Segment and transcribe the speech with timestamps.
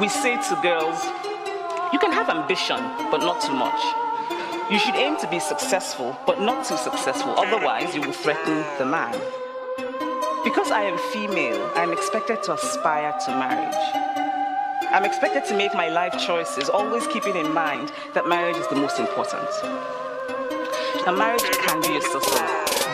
[0.00, 1.02] We say to girls,
[1.92, 2.78] you can have ambition,
[3.10, 3.80] but not too much.
[4.70, 8.86] You should aim to be successful, but not too successful, otherwise, you will threaten the
[8.86, 9.12] man.
[10.44, 13.74] Because I am female, I am expected to aspire to marriage.
[14.92, 18.76] I'm expected to make my life choices, always keeping in mind that marriage is the
[18.76, 19.50] most important.
[21.08, 22.57] A marriage can be a source of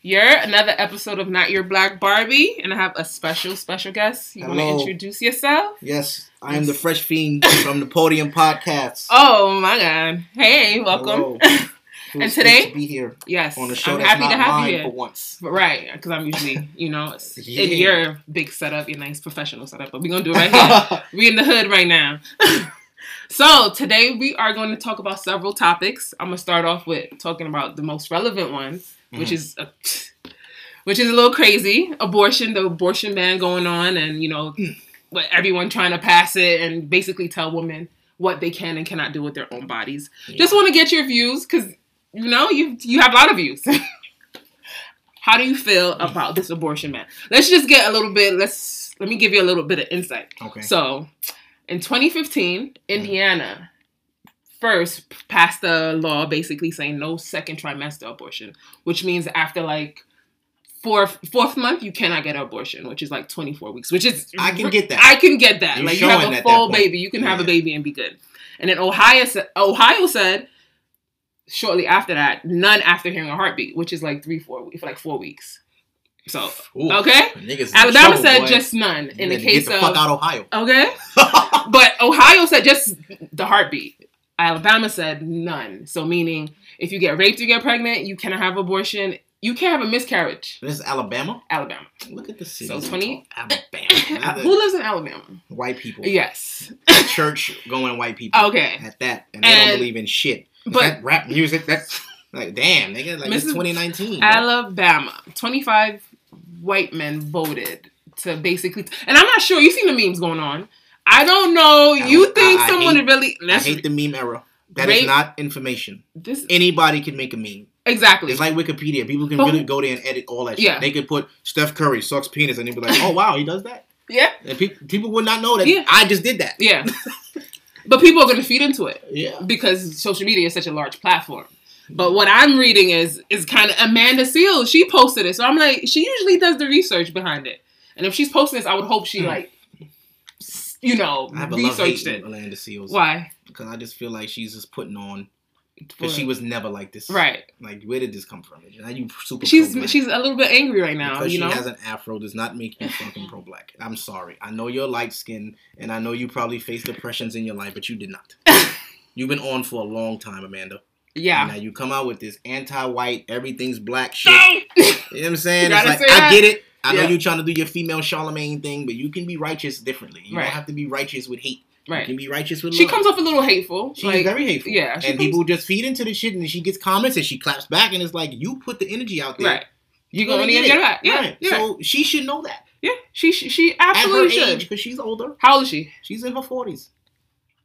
[0.00, 4.36] You're another episode of Not Your Black Barbie, and I have a special, special guest.
[4.36, 5.76] You want to introduce yourself?
[5.80, 9.08] Yes, I am the Fresh Fiend from the Podium Podcast.
[9.10, 10.24] Oh my God!
[10.32, 11.38] Hey, welcome.
[12.14, 14.54] And today- to be here Yes, on a show I'm that's happy not to have
[14.62, 15.36] mine you for once.
[15.42, 17.62] But right, because I'm usually, you know, Yeah.
[17.64, 19.90] in your big setup, your nice professional setup.
[19.90, 21.02] But we're gonna do it right here.
[21.12, 22.20] we in the hood right now.
[23.28, 26.14] so today we are going to talk about several topics.
[26.18, 28.52] I'm gonna start off with talking about the most relevant
[29.10, 29.34] one, which mm-hmm.
[29.34, 29.68] is a,
[30.84, 31.92] which is a little crazy.
[32.00, 34.76] Abortion, the abortion ban going on, and you know, mm.
[35.10, 39.12] what everyone trying to pass it and basically tell women what they can and cannot
[39.12, 40.10] do with their own bodies.
[40.26, 41.72] Just want to get your views because
[42.12, 43.62] you know you you have a lot of views.
[45.20, 47.06] How do you feel about this abortion ban?
[47.30, 48.34] Let's just get a little bit.
[48.34, 50.32] Let's let me give you a little bit of insight.
[50.40, 50.62] Okay.
[50.62, 51.06] So,
[51.68, 52.76] in 2015, mm.
[52.88, 53.67] Indiana
[54.60, 58.54] first passed a law basically saying no second trimester abortion,
[58.84, 60.04] which means after like
[60.82, 64.32] fourth fourth month you cannot get an abortion, which is like 24 weeks, which is
[64.38, 65.00] I can get that.
[65.02, 65.76] I can get that.
[65.78, 68.16] You're like you have a full baby, you can have a baby and be good.
[68.58, 70.48] And then Ohio said Ohio said
[71.46, 74.98] shortly after that, none after hearing a heartbeat, which is like three, four for like
[74.98, 75.60] four weeks.
[76.26, 77.28] So Ooh, okay.
[77.74, 78.46] Alabama trouble, said boy.
[78.46, 80.44] just none You in the case get the of fuck out of Ohio.
[80.52, 80.92] okay,
[81.70, 82.96] but Ohio said just
[83.32, 83.97] the heartbeat.
[84.38, 85.86] Alabama said none.
[85.86, 89.18] So meaning if you get raped, you get pregnant, you cannot have abortion.
[89.40, 90.58] You can't have a miscarriage.
[90.60, 91.42] this is Alabama.
[91.48, 91.86] Alabama.
[92.10, 92.66] Look at the city.
[92.68, 94.40] So 20 Alabama.
[94.42, 95.22] Who lives in Alabama?
[95.48, 96.04] white people.
[96.06, 96.72] Yes.
[97.08, 98.40] Church going white people.
[98.46, 98.78] Okay.
[98.84, 100.46] At that, and they And- don't believe in shit.
[100.64, 101.66] but- that rap music.
[101.66, 102.00] That's
[102.32, 103.18] like damn, nigga.
[103.18, 103.52] Like it's Mrs.
[103.54, 104.20] 2019.
[104.20, 104.28] bro.
[104.28, 105.22] Alabama.
[105.34, 106.02] 25
[106.60, 109.60] white men voted to basically, and I'm not sure.
[109.60, 110.68] You seen the memes going on.
[111.10, 111.94] I don't know.
[111.94, 113.36] I You don't- think I- I someone hate- really?
[113.50, 114.44] I hate the meme era.
[114.74, 116.04] That is not information.
[116.14, 117.66] this Anybody can make a meme.
[117.86, 118.30] exactly.
[118.30, 119.06] It's like Wikipedia.
[119.06, 120.66] People can really go there and edit all that shit.
[120.66, 120.78] Yeah.
[120.78, 123.62] They could put Steph Curry sucks penis and they'd be like, oh wow, he does
[123.64, 123.86] that.
[124.08, 125.84] yeah, And pe- people would not know that Yeah.
[125.88, 126.54] I just did that.
[126.58, 126.84] yeah.
[127.86, 129.40] but people are going to feed into it Yeah.
[129.44, 131.46] because social media is such a large platform.
[131.90, 134.68] But what I'm reading is is kind of Amanda Seales.
[134.70, 137.62] She posted it, so I'm like, she usually does the research behind it.
[137.96, 139.26] And if she's posting this, I would hope she Hmm.
[139.26, 139.50] like,
[140.80, 142.22] you know, I have a researched it.
[142.24, 142.90] Orlando Seals.
[142.92, 143.30] Why?
[143.46, 145.28] Because I just feel like she's just putting on.
[146.00, 147.08] But she was never like this.
[147.08, 147.44] right.
[147.60, 148.62] Like, where did this come from?
[148.80, 149.88] Now you super She's pro-black.
[149.88, 151.18] she's a little bit angry right now.
[151.18, 151.50] because you she know.
[151.50, 153.74] has an afro does not make you fucking pro black.
[153.78, 154.36] I'm sorry.
[154.40, 157.74] I know you're light skinned and I know you probably faced depressions in your life,
[157.74, 158.34] but you did not.
[159.14, 160.80] You've been on for a long time, Amanda.
[161.14, 161.46] yeah.
[161.46, 164.32] Now you come out with this anti-white, everything's black shit.
[164.76, 165.70] You know what I'm saying?
[165.70, 166.30] You like I that.
[166.32, 166.64] get it.
[166.84, 169.78] I know you're trying to do your female Charlamagne thing, but you can be righteous
[169.78, 170.22] differently.
[170.24, 170.44] You Right.
[170.44, 171.60] don't have to be righteous with hate.
[171.86, 172.06] You right.
[172.06, 172.78] can be righteous with love.
[172.78, 173.94] She comes off a little hateful.
[173.94, 174.70] She's like, very hateful.
[174.72, 177.38] yeah, and comes- people just feed into the shit, and she gets comments and she
[177.38, 179.46] claps back, and it's like you put the energy out there.
[179.48, 179.64] right.
[180.10, 181.00] You You're gonna get it back.
[181.02, 181.14] Yeah.
[181.16, 181.36] Right.
[181.40, 181.50] Yeah.
[181.50, 182.92] So she should know that yeah.
[183.12, 184.58] She she, she at her absolutely should.
[184.60, 185.34] because she's older.
[185.38, 185.90] How old is she?
[186.02, 186.90] She's in her forties.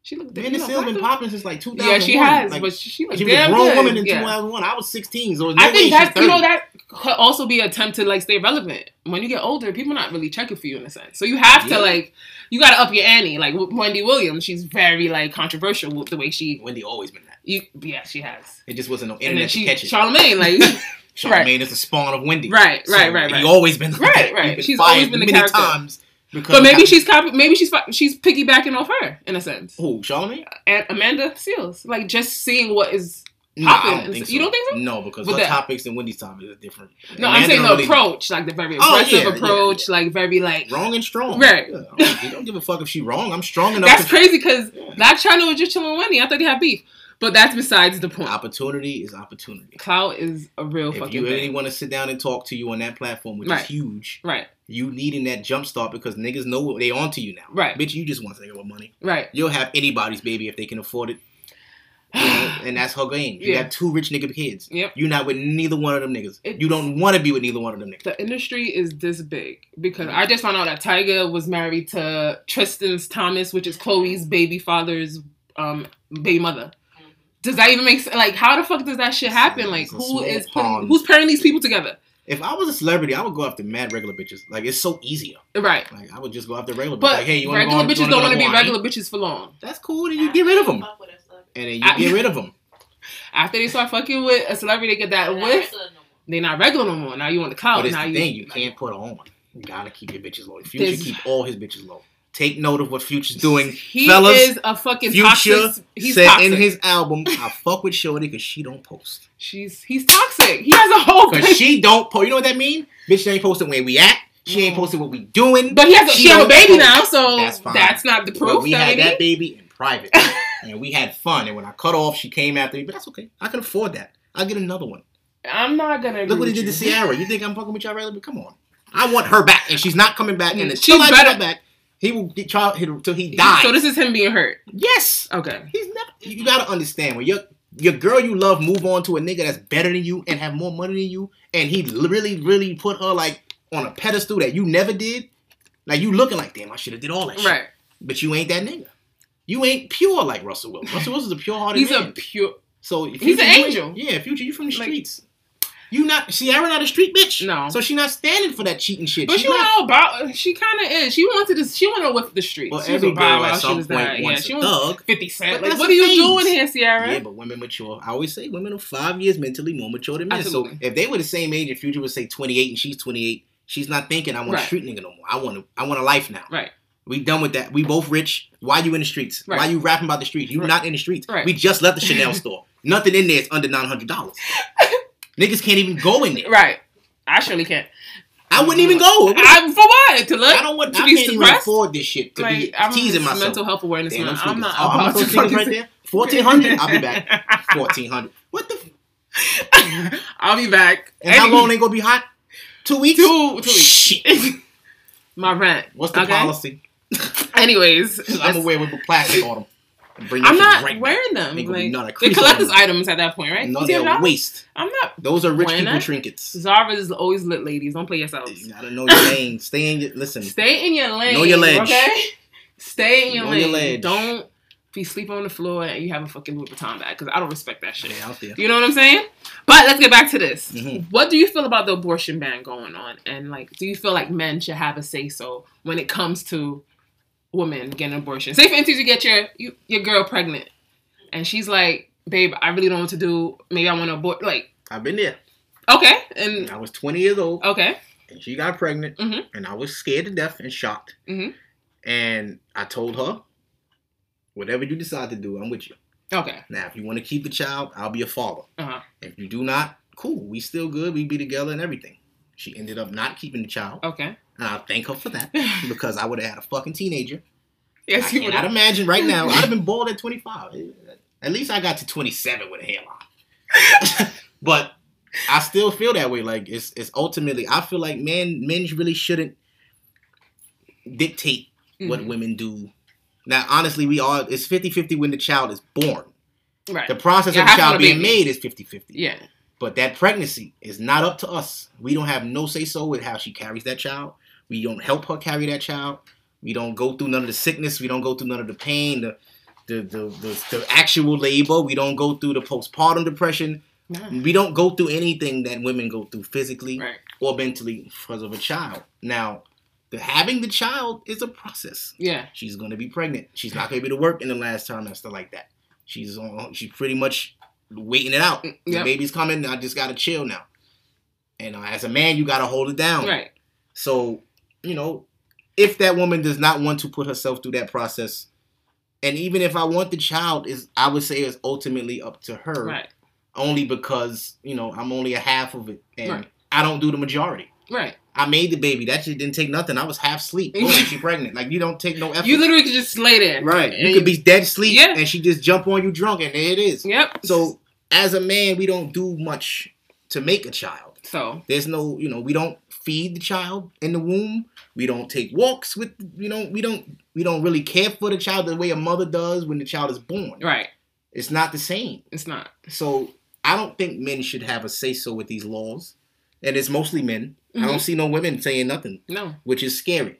[0.06, 1.90] She looked Amanda you know, Seales been popping since like 2001.
[1.94, 3.78] Yeah, she has, Like, but she, she looks she was a grown good.
[3.78, 4.20] woman in yeah.
[4.20, 4.62] 2001.
[4.64, 7.68] I was 16, so I think she's that you know that could also be an
[7.68, 8.90] attempt to like stay relevant.
[9.06, 11.18] When you get older, people not really checking for you in a sense.
[11.18, 11.78] So you have Yeah.
[11.78, 12.14] to like
[12.50, 13.38] you got to up your ante.
[13.38, 16.60] Like with Wendy Williams, she's very like controversial with the way she.
[16.62, 17.38] Wendy always been that.
[17.46, 18.62] You yeah, she has.
[18.68, 19.90] It just wasn't no And then internet to she catch it.
[19.90, 20.82] Charlamagne like
[21.16, 22.50] Charlamagne is the spawn of Wendy.
[22.50, 23.40] right So, right right right.
[23.42, 24.34] He always been like Right, that.
[24.34, 24.46] right.
[24.48, 25.54] He's been She's fired always been the many character.
[25.58, 26.00] times.
[26.34, 27.32] Because But maybe of- she's copy.
[27.32, 29.76] Maybe she's she's piggybacking off her in a sense.
[29.78, 30.46] who Charlamagne?
[30.68, 33.24] And Amanda Seales, like just seeing what is.
[33.56, 34.34] No, I don't think so.
[34.34, 34.78] You don't think so?
[34.78, 36.90] No, because With her that- topics and Wendy's topics are different.
[37.20, 39.92] No, I'm saying the really- approach, like the very Oh, aggressive yeah, yeah, approach, yeah.
[39.92, 40.72] like very like.
[40.72, 41.40] Wrong and strong.
[41.40, 41.68] Right.
[42.00, 43.32] Yeah, you don't give a fuck if she wrong.
[43.32, 43.90] I'm strong enough.
[43.90, 44.96] That's to, crazy because Yeah.
[44.96, 46.20] Blac Chyna was just chilling with Wendy.
[46.20, 46.82] I thought they had beef.
[47.20, 48.28] But that's besides the point.
[48.28, 49.78] Opportunity is opportunity.
[49.78, 52.56] Clout is a real If fucking you really want to sit down and talk to
[52.56, 53.62] you on that platform, which Right.
[53.62, 57.44] is huge, Right, you needing that jump start because niggas know they onto you now.
[57.52, 57.78] Right.
[57.78, 58.94] Bitch, you just want to with money.
[59.02, 59.30] right.
[59.34, 61.18] You'll have anybody's baby if they can afford it.
[62.16, 63.42] You know, and that's her game.
[63.42, 63.64] You Yeah.
[63.64, 64.70] have two rich nigga kids.
[64.72, 64.94] Yep.
[64.96, 66.40] You're not with neither one of them niggas.
[66.44, 68.04] It's- you don't want to be with neither one of them niggas.
[68.04, 72.40] The industry is this big because I just found out that Tyga was married to
[72.46, 75.22] Tristan's Thomas, which is Khloe's baby father's
[75.56, 76.72] um baby mother.
[77.42, 78.16] Does that even make sense?
[78.16, 79.70] Like, how the fuck does that shit happen?
[79.72, 81.98] Like, who is putting, who's pairing these people together?
[82.26, 84.42] If I was a celebrity, I would go after mad regular bitches.
[84.50, 85.38] Like it's so easier.
[85.56, 85.92] Right.
[85.92, 86.98] Like I would just go after regular.
[86.98, 87.02] bitches.
[87.02, 88.46] But like, hey, you wanna regular go on- bitches don't wanna want to go be
[88.46, 89.56] on regular bitches for long.
[89.60, 90.08] That's cool.
[90.10, 91.22] Then you get rid of them, Fuck with us,
[91.56, 92.54] and then you I- get rid of them.
[93.34, 95.80] After they start fucking with a celebrity they get that not with, no
[96.30, 97.18] they're not regular no more.
[97.18, 97.80] Now you want the clout.
[97.80, 99.20] But it's now the you, thing, you can't put on.
[99.54, 100.62] You gotta keep your bitches low.
[100.62, 102.02] Future There's- keep all his bitches low.
[102.34, 103.72] Take note of what Future's doing.
[103.72, 105.84] He Fellas, is a fucking Future toxic.
[105.96, 106.52] He's said toxic.
[106.52, 109.30] in his album, I fuck with Shorty because she don't post.
[109.38, 110.62] She's he's toxic.
[110.62, 111.30] He has a whole.
[111.30, 112.24] Because she don't post.
[112.24, 112.88] You know what that mean?
[113.08, 114.18] Bitch, she ain't posting where we at.
[114.48, 114.82] She ain't No.
[114.82, 115.76] posting what we doing.
[115.76, 116.80] But he has a, she, have a baby post.
[116.80, 118.64] now, so That's that's, not the But proof.
[118.64, 120.10] we that had that baby in private.
[120.64, 121.48] and we had fun.
[121.48, 122.84] And when I cut off, she came after me.
[122.84, 123.30] But that's okay.
[123.40, 124.12] I can afford that.
[124.34, 125.04] I'll get another one.
[125.46, 126.24] I'm not gonna.
[126.24, 126.92] Look what he did to you.
[126.92, 127.16] Ciara.
[127.16, 128.12] You think I'm fucking with y'all regular?
[128.14, 128.56] But come on.
[128.92, 129.70] I want her back.
[129.70, 130.54] And she's not coming back.
[130.54, 131.62] And Mm, until she's I get better- back,
[132.04, 133.62] he will get- try hit till he dies.
[133.64, 134.58] So this is him being hurt.
[134.72, 135.28] yes.
[135.32, 135.64] Okay.
[135.72, 136.10] He's never.
[136.22, 137.40] You gotta understand when your
[137.78, 140.54] your girl you love move on to a nigga that's better than you and have
[140.54, 143.42] more money than you, and he really really put her like
[143.72, 145.30] on a pedestal that you never did.
[145.86, 147.50] Like you looking like damn, I should have did all that shit.
[147.50, 147.64] Right.
[148.00, 148.86] But you ain't that nigga.
[149.46, 150.94] You ain't pure like Russell Wilson.
[150.96, 151.88] Russell Wilson's a pure hearted man.
[151.88, 152.10] He's man.
[152.10, 152.54] a pure.
[152.82, 153.94] so he's an angel.
[153.96, 154.44] Yeah, future.
[154.44, 155.22] You from the Like- streets.
[155.94, 157.46] You not Ciara not a street bitch.
[157.46, 157.70] No.
[157.70, 159.28] So she not standing for that cheating shit.
[159.28, 160.36] But She she not- all about.
[160.36, 161.14] She kind of is.
[161.14, 161.66] She wanted to.
[161.66, 162.72] She went with the streets.
[162.72, 164.22] Well, she was every a Bow girl at some was point that.
[164.24, 165.04] Wants she a was thug.
[165.06, 165.62] Fifty Cent.
[165.62, 167.12] Like, what are you doing here, Ciara?
[167.12, 168.00] Yeah, but women mature.
[168.04, 170.40] I always say women are five years mentally more mature than men.
[170.40, 170.72] Absolutely.
[170.72, 173.46] So if they were the same age, if Future would say 28 and she's 28,
[173.68, 174.64] she's not thinking I want Right.
[174.64, 175.26] a street nigga no more.
[175.30, 176.46] I want a, I want a life now.
[176.50, 176.72] Right.
[177.06, 177.72] We done with that.
[177.72, 178.50] We both rich.
[178.62, 179.44] Why you in the streets?
[179.48, 179.60] Right.
[179.60, 180.52] Why you rapping about the streets?
[180.52, 180.68] You Right.
[180.68, 181.28] not in the streets.
[181.30, 181.46] Right.
[181.46, 182.66] We just left the Chanel store.
[182.84, 184.36] Nothing in there is under nine hundred dollars.
[185.38, 186.50] Niggas can't even go in there.
[186.50, 186.80] Right.
[187.26, 187.88] I surely can't.
[188.52, 189.34] I wouldn't even go.
[189.36, 190.28] I, for what?
[190.28, 190.56] To look?
[190.56, 190.94] I don't want.
[190.94, 191.30] to be stressed.
[191.30, 193.40] I be can't even afford this shit to like, be I'm teasing myself.
[193.42, 194.76] mental health awareness Damn, them I'm not.
[194.78, 195.90] Oh, how about to right there?
[196.06, 196.78] Fourteen hundred.
[196.78, 197.66] I'll be back.
[197.74, 198.32] Fourteen hundred.
[198.52, 198.76] What the?
[198.76, 201.14] F- I'll be back.
[201.22, 202.24] and how long they gonna be hot?
[202.84, 203.18] Two weeks.
[203.18, 203.70] Two, two weeks.
[203.72, 204.56] Shit.
[205.36, 205.88] My rent.
[205.96, 206.32] What's the okay?
[206.32, 206.84] policy?
[207.56, 209.66] Anyways, I'm gonna with plastic on them.
[210.30, 211.02] Bring I'm not right back.
[211.02, 211.56] wearing them.
[211.58, 213.68] Nigga, Like, not a they're collector's items at that point, right?
[213.68, 214.66] No, they're waste.
[214.76, 215.14] I'm not.
[215.18, 216.02] Those are rich people that?
[216.04, 216.52] trinkets.
[216.52, 217.94] Zara is always lit, ladies.
[217.96, 218.62] Don't play yourselves.
[218.68, 219.60] You gotta know your lane.
[219.60, 220.44] Stay in your listen.
[220.44, 221.34] Stay in your lane.
[221.34, 221.82] Know your ledge.
[221.82, 222.08] Okay.
[222.78, 223.60] Stay in your Know lane.
[223.62, 224.02] your ledge.
[224.02, 224.46] Don't
[224.94, 227.40] be sleeping on the floor and you have a fucking Louis Vuitton bag because I
[227.40, 228.12] don't respect that shit.
[228.12, 228.54] Stay out there.
[228.58, 229.26] You know what I'm saying?
[229.66, 230.72] But let's get back to this.
[230.72, 231.06] Mhm.
[231.10, 233.18] What do you feel about the abortion ban going on?
[233.26, 236.44] And like, do you feel like men should have a say so when it comes
[236.46, 236.84] to
[237.54, 238.54] women getting an abortion?
[238.56, 240.70] Say for instance, you get your you, your girl pregnant,
[241.32, 243.58] and she's like, "Babe, I really don't know what to do.
[243.72, 245.38] Maybe I want to abort." Like, I've been there.
[245.90, 247.98] okay, and I was 20 years old, okay,
[248.30, 249.46] and she got pregnant, Mhm.
[249.54, 251.16] and I was scared to death and shocked.
[251.28, 251.54] Mhm.
[252.06, 253.42] And I told her,
[254.54, 255.96] whatever you decide to do, I'm with you.
[256.34, 258.64] okay, Now, if you want to keep the child, I'll be a father.
[258.78, 260.44] uh huh, If you do not, cool.
[260.48, 261.14] We still good.
[261.14, 262.18] We be together and everything.
[262.56, 264.38] She ended up not keeping the child, okay.
[264.58, 265.52] And I thank her for that
[265.90, 267.42] because I would have had a fucking teenager.
[268.08, 268.52] yes, I you would.
[268.54, 269.48] cannot imagine right now.
[269.48, 270.74] I'd have been bald at 25.
[271.42, 274.32] At least I got to 27 with a hairline.
[274.62, 274.94] but
[275.50, 276.42] I still feel that way.
[276.42, 279.58] Like it's it's ultimately I feel like men men really shouldn't
[281.18, 281.70] dictate
[282.00, 282.28] what Mhm.
[282.28, 282.92] women do.
[283.46, 286.26] Now honestly we are it's 50-50 when the child is born.
[286.90, 287.08] right.
[287.08, 289.04] The process Yeah, of the child being made is 50-50.
[289.10, 289.36] yeah,
[289.80, 291.90] But that pregnancy is not up to us.
[292.00, 294.34] We don't have no say so with how she carries that child.
[294.74, 296.18] We don't help her carry that child.
[296.64, 298.00] We don't go through none of the sickness.
[298.00, 299.38] We don't go through none of the pain, the
[299.88, 301.82] the the, the, the actual labor.
[301.82, 303.84] We don't go through the postpartum depression.
[304.32, 308.52] We don't go through anything that women go through physically right, or mentally because of
[308.54, 309.04] a child.
[309.22, 309.64] Now,
[310.12, 312.14] the having the child is a process.
[312.18, 313.48] yeah, She's gonna be pregnant.
[313.54, 315.68] She's not gonna be able to work in the last trimester like that.
[316.06, 316.74] She's on.
[316.74, 317.56] She's pretty much
[317.92, 318.64] waiting it out.
[318.64, 319.66] The baby's coming.
[319.66, 320.64] I just gotta chill now.
[321.60, 323.26] And uh, as a man, you gotta hold it down.
[323.28, 323.52] right,
[323.94, 324.42] So,
[324.84, 325.26] you know,
[325.78, 328.48] if that woman does not want to put herself through that process,
[329.22, 332.56] and even if I want the child, is I would say is ultimately up to
[332.56, 332.86] her.
[332.86, 333.08] right,
[333.56, 336.46] Only because you know I'm only a half of it, and Right.
[336.72, 337.70] I don't do the majority.
[337.92, 338.16] Right.
[338.36, 339.06] I made the baby.
[339.06, 339.98] That shit didn't take nothing.
[339.98, 340.74] I was half asleep.
[340.80, 341.54] Boom, she pregnant.
[341.56, 342.48] Like you don't take no effort.
[342.48, 343.64] You literally could just lay there.
[343.64, 343.94] right.
[343.98, 345.14] You could be dead asleep, Yeah.
[345.16, 347.06] and she just jump on you drunk, and there it is.
[347.06, 347.46] Yep.
[347.46, 347.80] So
[348.12, 349.90] as a man, we don't do much
[350.30, 351.20] to make a child.
[351.24, 354.66] So There's no, you know, we don't feed the child in the womb.
[354.96, 358.38] We don't take walks with, you know, we don't, we don't really care for the
[358.38, 360.60] child the way a mother does when the child is born.
[360.62, 360.88] right.
[361.36, 362.22] It's not the same.
[362.32, 362.70] It's not.
[362.90, 363.32] So
[363.64, 366.14] I don't think men should have a say so with these laws,
[366.62, 367.56] and it's mostly men.
[367.76, 367.88] I Mhm.
[367.88, 369.56] don't see no women saying nothing, No.
[369.64, 370.40] which is scary.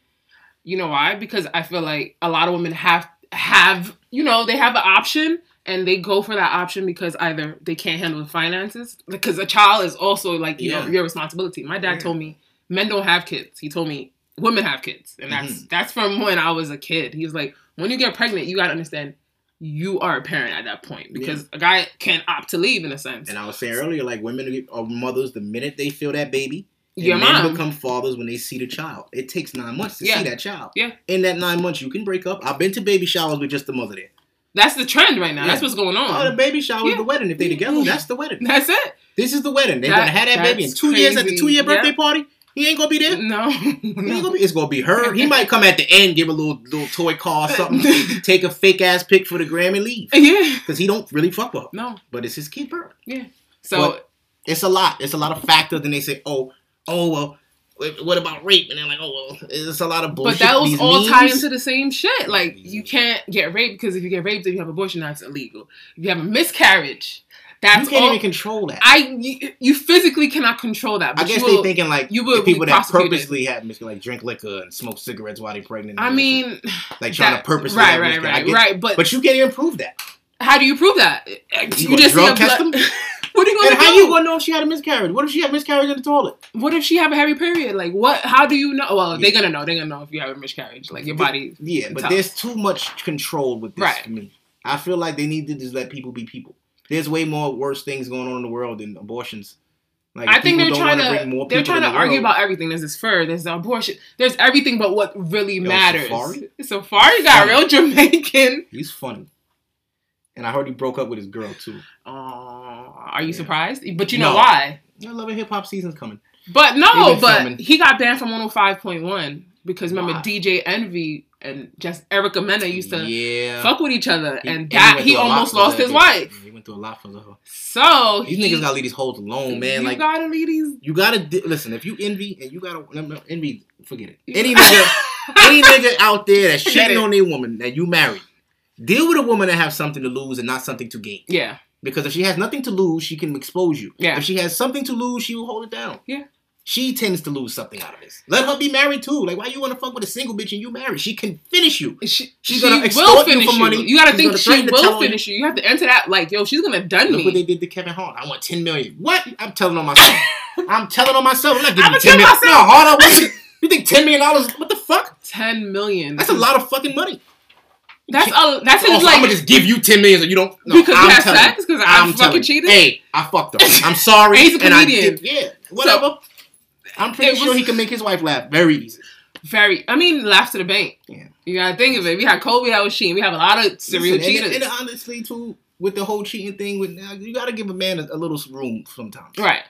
[0.64, 1.16] You know why?
[1.16, 4.84] Because I feel like a lot of women have have you know they have an
[4.86, 9.40] option and they go for that option because either they can't handle the finances because
[9.40, 11.64] a child is also like you know your responsibility.
[11.64, 12.00] My dad Yeah.
[12.00, 12.38] told me
[12.70, 13.60] men don't have kids.
[13.60, 15.70] He told me women have kids, and that's Mhm.
[15.70, 17.14] that's from when I was a kid.
[17.14, 19.14] He was like, when you get pregnant, you got to understand
[19.60, 22.92] you are a parent at that point because a guy can opt to leave in
[22.92, 23.30] a sense.
[23.30, 26.68] And I was saying earlier, like women are mothers the minute they feel that baby.
[26.98, 27.52] And Your men mom.
[27.54, 29.06] become fathers when they see the child.
[29.14, 30.18] It takes nine months to Yeah.
[30.20, 30.72] see that child.
[30.76, 30.92] Yeah.
[31.08, 32.42] In that nine months, you can break up.
[32.46, 34.10] I've been to baby showers with just the mother there.
[34.54, 35.42] That's the trend right now.
[35.46, 35.52] Yeah.
[35.52, 36.98] That's what's going Oh, the baby shower is Yeah.
[36.98, 37.32] the wedding.
[37.32, 38.40] If they together, that's the wedding.
[38.42, 38.96] That's it.
[39.16, 39.82] This is the wedding.
[39.82, 41.96] They're That- gonna have that baby in two years at the two year birthday Yeah.
[41.96, 42.26] party.
[42.56, 43.18] He ain't gonna be there.
[43.18, 43.50] No.
[43.52, 44.22] He ain't no.
[44.22, 45.12] gonna be, it's gonna be her.
[45.14, 47.82] He might come at the end, give a little little toy car something,
[48.22, 50.10] take a fake ass pic for the gram and leave.
[50.14, 50.58] Yeah.
[50.60, 51.70] Because he don't really fuck with her.
[51.74, 51.96] No.
[52.12, 52.92] But it's his keeper.
[53.06, 53.26] Yeah.
[53.62, 54.10] So But-
[54.46, 55.02] It's a lot.
[55.02, 55.82] It's a lot of factors.
[55.82, 56.52] And they say, oh,
[56.88, 57.38] oh well,
[58.04, 58.70] what about rape?
[58.70, 60.40] And they're like, oh well, it's a lot of bullshit.
[60.40, 62.30] but that was These all memes- tied into the same shit.
[62.30, 65.22] Like you can't get raped because if you get raped, if you have abortion, that's
[65.22, 65.68] illegal.
[65.98, 67.26] If you have a miscarriage,
[67.64, 68.10] that's you can't all.
[68.12, 68.80] even control that.
[68.84, 71.20] I you, you physically cannot control that.
[71.20, 73.82] I guess you they will, thinking like you will the people that purposely have mis-
[73.82, 76.00] like drink liquor and smoke cigarettes while they're pregnant.
[76.00, 76.48] I all that shit.
[76.48, 76.62] mean,
[77.02, 78.24] like trying that- to purposely right, right, miscarriage.
[78.36, 78.80] Right, get- right.
[78.80, 79.96] But, But you can't even prove that.
[80.40, 81.24] how do you prove that?
[81.28, 82.74] Eh, eh, you, gonna just drug test blood.
[82.74, 82.82] them?
[83.34, 83.86] what are you gonna And do?
[83.86, 85.12] how you gonna know if she had a miscarriage?
[85.12, 86.36] What if she had a miscarriage in the toilet?
[86.54, 87.76] what if she have a heavy period?
[87.76, 88.20] Like what?
[88.22, 88.88] How do you know?
[88.96, 89.18] Well, Yeah.
[89.32, 89.64] they're gonna know.
[89.66, 90.92] They're gonna know if you have a miscarriage.
[90.92, 91.56] Like your body.
[91.60, 92.10] Yeah, but Tough.
[92.12, 94.04] there's too much control with this Right.
[94.04, 94.32] for me.
[94.66, 96.56] I feel like they need to just let people be people.
[96.94, 99.56] There's way more worse things going on in the world than abortions.
[100.16, 102.70] Like I think they're trying more they're trying to the argue about everything.
[102.70, 106.08] There's this fur, there's the abortion, there's everything but what really Yo, matters.
[106.08, 106.50] Safaree?
[106.62, 107.50] Safaree got Funny.
[107.50, 108.68] real Jamaican.
[108.70, 109.26] He's funny,
[110.36, 111.80] and I heard he broke up with his girl too.
[112.06, 113.34] Uh, are you Yeah.
[113.34, 113.84] surprised?
[113.98, 114.36] But you know No.
[114.36, 114.82] why?
[115.04, 115.34] I love it.
[115.36, 116.20] Hip hop season's coming.
[116.54, 117.58] But no, but filming.
[117.58, 120.14] he got banned from 105.1 because remember?
[120.22, 123.62] DJ Envy and just Erica Mena used to yeah.
[123.62, 126.42] fuck with each other, He- and that he a lot almost lost his wife.
[126.44, 127.36] He went through a lot for her.
[127.44, 129.82] So These he, niggas gotta leave these hoes alone, man.
[129.82, 130.76] you like gotta leave these.
[130.82, 131.74] you gotta listen.
[131.74, 132.86] If you envy and you gotta
[133.30, 134.20] envy, forget it.
[134.28, 134.92] Any nigga,
[135.38, 138.22] any nigga out there that's cheating on their woman that you married,
[138.84, 141.22] deal with a woman that has something to lose and not something to gain.
[141.28, 143.94] Yeah, Because if she has nothing to lose, she can expose you.
[143.98, 144.18] Yeah.
[144.18, 146.00] If she has something to lose, she will hold it down.
[146.06, 146.24] Yeah.
[146.66, 148.24] She tends to lose something out of this.
[148.30, 149.26] Let her be married too.
[149.26, 151.02] Like, why you want to fuck with a single bitch and you married?
[151.02, 151.98] She can finish you.
[152.04, 153.82] she, She's she gonna extort you for money.
[153.84, 155.00] You gotta She's think gonna she to will you.
[155.06, 155.36] finish you.
[155.36, 157.68] You have to enter that like, yo, she's gonna done Look what they did to
[157.68, 158.16] Kevin Hart.
[158.18, 158.96] I want 10 million.
[158.98, 159.28] What?
[159.40, 160.18] I'm telling on myself.
[160.70, 161.58] I'm telling on myself.
[161.58, 162.30] I'm not giving I'ma you 10 tell million.
[162.42, 162.68] myself.
[162.68, 162.96] No, on.
[162.98, 163.30] What you,
[163.62, 164.52] you think 10 million dollars?
[164.54, 165.18] What the fuck?
[165.24, 166.16] Ten million.
[166.16, 167.20] That's a lot of fucking money.
[168.10, 168.62] That's a.
[168.64, 170.56] That's oh, Also, his like I'm gonna just give you 10 million so you don't.
[170.66, 172.70] No, because I'm you had telling sex because I I'm fucking telling cheated.
[172.70, 173.60] Hey, I fucked her.
[173.88, 174.38] I'm sorry.
[174.38, 175.16] He's a and comedian.
[175.16, 176.18] did, yeah, whatever.
[176.98, 179.02] I'm pretty It sure was- he can make his wife laugh very easy.
[179.44, 179.84] Very.
[179.90, 181.00] I mean, laugh to the bank.
[181.08, 181.28] Yeah.
[181.46, 182.18] You gotta think of it.
[182.18, 183.16] We had Kobe that was cheating.
[183.16, 184.56] We have a lot of serial Listen, cheaters.
[184.56, 187.74] and, and honestly, too, with the whole cheating thing, with you got to give a
[187.74, 189.38] man a, a little room sometimes.
[189.38, 189.64] right.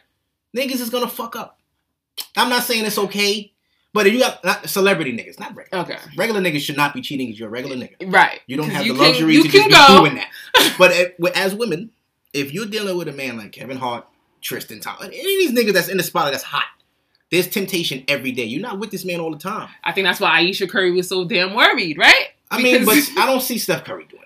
[0.55, 1.59] Niggas is gonna fuck up.
[2.37, 3.51] I'm not saying it's okay,
[3.93, 5.83] but if you got not celebrity niggas, not regular.
[5.85, 5.97] Okay.
[6.15, 8.13] Regular niggas should not be cheating because you're a regular nigga.
[8.13, 8.41] Right.
[8.45, 10.29] You don't have you the can- luxury you to can just be doing that.
[10.77, 11.89] But uh, as women,
[12.33, 14.05] if you're dealing with a man like Kevin Hart,
[14.41, 16.65] Tristan Thompson, any of these niggas that's in the spotlight that's hot,
[17.33, 18.43] there's temptation every day.
[18.43, 19.67] You're not with this man all the time.
[19.83, 22.27] I think that's why Ayesha Curry was so damn worried, right?
[22.51, 24.23] I mean, but I don't see Steph Curry doing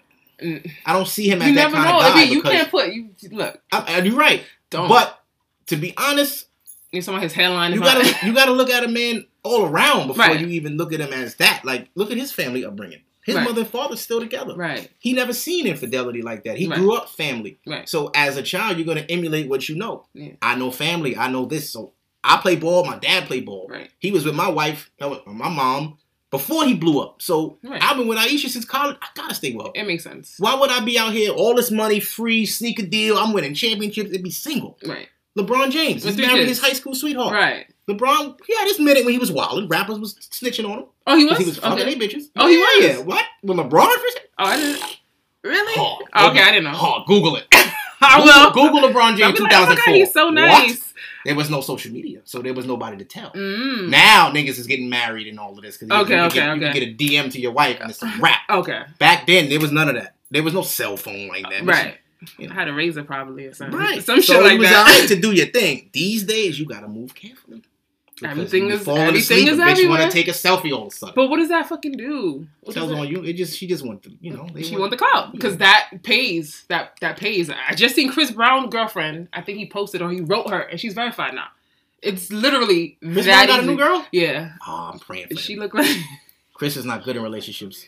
[0.66, 0.72] it.
[0.86, 2.00] I don't see him as you that never kind know.
[2.00, 3.60] of I mean, you can't put you look.
[3.72, 4.44] I- you're right.
[4.70, 4.90] Don't.
[4.90, 5.20] But
[5.68, 6.48] to be honest,
[6.92, 7.74] you saw his hairline.
[7.74, 10.40] you gotta you gotta look at a man all around before Right.
[10.42, 11.62] you even look at him as that.
[11.64, 13.00] Like, look at his family upbringing.
[13.24, 13.44] His Right.
[13.46, 14.56] mother and father's still together.
[14.56, 14.90] right.
[15.00, 16.58] He never seen infidelity like that.
[16.58, 16.80] He Right.
[16.80, 17.58] grew up family.
[17.66, 17.88] Right.
[17.88, 20.06] So as a child, you're gonna emulate what you know.
[20.14, 20.34] Yeah.
[20.42, 21.16] I know family.
[21.18, 21.70] I know this.
[21.70, 21.94] So
[22.28, 22.84] I play ball.
[22.86, 23.68] My dad played ball.
[23.70, 23.90] Right.
[24.00, 25.98] He was with my wife, my mom,
[26.30, 27.22] before he blew up.
[27.22, 27.82] So Right.
[27.82, 28.98] I've been with Ayesha since college.
[29.02, 29.68] I gotta stay with.
[29.76, 30.36] It makes sense.
[30.38, 33.18] Why would I be out here all this money, free sneaker deal?
[33.18, 34.78] I'm winning championships and be single.
[34.86, 35.08] Right.
[35.38, 36.50] LeBron James, With he's married kids.
[36.50, 37.32] his high school sweetheart.
[37.34, 37.68] Right.
[37.88, 39.68] LeBron, he had his minute when he was wilding.
[39.70, 40.86] Rappers was snitching on him.
[41.06, 41.38] Oh, he was.
[41.38, 41.96] He was fucking okay.
[41.96, 42.24] they bitches.
[42.36, 42.56] Oh, he
[42.86, 43.06] yeah, was?
[43.06, 43.26] What?
[43.44, 43.88] With LeBron?
[43.88, 44.98] Oh, I didn't.
[45.44, 45.74] Really?
[45.78, 46.74] Oh, okay, I didn't know.
[46.76, 47.46] Oh, Google it.
[48.08, 48.52] I will.
[48.52, 49.94] Google, Google LeBron James like, oh my God, 2004.
[49.94, 50.34] he's so What?
[50.34, 50.94] nice.
[51.26, 53.32] there was no social media, so there was nobody to tell.
[53.32, 53.90] Mm.
[53.90, 56.76] Now niggas is getting married and all of this because Okay, you, can okay, get,
[56.76, 58.40] you can get a DM to your wife and it's a wrap.
[58.50, 58.82] Okay.
[59.00, 60.16] Back then, there was none of that.
[60.32, 61.64] There was no cell phone like that.
[61.64, 61.98] Right.
[62.40, 62.54] You know.
[62.54, 63.78] I had a Razr probably or something.
[63.80, 64.04] Right.
[64.04, 64.88] Some shit so like it was that.
[64.88, 65.90] alright to do your thing.
[65.94, 67.62] These days, you gotta move carefully.
[68.24, 70.00] Everything is- falling everything asleep, is bitch everywhere.
[70.00, 71.14] want to take a selfie all of a sudden.
[71.16, 72.48] But what does that fucking do?
[72.62, 73.24] What Tells on you.
[73.24, 74.48] It just she just want to you know.
[74.62, 76.66] she want the clout because that pays.
[76.70, 77.50] That that pays.
[77.50, 79.28] I just seen Chris Brown girlfriend.
[79.34, 81.48] I think he posted or he wrote her, and she's verified now.
[82.02, 84.06] It's literally Chris that Brown got a new girl.
[84.12, 84.54] Yeah.
[84.68, 85.60] Oh, I'm praying for She him.
[85.60, 85.96] look like.
[86.54, 87.86] Chris is not good in relationships.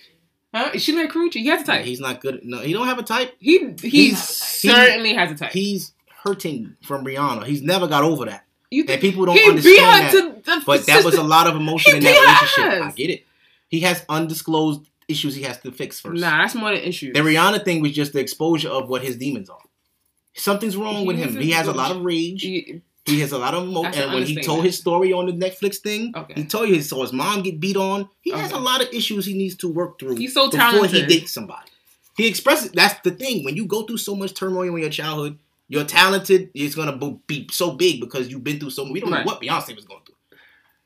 [0.54, 0.72] Huh?
[0.74, 1.34] Is she like Karrueche?
[1.36, 1.86] He has a type.
[1.86, 2.42] He's not good.
[2.44, 3.36] No, he don't have a type.
[3.40, 5.52] he he he's- certainly has a type.
[5.52, 5.94] He's
[6.24, 7.46] hurting from Rihanna.
[7.46, 8.46] He's never got over that.
[8.72, 10.14] You And people don't he understand
[10.46, 10.64] that.
[10.66, 12.86] But that was a lot of emotion He in that relationship.
[12.88, 13.26] I get it.
[13.70, 16.22] He has undisclosed issues he has to fix first.
[16.22, 17.14] Nah, that's more than issues.
[17.14, 19.58] The Rihanna thing was just the exposure of what his demons are.
[20.36, 21.36] Something's wrong with him.
[21.36, 22.42] He has a lot of rage.
[22.44, 25.26] He- He has a lot of emo- That's and when he told his story on
[25.26, 26.34] the Netflix thing, Okay.
[26.36, 28.08] he told you he saw his mom get beat on.
[28.22, 30.92] He has a lot of issues he needs to work through He's so talented.
[30.92, 31.72] before he dates somebody.
[32.18, 33.44] He expresses that's the thing.
[33.44, 36.50] When you go through so much turmoil in your childhood, you're talented.
[36.54, 36.98] It's gonna
[37.28, 38.84] be so big because you've been through so.
[38.84, 38.94] Much.
[38.94, 39.26] We don't Right.
[39.26, 40.16] know what Beyonce was going through.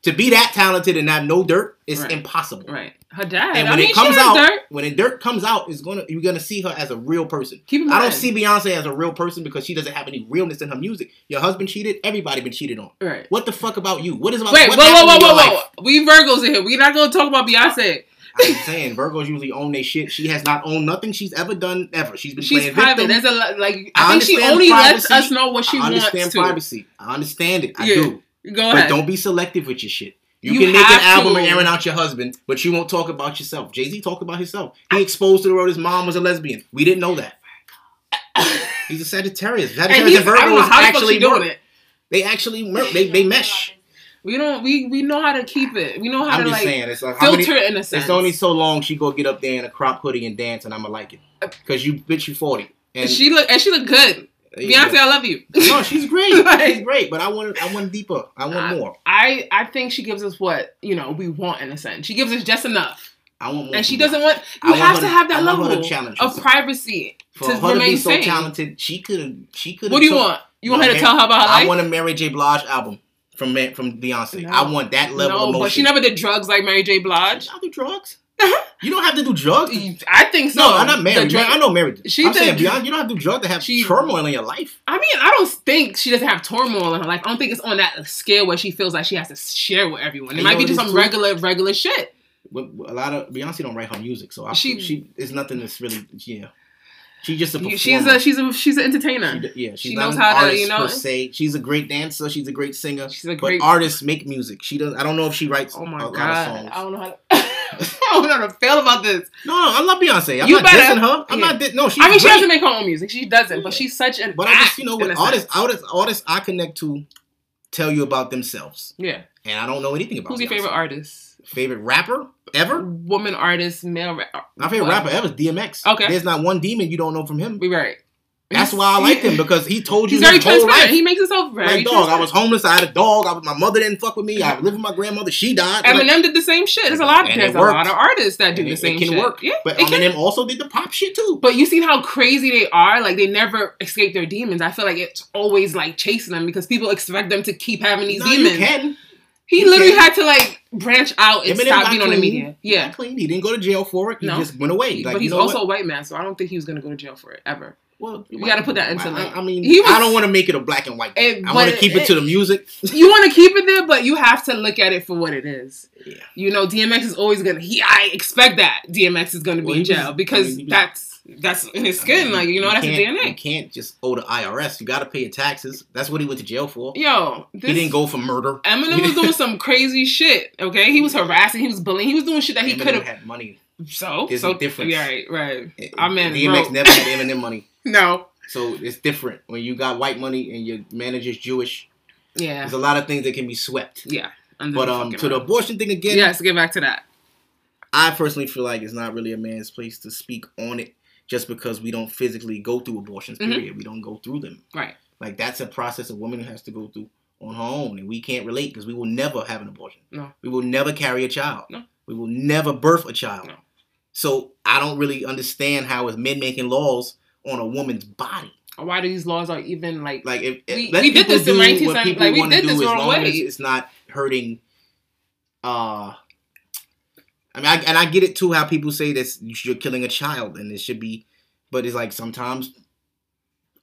[0.02, 2.12] To be that talented and have no dirt is Right.
[2.12, 2.64] impossible.
[2.68, 2.92] right.
[3.08, 3.56] Her dad.
[3.56, 4.60] And I when mean, it comes out, dirt.
[4.68, 7.60] when the dirt comes out, is gonna you're gonna see her as a real person.
[7.66, 10.26] Keep in I don't see Beyonce as a real person because she doesn't have any
[10.28, 11.10] realness in her music.
[11.28, 11.96] Your husband cheated.
[12.04, 12.90] Everybody been cheated on.
[13.00, 13.24] Right.
[13.30, 14.14] What the fuck about you?
[14.16, 14.52] What is about?
[14.52, 15.60] Wait, whoa, whoa, whoa, whoa, whoa.
[15.84, 16.64] We Virgos in here.
[16.64, 18.02] We're not gonna talk about Beyonce.
[18.36, 20.10] I'm saying Virgos usually own their shit.
[20.10, 22.16] She has not owned nothing she's ever done ever.
[22.16, 23.06] She's been She's playing private.
[23.06, 23.22] victim.
[23.22, 25.86] There's a lot, like I I think she only lets us know what she I
[25.86, 26.40] understand wants to.
[26.40, 26.86] privacy.
[26.98, 27.72] I understand it.
[27.78, 27.94] I Yeah.
[27.94, 28.22] do.
[28.52, 28.88] Go ahead.
[28.88, 30.16] But don't be selective with your shit.
[30.42, 31.38] You, You can make an album to.
[31.38, 33.72] and airing out your husband, but you won't talk about yourself.
[33.72, 34.76] Jay Z talked about himself.
[34.90, 36.62] He exposed to the world his mom was a lesbian.
[36.72, 37.34] We didn't know that.
[38.88, 39.70] He's a Sagittarius.
[39.70, 41.58] and Sagittarius and know how actually doing it.
[42.10, 43.74] They actually mer- they they mesh.
[44.24, 44.62] We don't.
[44.64, 46.00] We we know how to keep it.
[46.00, 46.88] We know how I'm to like saying.
[46.88, 48.04] It's like filter many, it in a sense.
[48.04, 50.64] It's only so long she go get up there in a crop hoodie and dance,
[50.64, 52.70] and I'ma like it uh, because you bitch you forty.
[52.94, 54.28] And she look and she look good.
[54.56, 54.94] Beyonce.
[54.96, 55.42] I love you.
[55.54, 56.32] no, she's great.
[56.44, 58.24] Like- she's great, but I want I want deeper.
[58.36, 58.96] I want I- more.
[59.04, 62.06] I I think she gives us what you know we want in a sense.
[62.06, 63.76] She gives us just enough, I want more.
[63.76, 64.38] and she doesn't want.
[64.62, 67.18] You want have her to to- have that I want to level challenge of privacy
[67.32, 68.22] For to her to remain so sane.
[68.22, 69.34] talented, she could have.
[69.52, 69.90] She could.
[69.92, 70.40] What do you want?
[70.62, 71.64] You want her to tell her about her life?
[71.64, 72.28] I want a Mary J.
[72.30, 73.00] Blige album
[73.36, 74.42] from from Beyonce.
[74.42, 74.48] No.
[74.50, 75.60] I want that level no, of emotion.
[75.64, 76.98] but she never did drugs like Mary J.
[77.00, 77.48] Blige.
[77.52, 78.18] I do drugs.
[78.36, 78.64] Uh-huh.
[78.82, 79.70] you don't have to do drugs.
[80.08, 80.60] I think so.
[80.60, 81.28] no, I'm not married.
[81.30, 81.96] drug- I know Mary.
[82.06, 82.84] She I'm did saying Beyonce.
[82.84, 84.80] You don't have to do drugs to have She- turmoil in your life.
[84.88, 87.20] I mean, I don't think she doesn't have turmoil in her life.
[87.24, 89.88] I don't think it's on that scale where she feels like she has to share
[89.88, 90.36] with everyone.
[90.36, 90.96] It might be just some too?
[90.96, 92.12] regular, regular shit.
[92.50, 95.60] But a lot of Beyonce don't write her music, so I, She- she it's nothing
[95.60, 96.46] that's really yeah.
[97.24, 97.76] She just a performer.
[97.78, 99.40] She's a she's a she's an entertainer.
[99.42, 101.32] She- yeah, she's she knows how to, you know- per se.
[101.32, 102.28] She's a great dancer.
[102.28, 103.08] She's a great singer.
[103.08, 103.62] She's a but great.
[103.62, 104.62] artists make music.
[104.62, 104.94] She does.
[104.94, 106.70] I don't know if she writes oh my a lot god, of songs.
[106.72, 107.10] I don't know how.
[107.10, 109.28] To, I don't know how to feel about this.
[109.46, 110.42] No, no, I love Beyonce.
[110.42, 111.26] I'm You not better- dissing her.
[111.30, 111.46] I'm yeah.
[111.46, 111.60] not.
[111.60, 113.10] Di- no, she's I mean, she doesn't make her own music.
[113.10, 114.34] She doesn't, but she's such an.
[114.36, 117.04] But I just, you know, act in what a artists, artists, artists I connect to
[117.74, 119.22] tell you about themselves, Yeah.
[119.44, 120.28] and I don't know anything about.
[120.30, 120.54] Who's your Beyonce.
[120.56, 121.30] favorite artist?
[121.44, 122.82] Favorite rapper ever?
[122.82, 124.14] Woman artist, male.
[124.14, 124.24] Ra-
[124.56, 124.92] My favorite What?
[125.04, 125.86] rapper ever is DMX.
[125.86, 126.06] Okay.
[126.08, 127.58] There's not one demon you don't know from him.
[127.58, 127.96] We right.
[128.50, 130.82] That's why I like him because he told you He's very his whole transparent.
[130.82, 130.90] life.
[130.90, 131.66] He makes himself very.
[131.66, 132.64] Like dog, I was homeless.
[132.64, 133.26] I had a dog.
[133.26, 134.42] I was, my mother didn't fuck with me.
[134.42, 135.30] I lived with my grandmother.
[135.32, 135.82] She died.
[135.84, 136.86] Like, Eminem did the same shit.
[136.86, 137.28] There's a lot.
[137.28, 139.18] It There's a lot of artists that do and the it, same it can shit.
[139.18, 139.42] work.
[139.42, 140.00] Yeah, but it can.
[140.02, 141.38] Eminem also did the pop shit too.
[141.42, 143.00] But you seen how crazy they are?
[143.00, 144.60] Like they never escape their demons.
[144.60, 148.06] I feel like it's always like chasing them because people expect them to keep having
[148.06, 148.52] these no, demons.
[148.52, 148.96] you can.
[149.46, 150.00] He You literally can.
[150.00, 152.20] had to like branch out and Eminem stop being on the clean.
[152.20, 152.56] media.
[152.60, 153.18] He Yeah, got clean.
[153.18, 154.18] He didn't go to jail for it.
[154.20, 154.36] He No.
[154.38, 155.02] just went away.
[155.02, 155.62] Like, but he's also what?
[155.64, 157.40] a white man, so I don't think he was gonna go to jail for it
[157.46, 157.76] ever.
[157.98, 160.26] Well, You gotta put that into, I, like- I mean, He was- I don't want
[160.26, 161.12] to make it a black and white.
[161.16, 162.66] It- eh, I want to keep it, it- to the music.
[162.82, 165.32] You want to keep it there, but you have to look at it for what
[165.32, 165.88] it is.
[166.04, 166.14] Yeah.
[166.34, 167.60] You know, DMX is always gonna.
[167.60, 170.56] He, I expect that DMX is gonna be Well, in he was- jail because I
[170.56, 172.32] mean, that's that's in his skin.
[172.32, 174.78] like you know, that's his can't, You can't just owe the IRS.
[174.80, 175.84] You got to pay your taxes.
[175.94, 176.92] That's what he went to jail for.
[176.96, 178.58] Yo, this, he didn't go for murder.
[178.64, 180.54] Eminem was doing some crazy shit.
[180.60, 183.04] Okay, he was harassing, he was bullying, he was doing shit that he could have.
[183.04, 183.58] had money.
[183.88, 184.92] So, There's so a difference.
[184.92, 185.70] Yeah, right, right.
[185.78, 186.70] Eh, I mean, DMX bro.
[186.72, 188.28] never had Eminem money, No.
[188.48, 191.88] so it's different when you got white money and your manager's Jewish.
[192.34, 192.60] Yeah.
[192.60, 194.06] There's a lot of things that can be swept.
[194.06, 194.30] Yeah.
[194.58, 197.04] But um, to the abortion thing again, yes, get back to that.
[197.92, 200.94] I personally feel like it's not really a man's place to speak on it,
[201.26, 203.38] just because we don't physically go through abortions.
[203.38, 203.52] Mhm.
[203.52, 203.76] Period.
[203.76, 204.62] We don't go through them.
[204.74, 204.94] Right.
[205.20, 207.08] Like that's a process a woman has to go through
[207.40, 210.00] on her own, and we can't relate because we will never have an abortion.
[210.10, 210.32] No.
[210.42, 211.64] We will never carry a child.
[211.70, 211.82] No.
[212.06, 213.48] We will never birth a child.
[213.48, 213.54] No.
[214.12, 218.52] So I don't really understand how as men making laws on a woman's body.
[218.76, 221.54] why do these laws are even like Like if We- let we did this in
[221.54, 223.30] do 1970 like, we did this do wrong way.
[223.30, 224.60] it's not hurting.
[225.62, 226.14] Uh,
[227.54, 228.52] I mean, I, and I get it too.
[228.52, 231.26] How people say this, you're killing a child, and it should be,
[231.70, 232.72] but it's like sometimes.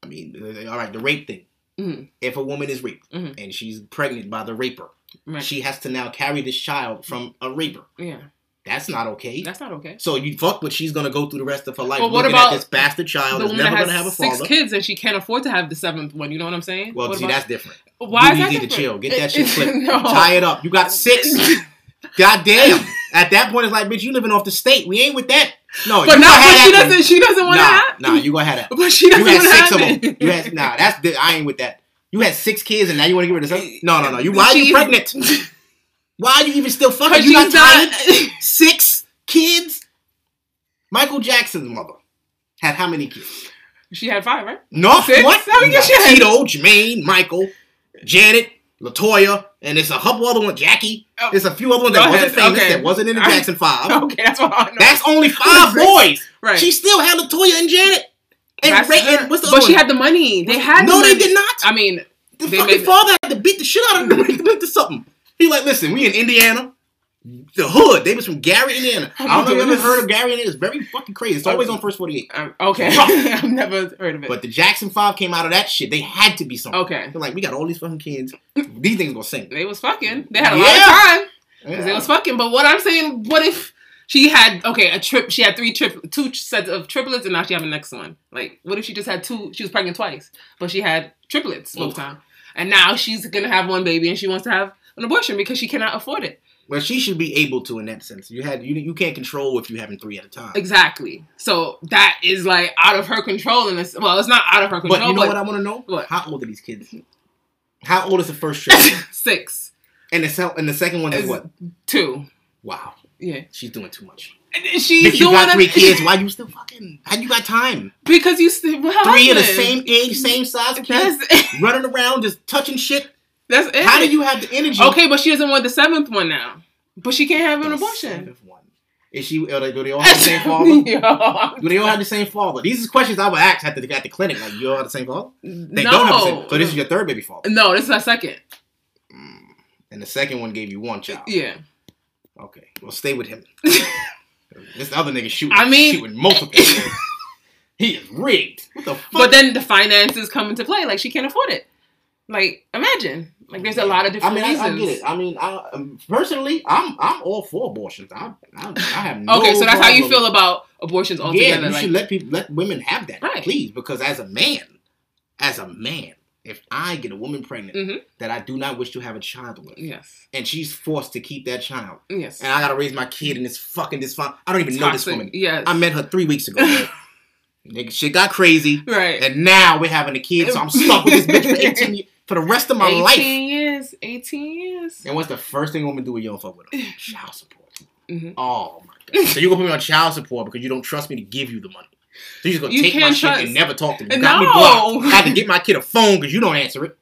[0.03, 1.45] I mean, all right, the rape thing.
[1.79, 2.09] Mhm.
[2.19, 3.41] If a woman is raped Mhm.
[3.41, 4.89] and she's pregnant by the raper,
[5.25, 5.43] right.
[5.43, 7.85] she has to now carry this child from a raper.
[7.97, 8.21] yeah,
[8.65, 9.41] That's not okay.
[9.41, 9.95] that's not okay.
[9.97, 12.25] so you fuck, but she's gonna go through the rest of her life But what
[12.25, 14.41] looking about at this bastard child the that's never that gonna have a has six
[14.41, 16.31] kids and she can't afford to have the seventh one.
[16.31, 16.93] You know what I'm saying?
[16.93, 17.79] Well, What see, about- that's different.
[17.97, 18.97] why is you that need to chill.
[18.99, 19.75] Get that shit it- flipped.
[19.77, 20.03] no.
[20.03, 20.63] Tie it up.
[20.63, 21.33] You got six.
[22.17, 22.85] God damn.
[23.13, 24.87] At that point, it's like, bitch, you living off the state.
[24.87, 25.53] We ain't with that.
[25.87, 26.39] No, But you not.
[26.39, 27.03] But she doesn't.
[27.03, 27.99] She doesn't want to Nah, have.
[27.99, 28.69] nah, you gonna have that.
[28.77, 30.17] But she You doesn't had want to six have of them.
[30.19, 30.77] You had nah.
[30.77, 31.79] That's I ain't with that.
[32.11, 33.79] You had six kids and now you want to get rid of some?
[33.83, 34.17] No, no, no.
[34.19, 35.13] You why are you pregnant?
[36.21, 37.23] Why are you even still fucking?
[37.23, 37.91] You got not.
[37.91, 38.29] tired?
[38.39, 39.81] Six kids.
[40.91, 41.93] Michael Jackson's mother
[42.61, 43.49] had how many kids?
[43.91, 44.59] she had five, right?
[44.69, 45.23] No, Six?
[45.23, 45.41] what?
[45.49, 46.13] How many You she had?
[46.15, 47.47] Tito, Jermaine, Michael,
[48.05, 50.59] Janet, La Toya, and it's a couple other ones.
[50.59, 51.07] Jackie.
[51.19, 51.29] Oh.
[51.31, 52.13] There's a few other ones that ahead.
[52.21, 52.59] wasn't famous.
[52.59, 52.73] Okay.
[52.75, 53.91] That wasn't in the Jackson Five.
[54.03, 54.75] Okay, that's what I know.
[54.77, 56.21] That's only five boys.
[56.43, 56.59] right.
[56.59, 58.05] She still had La Toya and Janet.
[58.63, 59.79] And, Ray, and what's the but she one?
[59.79, 60.43] had the money.
[60.45, 60.85] They had.
[60.85, 61.55] No, the they did not.
[61.63, 62.05] I mean,
[62.37, 64.47] The they fucking made- father had to beat the shit out of them to them
[64.47, 65.03] into something.
[65.41, 66.73] He like, listen, we in Indiana,
[67.23, 68.03] the hood.
[68.03, 69.11] They was from Gary, Indiana.
[69.19, 70.49] I don't know if you ever heard of Gary, Indiana.
[70.49, 71.37] It's very fucking crazy.
[71.37, 72.31] It's always on First 48.
[72.33, 74.27] um, okay, I've never heard of it.
[74.27, 75.91] But the Jackson 5 came out of that shit.
[75.91, 76.81] They had to be something.
[76.81, 78.33] okay, They're like, we got all these fucking kids.
[78.55, 79.49] These things gonna sing.
[79.49, 80.27] they was fucking.
[80.31, 80.63] They had a Yeah.
[80.63, 81.27] lot of time
[81.63, 81.85] because Yeah.
[81.85, 82.37] they was fucking.
[82.37, 83.71] But what I'm saying, what if
[84.07, 85.29] she had okay a trip?
[85.31, 88.17] She had three trip, two sets of triplets, and now she have the next one.
[88.31, 89.51] Like, what if she just had two?
[89.53, 92.17] She was pregnant twice, but she had triplets both time,
[92.55, 94.71] and now she's gonna have one baby, and she wants to have
[95.01, 96.41] an abortion because she cannot afford it.
[96.67, 98.31] Well, she should be able to in that sense.
[98.31, 100.53] You had you you can't control if you having three at a time.
[100.55, 101.25] Exactly.
[101.37, 104.69] So that is like out of her control, and it's well, it's not out of
[104.69, 104.99] her control.
[104.99, 105.83] But you know what I want to know?
[105.87, 106.05] What?
[106.07, 106.93] How old are these kids?
[107.83, 108.79] How old is the first child?
[109.11, 109.71] Six,
[110.13, 111.47] and the and the second one is Is- what?
[111.87, 112.25] two.
[112.63, 114.37] Wow, Yeah, she's doing too much.
[114.53, 116.99] And she's If you doing got three kids, why you still fucking?
[117.05, 117.91] How you got time?
[118.03, 121.25] because you still Three of the same age, same size kids,
[121.59, 123.09] running around just touching shit.
[123.51, 123.85] That's it.
[123.85, 124.81] How do you have the energy?
[124.81, 126.61] Okay, but she doesn't want the seventh one now.
[126.97, 128.35] But she can't have an The abortion.
[129.11, 129.51] Is she?
[129.51, 130.69] Are they, do they all have the same father?
[130.89, 132.61] Yo, Do they all have the same father?
[132.61, 134.39] These are questions I would ask at the, at the clinic.
[134.39, 135.29] Like, you all have the same father?
[135.43, 135.91] They no.
[135.91, 136.49] don't have the same.
[136.49, 137.49] So this is your third baby father.
[137.49, 138.39] no, this is her second.
[139.13, 139.39] Mm.
[139.91, 141.23] And the second one gave you one child.
[141.27, 141.55] Yeah.
[142.39, 143.43] Okay, well, stay with him.
[143.63, 145.57] this other nigga shooting.
[145.57, 146.53] I mean- shooting multiple.
[147.77, 148.67] he is rigged.
[148.73, 149.11] What the fuck?
[149.11, 150.85] But then the finances come into play.
[150.85, 151.67] Like she can't afford it.
[152.31, 153.33] Like imagine.
[153.49, 154.31] Like there's a lot of different.
[154.31, 154.69] I mean, I, reasons.
[154.71, 155.01] I get it.
[155.03, 158.11] I mean, I, um, personally, I'm I'm all for abortions.
[158.13, 159.39] I I, I have no.
[159.39, 161.47] Okay, so that's how you feel about abortions altogether.
[161.61, 163.43] Yeah, you like, should let people let women have that, Right.
[163.43, 163.71] please.
[163.71, 164.61] Because as a man,
[165.39, 166.13] as a man,
[166.45, 168.01] if I get a woman pregnant Mhm.
[168.19, 171.19] that I do not wish to have a child with, yes, and she's forced to
[171.19, 172.39] keep that child, yes.
[172.39, 174.91] and I gotta raise my kid in this fucking this fun, I don't even know
[174.93, 175.29] this woman.
[175.33, 175.63] Yes.
[175.67, 176.61] I met her three weeks ago.
[176.63, 176.89] right?
[177.67, 179.21] Nigga, shit got crazy, right.
[179.21, 182.07] and now we're having a kid, so I'm stuck with this bitch for 18 years,
[182.31, 183.17] for the rest of my 18 life.
[183.17, 183.95] years.
[184.01, 185.01] 18 years.
[185.05, 186.79] And what's the first thing a woman do when you don't fuck with her?
[186.97, 187.69] Child support.
[188.09, 188.33] Mhm.
[188.37, 189.27] Oh my god.
[189.27, 191.49] So you're gonna put me on child support because you don't trust me to give
[191.51, 191.87] you the money.
[192.41, 194.15] So you're just gonna You take my can't shit and never talk to me.
[194.15, 194.53] You got me No.
[194.53, 195.05] blocked.
[195.05, 196.97] I had to get my kid a phone because you don't answer it.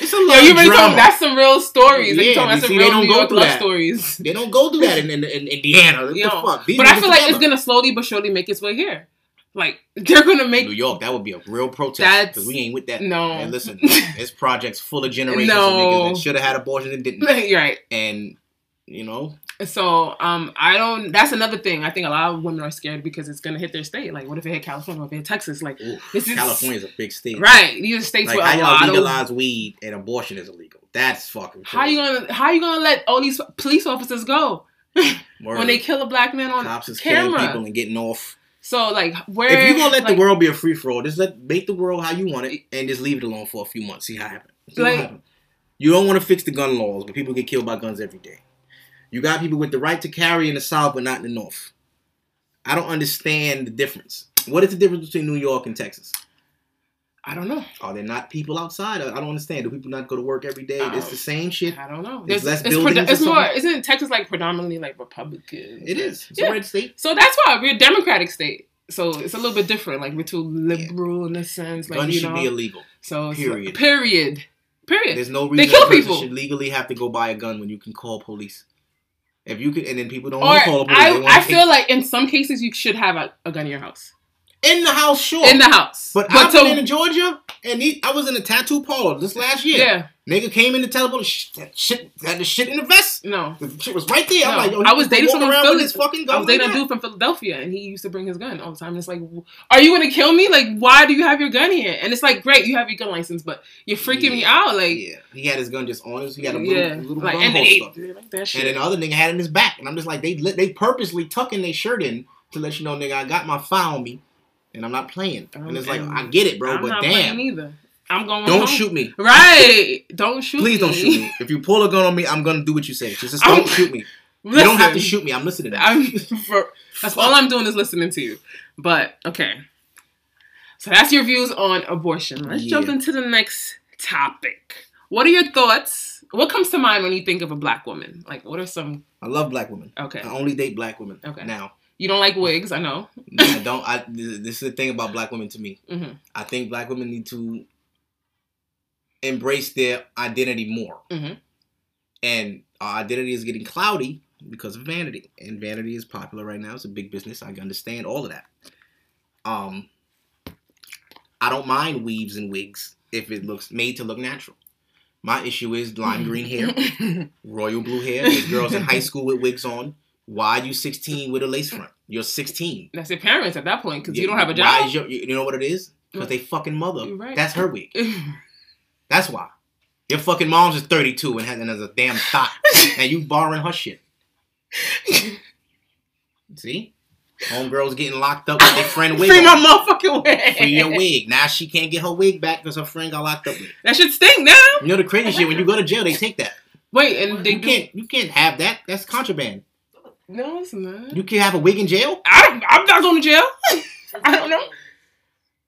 [0.00, 0.72] It's a Yo, lot you of drama.
[0.74, 0.96] talking?
[0.96, 2.16] That's some real stories.
[2.16, 3.58] Like, you Yeah, talking about you some real don't New go York through love that.
[3.58, 4.16] stories.
[4.18, 6.06] they don't go through that in, in, in Indiana.
[6.06, 6.66] What Yo, the fuck?
[6.66, 9.08] These But I feel like it's gonna slowly but surely make its way here.
[9.56, 12.74] Like they're gonna make New York, that would be a real protest because we ain't
[12.74, 13.00] with that.
[13.00, 13.32] no.
[13.32, 13.78] And listen,
[14.16, 15.68] this project's full of generations No.
[15.68, 17.22] of niggas that should have had abortions and didn't.
[17.48, 17.78] You're right.
[17.90, 18.36] And
[18.88, 21.10] you know, So um, I don't.
[21.10, 21.82] That's another thing.
[21.84, 24.12] I think a lot of women are scared because it's gonna hit their state.
[24.14, 25.00] Like, what if it hit California?
[25.00, 25.60] What if it hit Texas?
[25.60, 27.40] Like, ooh, This is- California's a big state.
[27.40, 27.72] right?
[27.80, 29.36] These are states Like with how a lot of.
[29.36, 30.80] weed and abortion is illegal.
[30.92, 31.62] That's fucking.
[31.64, 34.66] How you gonna How you gonna let all these police officers go
[35.42, 37.46] when they kill a black man on cops is killing camera?
[37.48, 38.36] people and getting off.
[38.66, 41.00] So like, where If you gonna let like, the world be a free for all,
[41.00, 43.62] just let make the world how you want it and just leave it alone for
[43.62, 44.06] a few months.
[44.06, 44.52] See how it happens.
[44.76, 45.22] Like- happens.
[45.78, 48.18] You don't want to fix the gun laws, but people get killed by guns every
[48.18, 48.40] day.
[49.12, 51.28] You got people with the right to carry in the South, but not in the
[51.28, 51.70] North.
[52.64, 54.26] I don't understand the difference.
[54.48, 56.10] What is the difference between New York and Texas?
[57.28, 57.64] I don't know.
[57.80, 59.00] Are there not people outside?
[59.00, 59.64] I don't understand.
[59.64, 60.78] Do people not go to work every day?
[60.80, 60.96] Oh.
[60.96, 61.76] It's the same shit.
[61.76, 62.24] I don't know.
[62.24, 63.46] There's There's, less it's, buildings or it's more.
[63.46, 65.82] Isn't Texas like predominantly like Republican?
[65.84, 66.28] It is.
[66.30, 66.48] It's Yeah.
[66.48, 67.00] a red state.
[67.00, 68.68] So that's why we're a Democratic state.
[68.88, 70.00] So it's a little bit different.
[70.00, 71.90] Like we're too liberal in a sense.
[71.90, 72.36] Like Guns you should know.
[72.36, 72.82] be illegal.
[73.00, 73.74] so period.
[73.74, 74.44] Period.
[74.86, 75.16] Period.
[75.16, 76.16] There's no They reason kill a people.
[76.20, 78.64] should legally have to go buy a gun when you can call police.
[79.44, 81.26] If you could, and then people don't Or want to call the police.
[81.28, 83.80] I, I feel like in some cases you should have a, a gun in your
[83.80, 84.12] house.
[84.66, 85.48] In the house, sure.
[85.48, 86.12] in the house.
[86.12, 89.18] but, but I've so been in Georgia, and he, I was in a tattoo parlor
[89.18, 89.78] this last year.
[89.78, 93.24] yeah, Nigga came in the telephone, sh- that shit, had the shit in the vest.
[93.24, 93.54] no.
[93.60, 94.44] The shit was right there.
[94.46, 96.34] I'm like, yo, I was dating someone around from with his fucking gun.
[96.34, 98.60] I was dating like a dude from Philadelphia, and he used to bring his gun
[98.60, 98.88] all the time.
[98.90, 99.20] And It's like,
[99.70, 100.48] are you gonna kill me?
[100.48, 101.96] Like, why do you have your gun here?
[102.02, 104.74] And it's like, great, you have your gun license, but you're freaking me out.
[104.76, 106.34] Like, Yeah, he had his gun just on his.
[106.34, 108.14] He had a little, yeah, little like, gun and they, holster.
[108.14, 108.64] like that And shit.
[108.64, 110.70] then the other nigga had it in his back, and I'm just like, they they
[110.72, 114.02] purposely tucking their shirt in to let you know, nigga, I got my file on
[114.02, 114.20] me,
[114.76, 115.48] and I'm not playing.
[115.54, 116.00] And it's like.
[116.02, 117.72] I get it, bro, I'm but not damn, either.
[118.08, 118.46] I'm going.
[118.46, 118.66] don't home.
[118.68, 119.12] shoot me.
[119.18, 120.58] Right, don't shoot.
[120.58, 120.62] Me.
[120.62, 121.32] Please don't shoot me.
[121.40, 123.10] If you pull a gun on me, I'm gonna do what you say.
[123.10, 124.04] Just, just I'm- don't shoot me.
[124.44, 125.32] You don't have to shoot me.
[125.32, 125.74] I'm listening.
[125.76, 126.04] I'm
[126.46, 126.66] for,
[127.02, 128.38] that's all I'm doing is listening to you.
[128.78, 129.54] But okay,
[130.78, 132.44] so that's your views on abortion.
[132.44, 134.86] Let's jump into the next topic.
[135.08, 136.24] What are your thoughts?
[136.30, 138.24] What comes to mind when you think of a black woman?
[138.28, 139.04] Like, what are some?
[139.20, 139.92] I love black women.
[139.98, 141.18] Okay, I only date black women.
[141.24, 141.44] Okay.
[141.44, 143.08] Now, you don't like wigs, I know.
[143.38, 143.86] I don't.
[143.88, 145.78] I this is the thing about black women to me.
[145.88, 147.64] hmm I think black women need to
[149.22, 151.00] embrace their identity more.
[151.10, 151.38] Mhm.
[152.22, 155.30] And our identity is getting cloudy because of vanity.
[155.38, 156.74] And vanity is popular right now.
[156.74, 157.42] It's a big business.
[157.42, 158.44] I understand all of that.
[159.44, 159.88] Um
[161.40, 164.56] I don't mind weaves and wigs if it looks made to look natural.
[165.22, 168.22] My issue is lime green hair, royal blue hair.
[168.22, 169.94] There's girls in high school with wigs on.
[170.26, 171.90] Why are you 16 with a lace front?
[172.08, 172.90] You're 16.
[172.92, 174.86] That's your parents at that point because you don't have a Why job.
[174.86, 175.90] is your, you know what it is?
[176.12, 177.04] Because they fucking mother.
[177.06, 177.36] You're right.
[177.36, 177.90] That's her wig.
[179.08, 179.48] That's why.
[180.08, 182.50] Your fucking mom's is 32 and has, and has a damn thought,
[182.98, 184.00] and you borrowing her shit.
[186.54, 186.92] See?
[187.48, 189.28] Homegirl's getting locked up with their friend wig.
[189.28, 190.56] Free my motherfucking wig.
[190.56, 191.28] Free your wig.
[191.28, 193.68] Now she can't get her wig back because her friend got locked up with.
[193.68, 193.74] it.
[193.84, 194.56] That should stink now.
[194.80, 195.46] You know the crazy shit?
[195.48, 196.52] When you go to jail, they take that.
[196.92, 197.68] Wait, and they You do.
[197.68, 197.94] can't.
[197.94, 198.78] You can't have that.
[198.88, 199.64] That's contraband.
[200.28, 201.14] No, it's not.
[201.16, 202.20] You can't have a wig in jail.
[202.26, 203.42] I don't, I'm not going to jail.
[204.24, 204.62] I don't know.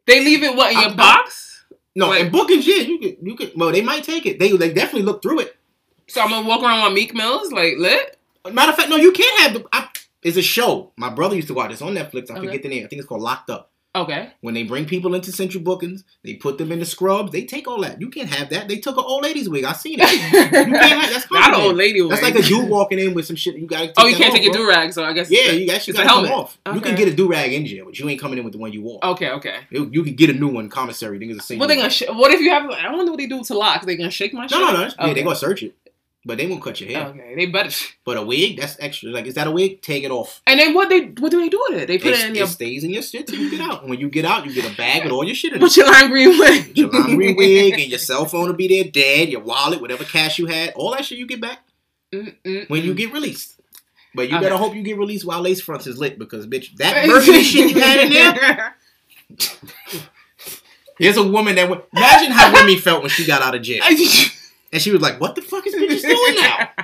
[0.06, 1.64] They leave it what in your I'm- box?
[1.94, 2.26] No, Wait.
[2.26, 3.16] in book and jail, you could.
[3.22, 3.52] You could.
[3.56, 4.38] Well, they might take it.
[4.38, 5.56] They they definitely look through it.
[6.06, 8.16] So I'm gonna walk around with Meek Mills like lit.
[8.52, 9.66] Matter of fact, no, you can't have the.
[9.72, 9.88] I,
[10.22, 10.92] it's a show.
[10.96, 11.72] My brother used to watch.
[11.72, 12.30] It's on Netflix.
[12.30, 12.46] I Okay.
[12.46, 12.84] forget the name.
[12.84, 13.72] I think it's called Locked Up.
[14.02, 14.30] Okay.
[14.40, 17.32] When they bring people into central bookings, they put them in the scrubs.
[17.32, 18.00] They take all that.
[18.00, 18.68] You can't have that.
[18.68, 19.64] They took an old lady's wig.
[19.64, 20.12] I seen it.
[20.32, 22.06] you can't have- that's not an old lady.
[22.06, 23.56] That's like a dude walking in with some shit.
[23.56, 23.92] You gotta.
[23.96, 24.62] Oh, you that can't off, take bro.
[24.62, 25.30] do rag, so I guess.
[25.30, 26.58] Yeah, you it's gotta come off.
[26.72, 28.58] You can get a do rag in jail, but you ain't coming in with the
[28.58, 29.04] one you wore.
[29.04, 29.60] Okay, okay.
[29.70, 31.18] You, you can get a new one, commissary.
[31.18, 31.58] Niggas the same.
[31.58, 31.90] What they gonna?
[31.90, 32.70] Sh- what if you have?
[32.70, 33.86] I wonder what they do to locks.
[33.86, 34.58] They gonna shake my shit?
[34.58, 34.90] No, no, no.
[35.06, 35.74] Yeah, they gonna search it,
[36.28, 37.08] but they won't cut your hair.
[37.08, 37.70] Okay, they better.
[38.04, 39.10] But a wig, that's extra.
[39.10, 39.80] Like, is that a wig?
[39.80, 40.42] Take it off.
[40.46, 41.00] And then what they?
[41.06, 41.86] What do they do with it?
[41.88, 42.46] They put It, it in it your.
[42.46, 43.80] stays in your shit till you get out.
[43.80, 45.62] And when you get out, you get a bag with all your shit in it.
[45.62, 46.76] What's your lime green wig?
[46.76, 50.04] Your lime green wig and your cell phone will be there dead, your wallet, whatever
[50.04, 51.60] cash you had, all that shit you get back
[52.12, 52.68] Mm-mm-mm.
[52.68, 53.54] when you get released.
[54.14, 54.44] But you Okay.
[54.44, 57.70] better hope you get released while lace fronts is lit because bitch, that burgundy shit
[57.74, 58.74] you had in there.
[60.98, 63.82] Here's a woman that would imagine how Remy felt when she got out of jail.
[64.72, 66.70] And she was like, What the fuck is bitches doing now?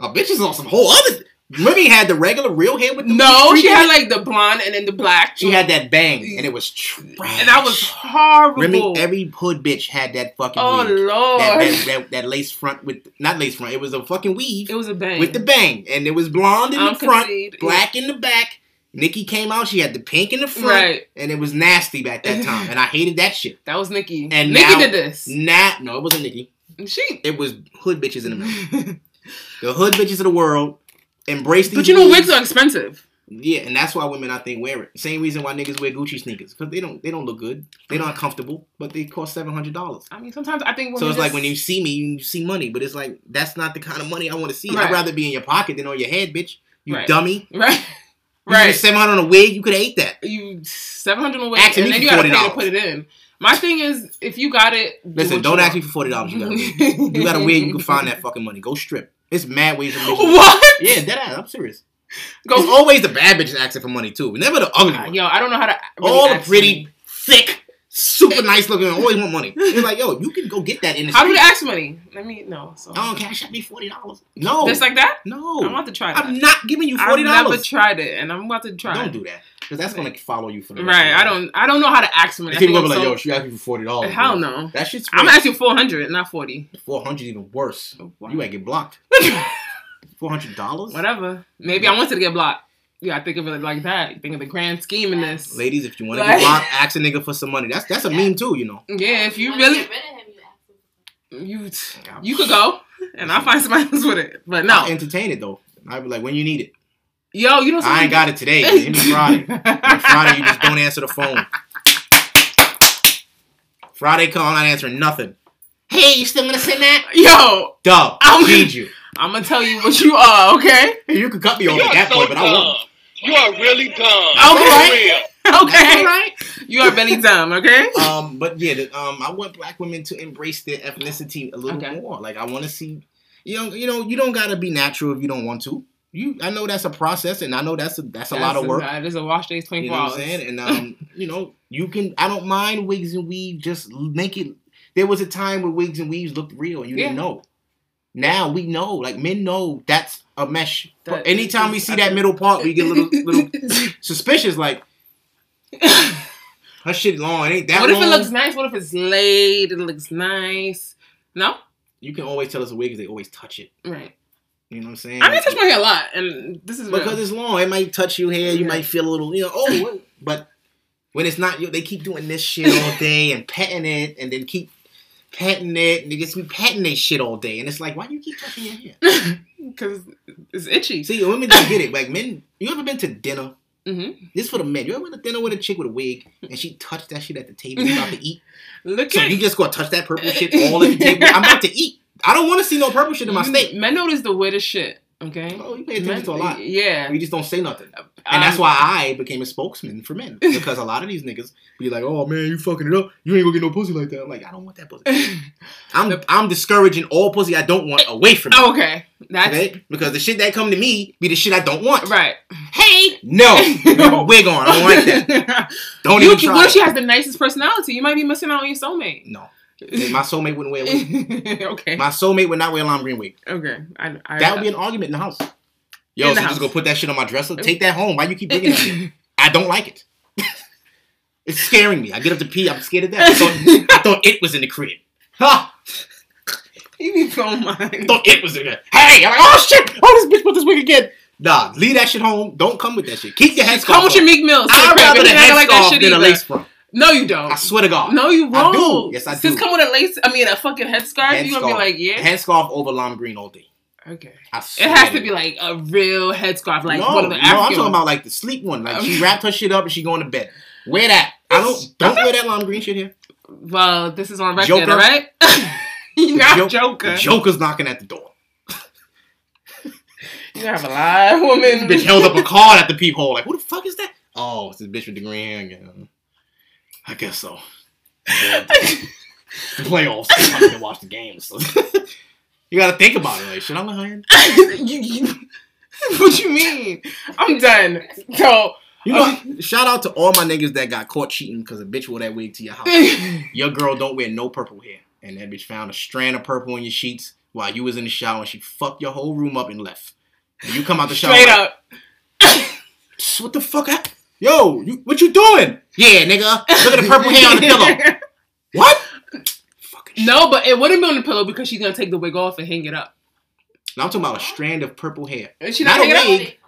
[0.00, 3.14] A bitch is on some whole other Remy had the regular real hair with the
[3.14, 5.38] no, she had like the blonde and then the black.
[5.38, 7.08] she had that bang and it was trash.
[7.40, 8.60] and that was horrible.
[8.60, 10.98] Remy, every hood bitch had that fucking oh wig.
[10.98, 13.72] lord, that, that, that, that lace front with not lace front.
[13.72, 16.28] It was a fucking weave it was a bang with the bang, and it was
[16.28, 18.57] blonde in I'm the front, black in the back.
[18.94, 19.68] Nicki came out.
[19.68, 21.08] She had the pink in the front, Right.
[21.16, 23.64] and it was nasty back that time, and I hated that shit.
[23.66, 24.28] That was Nicki.
[24.32, 25.28] And Nicki now- did this.
[25.28, 26.50] Nah, no, it wasn't Nicki.
[26.86, 27.02] She.
[27.24, 28.94] It was hood bitches in the middle.
[29.62, 30.78] the hood bitches of the world
[31.26, 31.76] embrace these.
[31.78, 32.30] But you know, wigs.
[32.30, 33.04] are expensive.
[33.30, 34.98] Yeah, and that's why women I think wear it.
[34.98, 37.66] Same reason why niggas wear Gucci sneakers because they don't they don't look good.
[37.90, 40.06] They're not comfortable, but they cost seven hundred dollars.
[40.10, 40.98] I mean, sometimes I think.
[40.98, 43.74] So it's like when you see me, you see money, but it's like that's not
[43.74, 44.70] the kind of money I want to see.
[44.74, 44.86] Right.
[44.86, 46.56] I'd rather be in your pocket than on your head, bitch.
[46.86, 47.06] You Right.
[47.06, 47.46] dummy.
[47.52, 47.84] right,
[48.48, 48.74] right.
[48.74, 50.18] seven hundred on a wig, you could have ate that.
[50.22, 52.64] You seven hundred on a wig, Asking and me then you gotta pay to put
[52.64, 53.06] it in.
[53.40, 56.32] My thing is, if you got it, do Listen, don't ask me for forty dollars.
[56.32, 57.14] You got a wig.
[57.16, 57.66] You got a wig.
[57.66, 58.60] You can find that fucking money.
[58.60, 59.12] Go strip.
[59.30, 60.00] It's mad ways to.
[60.14, 60.64] What?
[60.80, 61.38] Yeah, dead ass.
[61.38, 61.84] I'm serious.
[62.46, 62.56] Go.
[62.56, 64.32] It's always the bad bitches asking for money too.
[64.32, 65.14] Never the ugly one.
[65.14, 65.76] Yo, I don't know how to.
[66.00, 66.94] Really All the pretty, money.
[67.06, 67.64] thick,
[67.98, 69.52] super nice looking always want money.
[69.56, 71.98] It's like, yo, you can go get that in the How do they ask money?
[72.14, 72.72] Let me know.
[72.76, 72.92] So.
[72.96, 74.22] Oh, cash out me forty dollars.
[74.36, 75.18] No, Just like that?
[75.24, 75.62] no.
[75.62, 76.24] I'm about to try that.
[76.24, 77.38] I'm not giving you forty dollars.
[77.38, 78.94] I've never tried it, and I'm about to try.
[78.94, 81.50] Don't do that because that's gonna follow you for the Right, I don't.
[81.52, 82.56] I don't know how to ask money.
[82.56, 84.12] People gonna be like, yo, she asked me for forty dollars.
[84.12, 84.68] Hell no.
[84.68, 85.08] That shit's.
[85.12, 85.34] I'm fake.
[85.34, 86.70] asking four hundred, not forty.
[86.84, 87.96] four hundred even worse.
[88.00, 88.30] Oh, wow.
[88.30, 88.98] You might get blocked.
[90.16, 90.92] Four hundred dollars.
[90.94, 91.44] Whatever.
[91.60, 92.67] Maybe I wanted to get blocked.
[93.00, 94.20] You gotta think of it like that.
[94.22, 95.56] Think of the grand scheme in this.
[95.56, 97.68] Ladies, if you want to Like- get blocked, ask a nigga for some money.
[97.68, 98.82] That's that's a meme too, you know.
[98.88, 101.70] Yeah, if you Wanna really get rid of him, you you
[102.22, 102.80] you could go
[103.16, 104.42] and I'll find somebody else with it.
[104.46, 104.74] But no.
[104.80, 105.60] I'll entertain it though.
[105.88, 106.72] I'd be like, when you need it.
[107.32, 108.62] Yo, you know I ain't got it today.
[108.62, 109.44] Hit me Friday.
[109.64, 111.46] And Friday, you just don't answer the phone.
[113.94, 115.36] Friday call, not answering nothing.
[115.90, 117.08] Hey, you still gonna send that?
[117.14, 118.88] Yo, Dub, I'm- I need you.
[119.16, 120.94] I'm gonna tell you what you are, okay?
[121.08, 122.52] You could cut me off You at that so point, but I dumb.
[122.54, 122.78] won't.
[123.22, 124.34] You are really dumb.
[124.52, 124.88] Okay.
[124.88, 125.62] For real.
[125.62, 126.04] Okay.
[126.04, 126.30] Right?
[126.66, 127.88] You are really dumb, okay?
[128.06, 131.78] Um, but yeah, the, um, I want black women to embrace their ethnicity a little
[131.82, 131.98] Okay.
[132.00, 132.20] more.
[132.20, 133.02] Like I want to see,
[133.44, 135.84] you know, you know, you don't gotta be natural if you don't want to.
[136.12, 138.66] You, I know that's a process, and I know that's a that's a lot of
[138.66, 138.80] work.
[138.80, 140.20] That is a wash days You 24 know what hours.
[140.20, 140.48] I'm saying?
[140.48, 142.14] And um, you know, you can.
[142.18, 143.60] I don't mind wigs and weave.
[143.60, 144.48] Just make it.
[144.94, 147.42] There was a time where wigs and weaves looked real, and you didn't know.
[148.18, 148.94] Now we know.
[148.96, 150.92] Like men know that's a mesh.
[151.04, 153.48] That- Anytime we see that middle part, we get a little little
[154.00, 154.56] suspicious.
[154.56, 154.82] Like
[156.84, 157.46] her shit long.
[157.46, 158.54] It ain't that what if it looks nice?
[158.54, 159.72] What if it's laid?
[159.72, 160.96] It looks nice.
[161.34, 161.56] No?
[162.00, 163.70] you can always tell us a wig because they always touch it.
[163.84, 164.14] Right.
[164.70, 165.22] You know what I'm saying?
[165.22, 167.18] I I touch my hair a lot, and this is because real.
[167.18, 167.60] it's long.
[167.60, 168.52] It might touch your hair.
[168.52, 168.66] You Yeah.
[168.68, 170.48] might feel a little, you know, oh, but
[171.12, 174.44] when it's not, they keep doing this shit all day and petting it, and then
[174.44, 174.70] keep
[175.32, 178.06] petting it, and they just be petting their shit all day, and it's like, why
[178.06, 179.40] do you keep touching your hair?
[179.62, 180.00] Because
[180.52, 181.04] it's itchy.
[181.04, 181.92] See, women don't get it.
[181.92, 183.54] Like men, you ever been to dinner?
[183.86, 184.86] hmm This for the men.
[184.86, 187.22] You ever been to dinner with a chick with a wig, and she touched that
[187.22, 188.42] shit at the table about to eat?
[188.84, 191.26] Look So at you just gonna touch that purple shit all at the table?
[191.28, 192.00] I'm about to eat.
[192.24, 193.74] I don't want to see no purple shit in my steak.
[193.74, 195.00] Men notice the weirdest shit.
[195.20, 195.58] Okay.
[195.60, 196.64] Oh, you pay attention Men- to a lot.
[196.64, 197.10] Yeah.
[197.10, 197.88] We just don't say nothing.
[198.30, 200.38] And that's Um, why I became a spokesman for men.
[200.40, 201.50] Because a lot of these niggas
[201.80, 203.10] be like, oh man, you fucking it up.
[203.24, 204.22] You ain't gonna get no pussy like that.
[204.22, 205.40] I'm like, I don't want that pussy.
[205.94, 208.64] I'm I'm discouraging all pussy I don't want away from me.
[208.70, 209.06] okay.
[209.28, 209.84] That's Okay?
[209.90, 212.08] Because the shit that come to me be the shit I don't want.
[212.08, 212.36] right.
[212.72, 213.18] Hey!
[213.24, 213.56] No!
[213.56, 214.66] A wig on.
[214.68, 215.72] I don't like that.
[216.04, 216.54] Don't You, even try.
[216.54, 217.94] what if she has the nicest personality?
[217.94, 219.26] You might be missing out on your soulmate.
[219.26, 219.48] No.
[219.80, 221.62] My soulmate wouldn't wear a wig.
[221.62, 221.96] okay.
[221.96, 223.36] My soulmate would not wear a lime green wig.
[223.46, 223.84] okay.
[223.96, 225.38] I, I, That would be an argument in the house.
[226.16, 227.54] Yo, so the just gonna put that shit on my dresser.
[227.54, 228.16] Take that home.
[228.16, 229.12] Why you keep bringing that shit?
[229.38, 230.04] I don't like it.
[231.46, 232.12] it's scaring me.
[232.12, 232.68] I get up to pee.
[232.68, 233.20] I'm scared of that.
[233.20, 234.98] I thought, I thought it was in the crib.
[235.34, 235.76] Ha!
[236.98, 237.76] you be so mine.
[237.78, 238.80] I thought it was in there.
[238.92, 239.24] Hey!
[239.24, 239.98] I'm like, oh shit!
[240.02, 241.12] Oh, this bitch put this wig again.
[241.38, 242.56] Nah, leave that shit home.
[242.56, 243.36] Don't come with that shit.
[243.36, 243.84] Keep your headscarf.
[243.84, 244.24] Come with your.
[244.24, 244.66] Meek Mills.
[244.72, 246.66] I'd rather the You're not gonna like that headscarf shit than a lace front.
[246.92, 247.52] No, you don't.
[247.52, 248.14] I swear to God.
[248.14, 248.78] No, you I do.
[248.80, 249.12] won't.
[249.12, 249.60] Yes, I Since do.
[249.60, 252.14] come with a lace, I mean a fucking headscarf, you gonna be like, yeah.
[252.16, 253.66] Headscarf over lime green all day.
[254.06, 254.32] okay.
[254.54, 257.74] It has to be like a real headscarf, like no, one of the no, I'm
[257.74, 258.84] talking about like the sleep one.
[258.84, 260.50] Like she wrapped her shit up and she going to bed.
[260.86, 261.34] Wear that.
[261.50, 263.14] I don't don't wear that lime green shit here.
[263.48, 264.96] well, this is on record, Joker?
[264.96, 265.28] right?
[266.16, 267.10] You're not Joke- Joker.
[267.12, 268.30] The Joker's knocking at the door.
[270.54, 271.86] You have a lot of women.
[271.88, 273.34] Bitch held up a card at the peephole.
[273.34, 274.12] Like, who the fuck is that?
[274.34, 276.08] Oh, it's this bitch with the green hair again.
[277.08, 277.58] I guess so.
[278.26, 278.72] the
[279.78, 280.28] playoffs.
[280.30, 281.46] I'm gonna watch the games.
[281.46, 281.58] So.
[282.70, 283.46] you gotta think about it.
[283.46, 284.86] Like, should I let her in?
[284.86, 285.34] you, you,
[286.18, 287.02] what you mean?
[287.38, 288.02] I'm done.
[288.34, 291.86] So, You know, shout out to all my niggas that got caught cheating because a
[291.86, 292.86] bitch wore that wig to your house.
[293.54, 294.98] Your girl don't wear no purple hair.
[295.22, 298.04] And that bitch found a strand of purple in your sheets while you was in
[298.04, 300.12] the shower and she fucked your whole room up and left.
[300.62, 301.34] And you come out the shower.
[301.34, 301.84] straight like, up.
[303.40, 303.86] What the fuck?
[303.88, 304.08] hap-
[304.40, 305.78] Yo, you, what you doing?
[305.96, 306.64] Yeah, nigga.
[306.84, 308.18] Look at the purple hair on the pillow.
[308.74, 309.02] What?
[310.18, 312.58] No, but it wouldn't be on the pillow because she's gonna take the wig off
[312.58, 313.14] and hang it up.
[313.96, 315.50] No, I'm talking about a strand of purple hair.
[315.60, 316.58] Is she Not not, a hanging wig.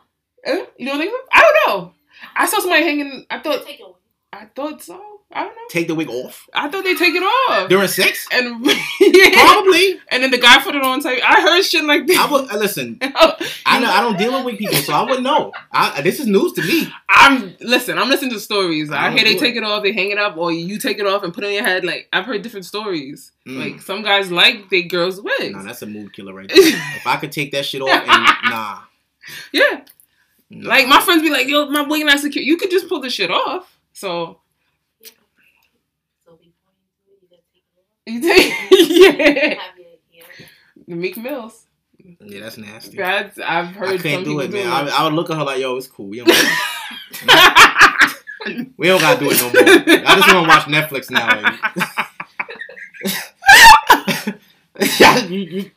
[0.47, 0.53] up?
[0.61, 1.19] Uh, You don't think so?
[1.33, 1.93] I don't know.
[2.35, 3.27] I saw somebody hanging.
[3.31, 3.67] I thought.
[3.67, 3.95] Take it away.
[4.33, 5.10] I thought so.
[5.33, 5.63] I don't know.
[5.69, 7.69] Take the wig off I thought they take it off.
[7.69, 8.27] during sex.
[8.33, 9.31] and yeah.
[9.33, 10.01] Probably.
[10.09, 11.23] and then the guy put it on tape.
[11.25, 12.19] I heard shit like this.
[12.19, 12.99] I would uh, listen.
[13.03, 15.53] I know I don't deal with wig people, so I wouldn't know.
[15.71, 16.93] I, this is news to me.
[17.09, 17.97] I'm listen.
[17.97, 18.91] I'm listening to stories.
[18.91, 21.07] I I, hear they take it off, they hang it up, or you take it
[21.07, 21.85] off and put it in your head.
[21.85, 23.31] Like I've heard different stories.
[23.47, 23.59] Mm.
[23.59, 25.55] Like some guys like they girls wigs.
[25.55, 26.59] Nah, that's a mood killer right there.
[26.59, 28.07] if I could take that shit off, and
[28.51, 28.81] nah,
[29.53, 29.83] yeah.
[30.51, 30.69] nah.
[30.69, 33.11] Like my friends be like, "Yo, my wig not secure." You could just pull the
[33.11, 33.79] shit off.
[33.93, 34.41] So
[36.21, 37.85] before you do it, you gotta take it off.
[37.89, 39.55] you take, yeah.
[39.55, 39.93] Have your
[40.27, 40.37] hair.
[40.87, 41.67] Meek Mills.
[42.21, 42.97] yeah, that's nasty.
[42.97, 43.91] That's I've heard.
[43.91, 44.67] I can't do it, man.
[44.67, 46.09] I, I would look at her like, yo, it's cool.
[46.09, 48.15] We don't, that.
[48.77, 49.63] we don't gotta do it no more.
[50.07, 51.41] I just want to watch Netflix now.
[51.43, 51.61] Like.
[54.99, 55.71] Yeah, you, you,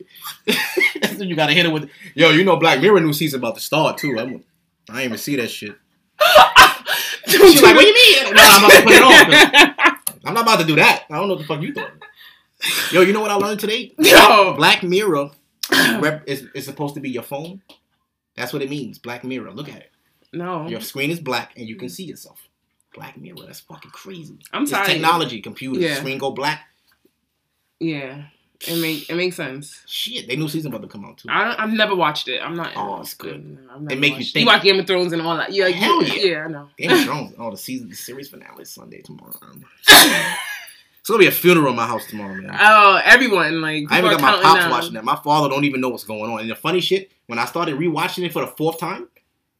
[1.19, 2.29] you gotta hit it with, yo.
[2.29, 4.17] You know, Black Mirror new season about to start too.
[4.17, 4.41] I'm,
[4.89, 5.75] I ain't even see that shit.
[7.27, 8.23] She's like, what do you mean?
[8.35, 9.11] No, I'm about to put it on.
[10.05, 11.03] 'cause I'm not about to do that.
[11.09, 11.91] I don't know what the fuck you thought.
[12.91, 13.93] Yo, you know what I learned today?
[13.99, 14.53] Yo.
[14.55, 15.31] Black Mirror
[15.99, 17.61] rep, is, is supposed to be your phone.
[18.35, 18.99] That's what it means.
[18.99, 19.51] Black Mirror.
[19.51, 19.91] Look at it.
[20.31, 22.39] No, Your screen is black and you can see yourself.
[22.95, 23.37] Black Mirror.
[23.45, 24.37] That's fucking crazy.
[24.51, 24.87] I'm It's tired.
[24.87, 25.95] technology, computer, Yeah.
[25.95, 26.61] Screen go black.
[27.79, 28.23] Yeah,
[28.67, 29.81] It make it makes sense.
[29.85, 31.27] Shit, they new season about to come out too.
[31.29, 32.39] I don't, I've never watched it.
[32.41, 32.71] I'm not.
[32.75, 33.45] Oh, it's good.
[33.45, 34.35] No, I've make you think.
[34.37, 35.51] You watch Game of Thrones and all that.
[35.51, 36.23] Yeah, Hell yeah, yeah.
[36.31, 36.45] yeah.
[36.45, 36.69] I know.
[36.77, 37.35] Game of Thrones.
[37.37, 39.33] Oh, the season, the series finale is Sunday tomorrow.
[41.03, 42.55] it's gonna be a funeral in my house tomorrow, man.
[42.57, 44.71] Oh, everyone like I even got my pops down.
[44.71, 45.03] watching that.
[45.03, 46.39] My father don't even know what's going on.
[46.39, 49.09] And the funny shit, when I started rewatching it for the fourth time,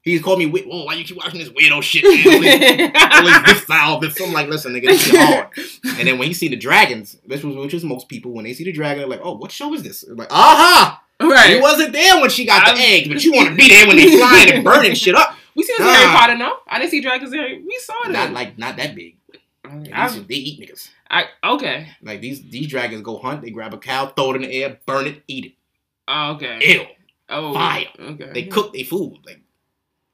[0.03, 2.33] he called me, "Wait, "Whoa, why you keep watching this weirdo shit?" Man?
[2.33, 4.21] All these- all these this foul, this.
[4.21, 5.47] I'm like, listen, nigga, this shit hard.
[5.99, 8.53] And then when he see the dragons, which was which is most people, when they
[8.53, 11.03] see the dragon, they're like, "Oh, what show is this?" They're like, aha!
[11.21, 11.57] right.
[11.57, 13.85] You wasn't there when she got the I'm- eggs, but you want to be there
[13.85, 15.35] when they flying and burning shit up.
[15.55, 15.93] we see this Nah.
[15.93, 16.55] Harry Potter, no?
[16.67, 17.61] I didn't see dragons in Harry.
[17.61, 19.17] We saw Not like not that big.
[19.73, 20.89] And I've- these- they eat niggas.
[21.09, 21.89] I, okay.
[22.01, 24.79] Like these these dragons go hunt, they grab a cow, throw it in the air,
[24.85, 25.51] burn it, eat it.
[26.07, 26.59] Oh, okay.
[26.73, 26.85] Ew.
[27.29, 27.85] Oh, Fire.
[27.99, 28.29] Okay.
[28.33, 29.17] They cook their food.
[29.25, 29.41] Like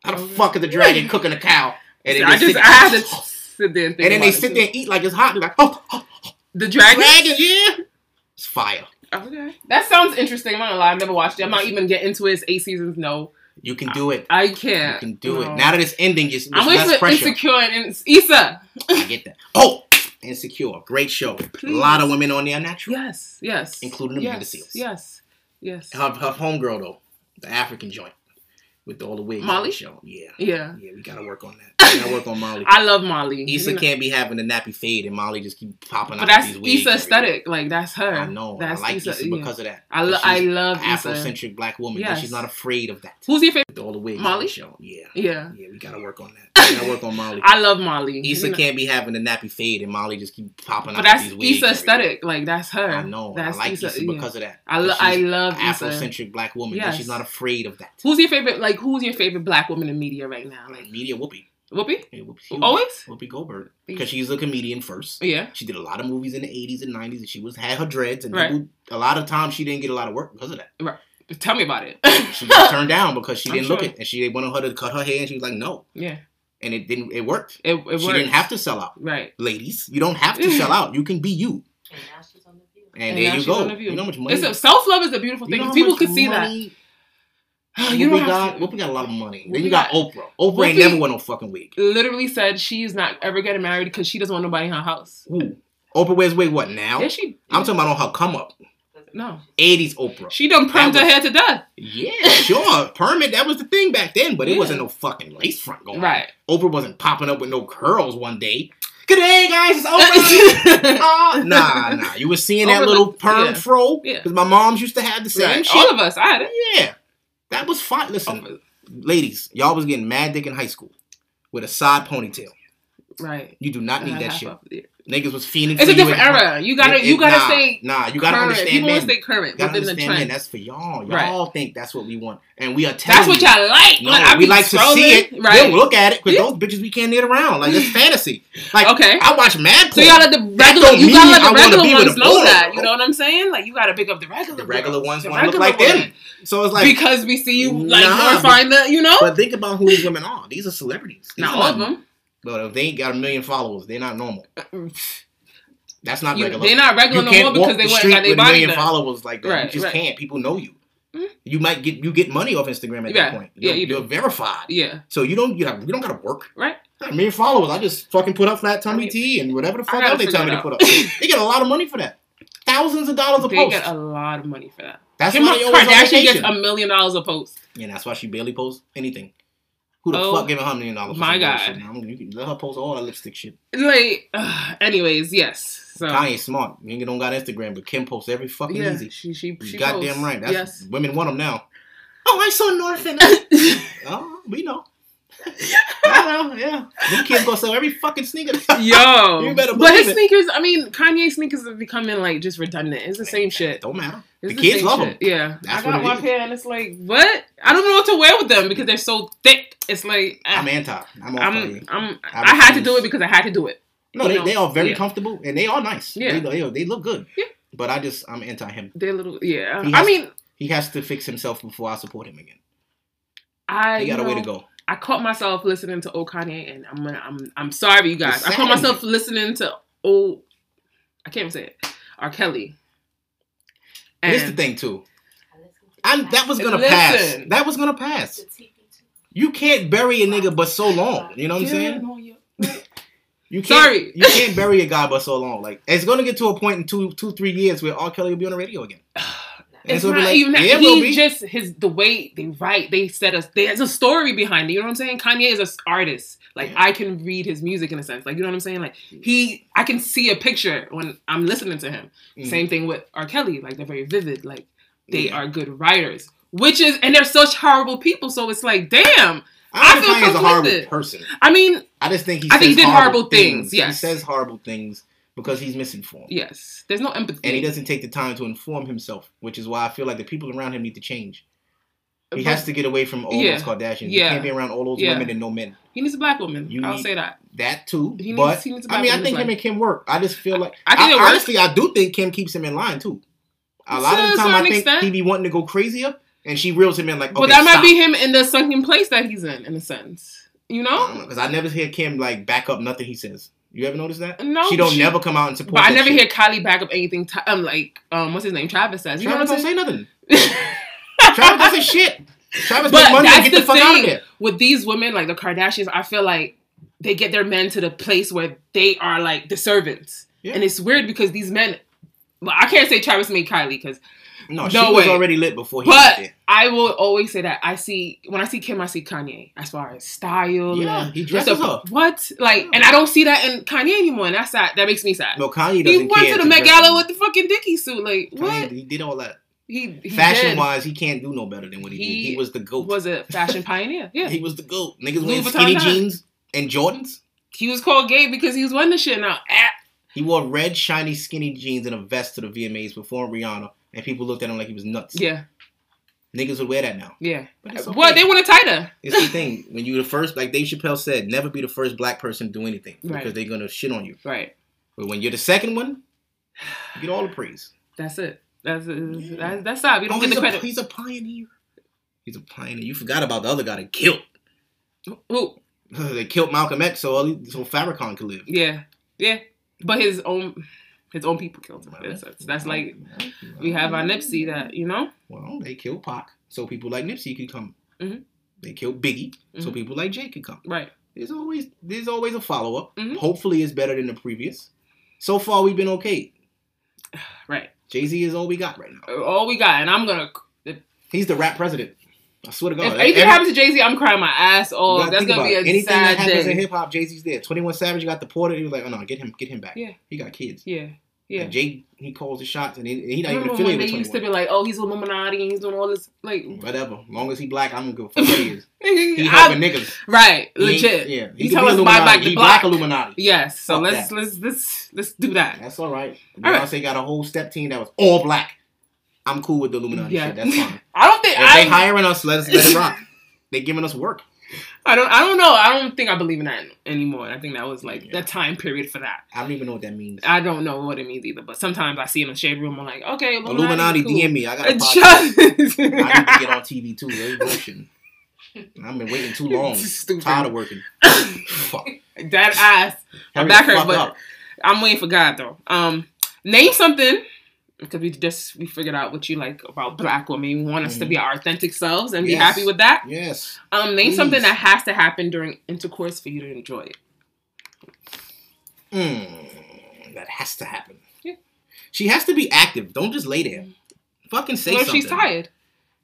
[0.04, 0.34] how the Okay.
[0.34, 1.74] fuck is the dragon cooking a cow?
[2.06, 4.22] And See, then I they just sit, I had to sit there and and then
[4.22, 4.54] they sit too.
[4.56, 5.34] there and eat like it's hot.
[5.34, 7.00] They're like, oh, oh, oh, oh, The dragon.
[7.02, 7.76] dragon, yeah.
[8.36, 8.86] It's fire.
[9.14, 9.56] Okay.
[9.70, 10.54] That sounds interesting.
[10.54, 10.92] I'm not gonna lie.
[10.92, 11.44] I've never watched it.
[11.44, 12.34] I'm not even getting into it.
[12.34, 12.98] It's eight seasons.
[12.98, 13.32] No,
[13.62, 14.26] You can do it.
[14.30, 14.96] I can't.
[14.96, 15.42] You can do No.
[15.42, 15.56] it.
[15.56, 17.28] Now that it's ending, just I'm less for pressure.
[17.28, 18.62] Insecure and Ins- Issa.
[18.90, 19.38] I get that.
[19.56, 19.84] Oh,
[20.22, 20.72] Insecure.
[20.86, 21.36] Great show.
[21.36, 21.74] Please.
[21.74, 22.98] A lot of women on there natural.
[22.98, 23.38] Yes.
[23.42, 23.80] Yes.
[23.82, 24.56] Including the yes.
[24.56, 24.72] Seales.
[24.74, 25.22] Yes.
[25.62, 25.94] Yes.
[25.94, 27.00] Her, her homegirl though,
[27.42, 28.14] the African joint
[28.90, 29.46] with all the wigs.
[29.46, 29.72] Molly?
[29.72, 30.00] show.
[30.04, 30.74] Yeah, Yeah.
[30.80, 31.94] yeah, we gotta work on that.
[31.94, 32.64] We gotta work on Molly.
[32.68, 33.44] I love Molly.
[33.56, 36.22] Issa You know- can't be having a nappy fade, and Molly just keep popping out
[36.22, 36.82] But that's these wigs.
[36.82, 37.48] Issa aesthetic.
[37.48, 38.14] Like that's her.
[38.14, 38.58] I know.
[38.60, 39.36] That's I like Issa, Issa yeah.
[39.38, 39.86] because of that.
[39.92, 41.10] I, lo- I love Issa.
[41.14, 42.02] Afrocentric black woman.
[42.02, 42.20] Yes.
[42.22, 43.14] she's not afraid of that.
[43.28, 43.66] Who's your favorite?
[43.70, 44.20] With all the wigs.
[44.22, 44.48] Molly?
[44.48, 44.76] Show.
[44.80, 45.06] Yeah.
[45.16, 45.52] Yeah.
[45.56, 46.70] Yeah, we gotta work on that.
[46.70, 47.42] We gotta work on Molly.
[47.44, 48.20] I love Molly.
[48.32, 51.00] Issa You know- can't be having the nappy fade, and Molly just keep popping But
[51.00, 51.58] out that's with these wigs.
[51.64, 52.24] Issa aesthetic.
[52.24, 52.90] Like that's her.
[52.92, 53.34] I know.
[53.36, 54.62] That's I like Issa, Issa because of that.
[54.68, 56.80] I, lo- That I love Afrocentric black woman.
[56.96, 57.92] She's not afraid of that.
[58.04, 58.60] Who's your favorite?
[58.60, 60.66] Like who's your favorite black woman in media right now?
[60.70, 61.46] Like Media Whoopi.
[61.72, 62.04] Whoopi?
[62.12, 62.62] Yeah, Whoopi huge.
[62.64, 63.04] Always?
[63.08, 63.70] Whoopi Goldberg.
[63.86, 65.24] Because she's a comedian first.
[65.24, 65.50] Yeah.
[65.54, 67.78] She did a lot of movies in the 80s and 90s, and she was had
[67.78, 68.26] her dreads.
[68.26, 68.52] And Right.
[68.52, 70.70] people, a lot of times she didn't get a lot of work because of that.
[70.82, 70.98] Right.
[71.40, 72.00] Tell me about it.
[72.34, 73.90] She got turned down because she didn't look sure.
[73.90, 76.18] it, and she wanted her to cut her hair, and she was like, no, yeah.
[76.60, 77.12] and it didn't.
[77.12, 77.62] It worked.
[77.64, 78.18] It, it she works.
[78.18, 79.34] didn't have to sell out, Right.
[79.38, 79.88] ladies.
[79.94, 80.96] You don't have to sell out.
[80.96, 82.86] You can be you, And now she's on the view.
[82.96, 83.54] and, And there now you she's go.
[83.62, 83.92] on The View.
[83.92, 84.34] You know how much money.
[84.34, 85.68] It's a, self-love is a beautiful you thing.
[85.68, 86.50] know People could see that.
[87.80, 88.68] Money you Whoopi got, to.
[88.68, 89.46] Whoopi got a lot of money.
[89.48, 90.24] Whoopi then you got, got- Oprah.
[90.40, 91.74] Oprah ain't never won no fucking wig.
[91.78, 95.26] Literally said she's not ever getting married because she doesn't want nobody in her house.
[95.30, 95.56] Who?
[95.96, 97.02] Oprah wears wig what now?
[97.02, 97.40] Yeah, she.
[97.50, 98.54] I'm talking about on her come up.
[99.12, 100.30] No, 80s Oprah.
[100.30, 101.64] she done permed That her hair to death.
[101.78, 102.90] Yeah, sure.
[102.96, 104.60] Permit, that was the thing back then, but it Yeah.
[104.60, 106.04] wasn't no fucking lace front going on.
[106.04, 106.28] Right.
[106.48, 108.70] Oprah wasn't popping up with no curls one day.
[109.08, 109.78] Good day, guys.
[109.78, 110.98] It's Oprah.
[111.02, 112.14] Ah, nah, nah.
[112.14, 113.54] You were seeing that little perm yeah.
[113.56, 114.00] fro?
[114.04, 114.18] Yeah.
[114.18, 115.66] Because my moms used to have the same right.
[115.66, 115.76] shit.
[115.76, 116.16] All of us.
[116.16, 116.52] I had it.
[116.76, 116.94] yeah.
[117.50, 118.12] That was fine.
[118.12, 120.92] Listen, ladies, y'all was getting mad dick in high school
[121.52, 122.50] with a side ponytail.
[123.20, 123.58] Right.
[123.60, 124.90] You do not need that shit.
[125.10, 126.60] Niggas was fiending It's a different era.
[126.62, 126.98] You gotta.
[126.98, 127.80] It- you gotta nah, stay.
[127.82, 128.50] Nah, you gotta current.
[128.52, 130.28] understand People want to stay current You gotta within the understand men.
[130.28, 131.10] That's for y'all.
[131.10, 134.02] Y'all think that's what we want, and we are telling That's what y'all like.
[134.04, 135.44] No, Like, we like to see it.
[135.44, 135.72] Right.
[135.74, 136.44] Look at it because Yeah.
[136.44, 137.62] those bitches we can't get around.
[137.62, 138.44] Like it's fantasy.
[138.74, 139.18] Like Okay.
[139.20, 140.92] I watch Mad So you gotta let the regular.
[140.92, 142.72] You gotta let the regular ones know that.
[142.76, 143.52] You know what I'm saying?
[143.52, 144.58] Like you gotta pick up the regular.
[144.58, 146.12] the regular ones want to look like them.
[146.44, 148.86] So it's like, because we see you like glorifying the.
[148.90, 149.18] You know.
[149.20, 150.48] but think about who these women are.
[150.50, 151.28] These are celebrities.
[151.38, 152.06] Not all of them.
[152.44, 154.46] But if they ain't got a million followers, they're not normal.
[156.04, 156.66] That's not You- regular.
[156.68, 158.52] they're not regular you no can't more because walk they the went got their body
[158.52, 158.78] million done.
[158.78, 159.50] followers like that.
[159.50, 159.94] Right, you just right.
[159.94, 160.18] can't.
[160.18, 160.76] People know you.
[161.14, 161.28] Mhm.
[161.44, 163.52] You might get you get money off Instagram at Yeah, that point.
[163.56, 163.94] yeah, You're, you do.
[163.96, 164.66] you're verified.
[164.70, 165.00] Yeah.
[165.10, 166.52] So you don't you, have, you don't gotta work.
[166.56, 166.76] Right.
[167.02, 167.70] I got a million followers.
[167.72, 170.20] I just fucking put up flat tummy I mean, tea and whatever the fuck else
[170.20, 170.80] they tell me to put up.
[170.80, 172.20] they get a lot of money for that.
[172.66, 173.72] Thousands of dollars a They post.
[173.72, 175.02] They get a lot of money for that.
[175.18, 177.60] That's Kim why they always Kardashian gets a million dollars a post.
[177.76, 179.34] Yeah, that's why she barely posts anything.
[180.04, 181.18] Who the Oh, fuck giving her a million dollars?
[181.18, 181.60] my God.
[181.94, 182.10] bullshit.
[182.10, 183.58] You can let her post all that lipstick shit.
[183.76, 185.92] Like, uh, anyways, yes.
[185.96, 186.84] So Kanye smart.
[186.86, 189.10] Nigga don't got Instagram, but Kim posts every fucking yeah, easy.
[189.10, 190.24] she she she goddamn posts.
[190.24, 190.40] right.
[190.42, 190.88] That's yes.
[190.90, 191.66] women want them now.
[192.32, 193.86] Oh, I saw North and I.
[194.08, 194.84] oh, we know.
[196.04, 196.86] I know, yeah.
[197.12, 198.58] Them kids gonna sell every fucking sneaker.
[198.80, 200.14] Yo, You better but his it.
[200.14, 200.46] sneakers.
[200.54, 203.04] I mean, Kanye sneakers are becoming like just redundant.
[203.06, 203.82] It's the same shit.
[203.82, 204.24] Don't matter.
[204.42, 205.20] It's the kids same love shit.
[205.20, 205.30] them.
[205.30, 207.44] Yeah, That's I got one pair, and it's like, what?
[207.64, 209.76] I don't know what to wear with them because they're so thick.
[209.88, 211.04] It's like I'm ah, anti.
[211.24, 211.86] I'm off I'm, Kanye.
[211.90, 213.82] I'm, I I had to do it because I had to do it.
[214.16, 214.96] No, they, know, they are very yeah.
[214.96, 216.18] comfortable and they are nice.
[216.18, 216.40] Yeah.
[216.40, 217.28] They, they, they look good.
[217.38, 217.46] Yeah.
[217.74, 218.92] But I just I'm anti him.
[218.96, 219.84] They're little, yeah.
[219.84, 222.58] He I has- mean, He has to fix himself before I support him again.
[223.68, 224.64] I He got you a way to go.
[224.90, 228.44] I caught myself listening to old Kanye, and I'm gonna, I'm I'm sorry, you guys.
[228.44, 229.72] I caught myself listening to
[230.04, 230.42] old.
[231.28, 231.78] I can't even say it.
[232.18, 232.32] R.
[232.32, 232.74] Kelly.
[234.24, 235.04] And this the thing too.
[236.04, 236.90] I listened to I'm, that was gonna Listen.
[236.90, 237.50] pass.
[237.50, 238.38] That was gonna pass.
[238.38, 239.04] the TV too.
[239.32, 241.34] You can't bury a nigga but so long.
[241.36, 242.38] You know what I'm saying?
[243.52, 244.12] You can't, Sorry.
[244.14, 245.64] you can't bury a guy but so long.
[245.64, 248.12] Like it's gonna get to a point in two, two, three years where R.
[248.12, 249.00] Kelly will be on the radio again.
[249.86, 250.62] It's not like, even that.
[250.64, 251.22] yeah, it will He's be.
[251.30, 252.92] just his the way they write.
[252.92, 253.48] They set us.
[253.56, 254.74] There's a story behind it.
[254.74, 255.20] You know what I'm saying?
[255.20, 256.38] Kanye is an artist.
[256.56, 256.84] Like Yeah.
[256.84, 258.26] I can read his music in a sense.
[258.26, 258.82] Like you know what I'm saying?
[258.82, 262.12] Like he, I can see a picture when I'm listening to him.
[262.38, 262.50] Mhm.
[262.50, 263.26] Same thing with R.
[263.26, 263.62] Kelly.
[263.62, 264.44] Like they're very vivid.
[264.46, 264.66] Like
[265.10, 265.38] they Yeah.
[265.38, 266.30] are good writers.
[266.52, 268.30] Which is, and they're such horrible people.
[268.32, 269.44] So it's like, damn.
[269.72, 271.22] I I feel think Kanye's a horrible person.
[271.44, 272.50] I mean, I just think he.
[272.52, 274.02] I think he did horrible things, yes.
[274.02, 275.04] He says horrible things
[275.42, 276.28] because he's misinformed.
[276.30, 276.84] yes.
[276.88, 277.40] There's no empathy.
[277.44, 280.18] and he doesn't take the time to inform himself, which is why I feel like
[280.18, 281.46] the people around him need to change.
[282.36, 283.54] He But has to get away from all Yeah.
[283.54, 284.10] those Kardashians.
[284.10, 285.14] He can't be around all those Yeah.
[285.14, 285.76] women and no men.
[285.94, 286.70] He needs a black woman.
[286.70, 287.40] You I'll say that.
[287.56, 290.04] That too, He needs- but he needs I mean, I think him and Kim work.
[290.08, 291.30] I just feel like I think it works.
[291.30, 293.20] honestly, I do think Kim keeps him in line too.
[293.88, 295.04] A To lot of the time, I think extent.
[295.04, 296.14] he be wanting to go crazier,
[296.46, 298.84] and she reels him in like, okay, but that might be him in the sunken
[298.84, 300.36] place that he's in, in a sense.
[300.70, 301.22] You know?
[301.22, 303.50] Because I never hear Kim like back up nothing he says.
[303.72, 304.44] You ever notice that?
[304.44, 305.76] No, she don't she- never come out and support.
[305.76, 306.20] But I never shit.
[306.20, 307.26] hear Kylie back up anything.
[307.26, 308.68] T- um, like um, what's his name?
[308.68, 309.22] Travis says.
[309.24, 310.08] You Travis don't say nothing.
[311.20, 312.22] Travis doesn't shit.
[312.52, 314.22] Travis but money and get the, the fuck out of there.
[314.40, 315.88] with these women, like the Kardashians.
[315.94, 316.58] I feel like
[317.00, 320.54] they get their men to the place where they are like the servants, Yeah.
[320.54, 321.78] and it's weird because these men.
[322.42, 324.00] Well, I can't say Travis made Kylie because,
[324.50, 326.34] No, No she was already lit before he got but there.
[326.48, 329.70] I will always say that I see when I see Kim, I see Kanye as
[329.70, 330.76] far as style.
[330.78, 331.82] Yeah, he dresses her.
[331.90, 334.72] What like, and I don't see that in Kanye anymore, and that's sad.
[334.76, 335.38] That makes me sad.
[335.38, 338.04] No, Kanye he doesn't He went to the Met Gala with the fucking Dickie suit.
[338.04, 338.72] Like Kanye, what?
[338.72, 339.36] He did all that.
[339.68, 340.58] He, he Fashion did.
[340.58, 342.04] wise, he can't do no better than what he, did.
[342.04, 342.88] He He was the goat.
[342.88, 344.10] was a fashion pioneer.
[344.16, 344.96] Yeah, He was the goat.
[345.00, 345.84] Niggas wearing skinny bag.
[345.84, 346.24] jeans
[346.56, 347.20] and Jordans.
[347.52, 349.38] he was called gay because he was wearing the shit now.
[349.48, 349.70] Ah,
[350.16, 354.04] He wore red, shiny, skinny jeans and a vest to the VMAs before Rihanna, and
[354.04, 355.20] people looked at him like he was nuts.
[355.20, 355.44] yeah,
[356.36, 357.16] Niggas would wear that now.
[357.20, 357.48] yeah.
[357.64, 358.22] But it's Well, okay.
[358.22, 358.92] they want it tighter.
[359.02, 359.66] It's the thing.
[359.72, 362.54] When you the first, like Dave Chappelle said, never be the first black person to
[362.60, 363.20] do anything Right.
[363.20, 364.16] because they're gonna shit on you.
[364.24, 364.56] Right.
[364.96, 366.04] But when you're the second one,
[366.96, 367.72] you get all the praise.
[367.98, 368.44] That's it.
[368.64, 368.98] That's it.
[368.98, 369.38] Yeah.
[369.38, 370.04] That's, that's up.
[370.04, 370.62] You don't Oh, get he's, the a, credit.
[370.62, 371.48] he's a pioneer.
[372.26, 372.84] He's a pioneer.
[372.86, 374.22] You forgot about the other guy that killed.
[375.32, 375.60] Ooh,
[375.92, 378.44] they killed Malcolm X so so Farrakhan could live.
[378.46, 378.82] yeah,
[379.18, 379.40] yeah.
[379.84, 380.64] But his own,
[381.12, 381.96] his own people killed him.
[382.04, 382.96] That's, that's, that's like
[383.60, 385.10] we have our Nipsey that you know.
[385.30, 387.76] Well, they killed Pac so people like Nipsey could come.
[388.00, 388.24] Mhm.
[388.62, 389.74] They killed Biggie so Mhm.
[389.74, 390.62] people like Jay could come.
[390.66, 390.90] Right.
[391.16, 392.96] There's always there's always a follow up.
[392.96, 393.16] Mhm.
[393.18, 394.70] Hopefully, it's better than the previous.
[395.20, 396.32] So far, we've been okay.
[397.48, 397.70] Right.
[397.90, 399.24] Jay Z is all we got right now.
[399.24, 400.30] All we got, and I'm gonna.
[401.12, 401.96] He's the rap president.
[402.48, 402.88] I swear to God.
[402.94, 405.10] if anything Every- happens to Jay Z, I'm crying my ass off.
[405.12, 406.52] That's gonna be a anything sad that happens day.
[406.52, 406.92] in hip hop.
[406.92, 407.42] Jay Z's there.
[407.42, 408.58] Twenty One Savage got deported.
[408.58, 409.76] He was like, oh no, get him, get him back.
[409.76, 409.92] Yeah.
[410.10, 410.64] he got kids.
[410.66, 410.88] Yeah,
[411.28, 411.42] yeah.
[411.42, 414.14] And Jay he calls the shots, and he, he not even affiliated they with used
[414.14, 417.00] to be like, "Oh, he's Illuminati and he's doing all this," like, Whatever.
[417.10, 418.68] Long as he black, I'm gonna go for what he is.
[418.82, 419.94] He helping niggas.
[420.08, 421.10] right, He- legit.
[421.10, 421.28] yeah.
[421.36, 422.62] You could tell us buy back the he block.
[422.62, 423.16] black Illuminati.
[423.18, 424.16] Yes, so Fuck let's that.
[424.16, 425.60] let's let's let's do that.
[425.62, 426.18] That's all right.
[426.42, 426.62] All right.
[426.62, 428.54] Beyonce got a whole step team that was all black.
[429.30, 430.28] I'm cool with the Illuminati Yeah.
[430.28, 430.36] shit.
[430.38, 430.82] That's fine.
[430.96, 432.98] I don't think If I, they hiring us, let us let it rock.
[433.52, 434.22] They giving us work.
[434.86, 435.52] I don't I don't know.
[435.54, 437.28] I don't think I believe in that anymore.
[437.28, 438.22] I think that was like Yeah.
[438.22, 439.22] the time period for that.
[439.34, 440.20] I don't even know what that means.
[440.24, 442.80] I don't know what it means either, but sometimes I see in the shade room.
[442.80, 444.12] I'm like, okay, Illuminati, Illuminati, cool.
[444.14, 444.46] DM me.
[444.48, 445.04] I got a podcast.
[445.04, 447.08] I need to get on TV too.
[447.08, 447.88] They're bullshitting.
[448.84, 449.76] I've been waiting too long.
[449.76, 450.24] Stupid.
[450.24, 450.82] Tired of working.
[451.48, 451.88] Fuck.
[452.32, 452.96] That ass.
[453.36, 454.16] Hurry back hurt, but up.
[454.64, 455.58] I'm waiting for God though.
[455.68, 456.08] Um,
[456.44, 457.24] name something
[457.80, 460.50] because we just we figured out what you like about black women.
[460.50, 461.10] You want us to Mhm.
[461.10, 463.04] be our authentic selves and be happy with that.
[463.08, 463.58] Yes.
[463.72, 464.16] Um, name Please.
[464.18, 466.98] something that has to happen during intercourse for you to enjoy it.
[468.92, 470.98] Mm, that has to happen.
[471.24, 471.36] Yeah.
[471.92, 472.94] She has to be active.
[472.94, 473.66] Don't just lay there.
[474.32, 474.96] Fucking say if something.
[475.02, 475.50] she's tired?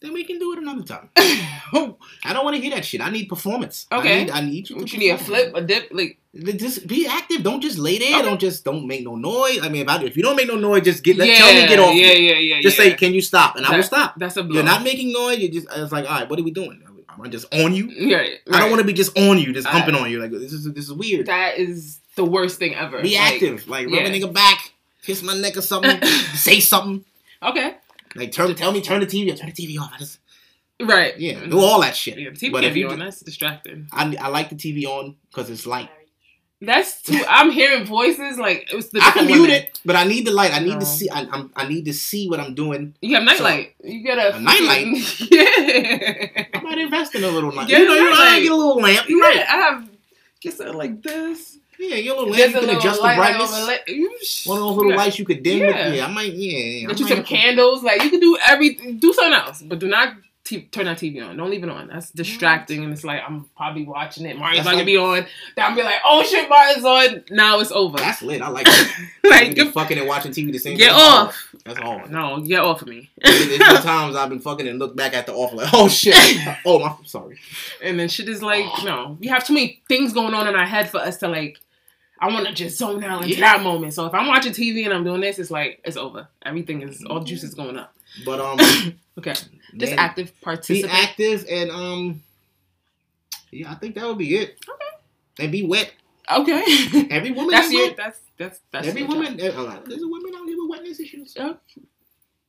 [0.01, 1.09] Then we can do it another time.
[1.17, 3.01] I don't want to hear that shit.
[3.01, 3.87] I need performance.
[3.91, 4.23] I Okay.
[4.25, 4.75] need, I need you.
[4.75, 7.43] To What you need a flip, a dip, like Just be active.
[7.43, 8.17] Don't just lay there.
[8.19, 8.21] Okay.
[8.27, 9.59] Don't just don't make no noise.
[9.61, 11.15] I mean, if, I, if you don't make no noise, just get.
[11.15, 11.95] Let, yeah, tell me get off.
[11.95, 12.61] Yeah, yeah, yeah.
[12.61, 12.85] Just yeah.
[12.85, 13.55] say, can you stop?
[13.55, 14.15] And I will That- stop.
[14.17, 14.55] That's a blow.
[14.55, 15.39] You're not making noise.
[15.39, 15.67] You just.
[15.73, 16.81] It's like, all right, what are we doing?
[17.09, 17.87] Am I just on you?
[17.89, 20.19] Yeah, I don't want to be just on you, just uh, humping on you.
[20.19, 21.27] Like this is this is weird.
[21.27, 23.01] That is the worst thing ever.
[23.01, 23.67] Be Like, active.
[23.69, 24.07] Like rub yeah.
[24.07, 24.73] a nigga back,
[25.03, 26.01] kiss my neck or something,
[26.33, 27.05] say something.
[27.41, 27.75] Okay.
[28.15, 29.39] Like turn, tell me, turn the TV off.
[29.39, 29.91] Turn the TV off.
[29.93, 30.19] I just,
[30.81, 31.17] Right.
[31.17, 32.17] yeah, do all that shit.
[32.17, 32.99] Yeah, the TV but if you, on.
[32.99, 33.87] That's distracting.
[33.93, 35.89] I, I like the TV on because it's light.
[36.65, 37.23] That's too.
[37.29, 38.99] I'm hearing voices like it was the.
[39.01, 40.53] I can different mute it, but I need the light.
[40.53, 40.79] I need No.
[40.79, 41.09] to see.
[41.09, 42.93] I, I'm, I need to see what I'm doing.
[43.01, 43.75] You have nightlight.
[43.83, 44.85] you got a, A nightlight?
[45.31, 46.47] yeah.
[46.53, 47.67] I might invest in a little light.
[47.67, 48.43] Get you know, a you know, I nightlight.
[48.43, 48.97] get a little lamp.
[48.97, 49.37] Yeah, You're right.
[49.39, 49.89] I have.
[50.41, 51.57] Get something like this.
[51.77, 52.37] Yeah, get a little lamp.
[52.37, 53.53] You a can little adjust the light, like, brightness.
[53.57, 54.97] over lit- you sh- One of those little yeah.
[54.97, 55.59] lights you could dim.
[55.59, 55.87] Yeah.
[55.89, 55.95] With.
[55.95, 56.33] Yeah, I might.
[56.33, 57.83] Yeah, I Get you some candles.
[57.83, 58.75] Like you can do every.
[58.75, 60.13] Do something else, but do not
[60.45, 61.35] T- turn that TV on.
[61.37, 61.87] Don't leave it on.
[61.87, 64.37] That's distracting, and it's like I'm probably watching it.
[64.37, 65.25] Mario's not gonna be on.
[65.55, 67.23] Then I'll be like, oh shit, Mario's on.
[67.31, 67.97] Now it's over.
[67.97, 68.43] That's lit.
[68.43, 68.91] I like it.
[69.23, 71.51] like, Like, fucking and watching TV the same get off.
[71.65, 72.11] That's hard.
[72.11, 73.09] No, get off of me.
[73.23, 76.15] There's been times I've been fucking and look back at the off like, oh shit.
[76.65, 77.39] Oh my, sorry.
[77.83, 80.65] And then shit is like, no, we have too many things going on in our
[80.67, 81.59] head for us to like.
[82.21, 83.55] I want to just zone out into Yeah.
[83.57, 83.93] that moment.
[83.93, 86.27] So if I'm watching TV and I'm doing this, it's like it's over.
[86.45, 87.93] Everything is all juice is going up.
[88.23, 89.33] But um, Okay,
[89.77, 90.93] just man, active be participate.
[90.93, 92.23] active and um,
[93.51, 94.57] yeah, I think that would be it.
[94.69, 95.43] Okay.
[95.43, 95.91] And be wet.
[96.31, 96.63] Okay,
[97.11, 97.51] Every woman.
[97.51, 97.97] that's is wet.
[97.97, 99.09] that's that's that's Every job.
[99.11, 99.39] woman.
[99.39, 101.33] uh, uh, There's a women out here with wetness issues.
[101.37, 101.53] Yeah.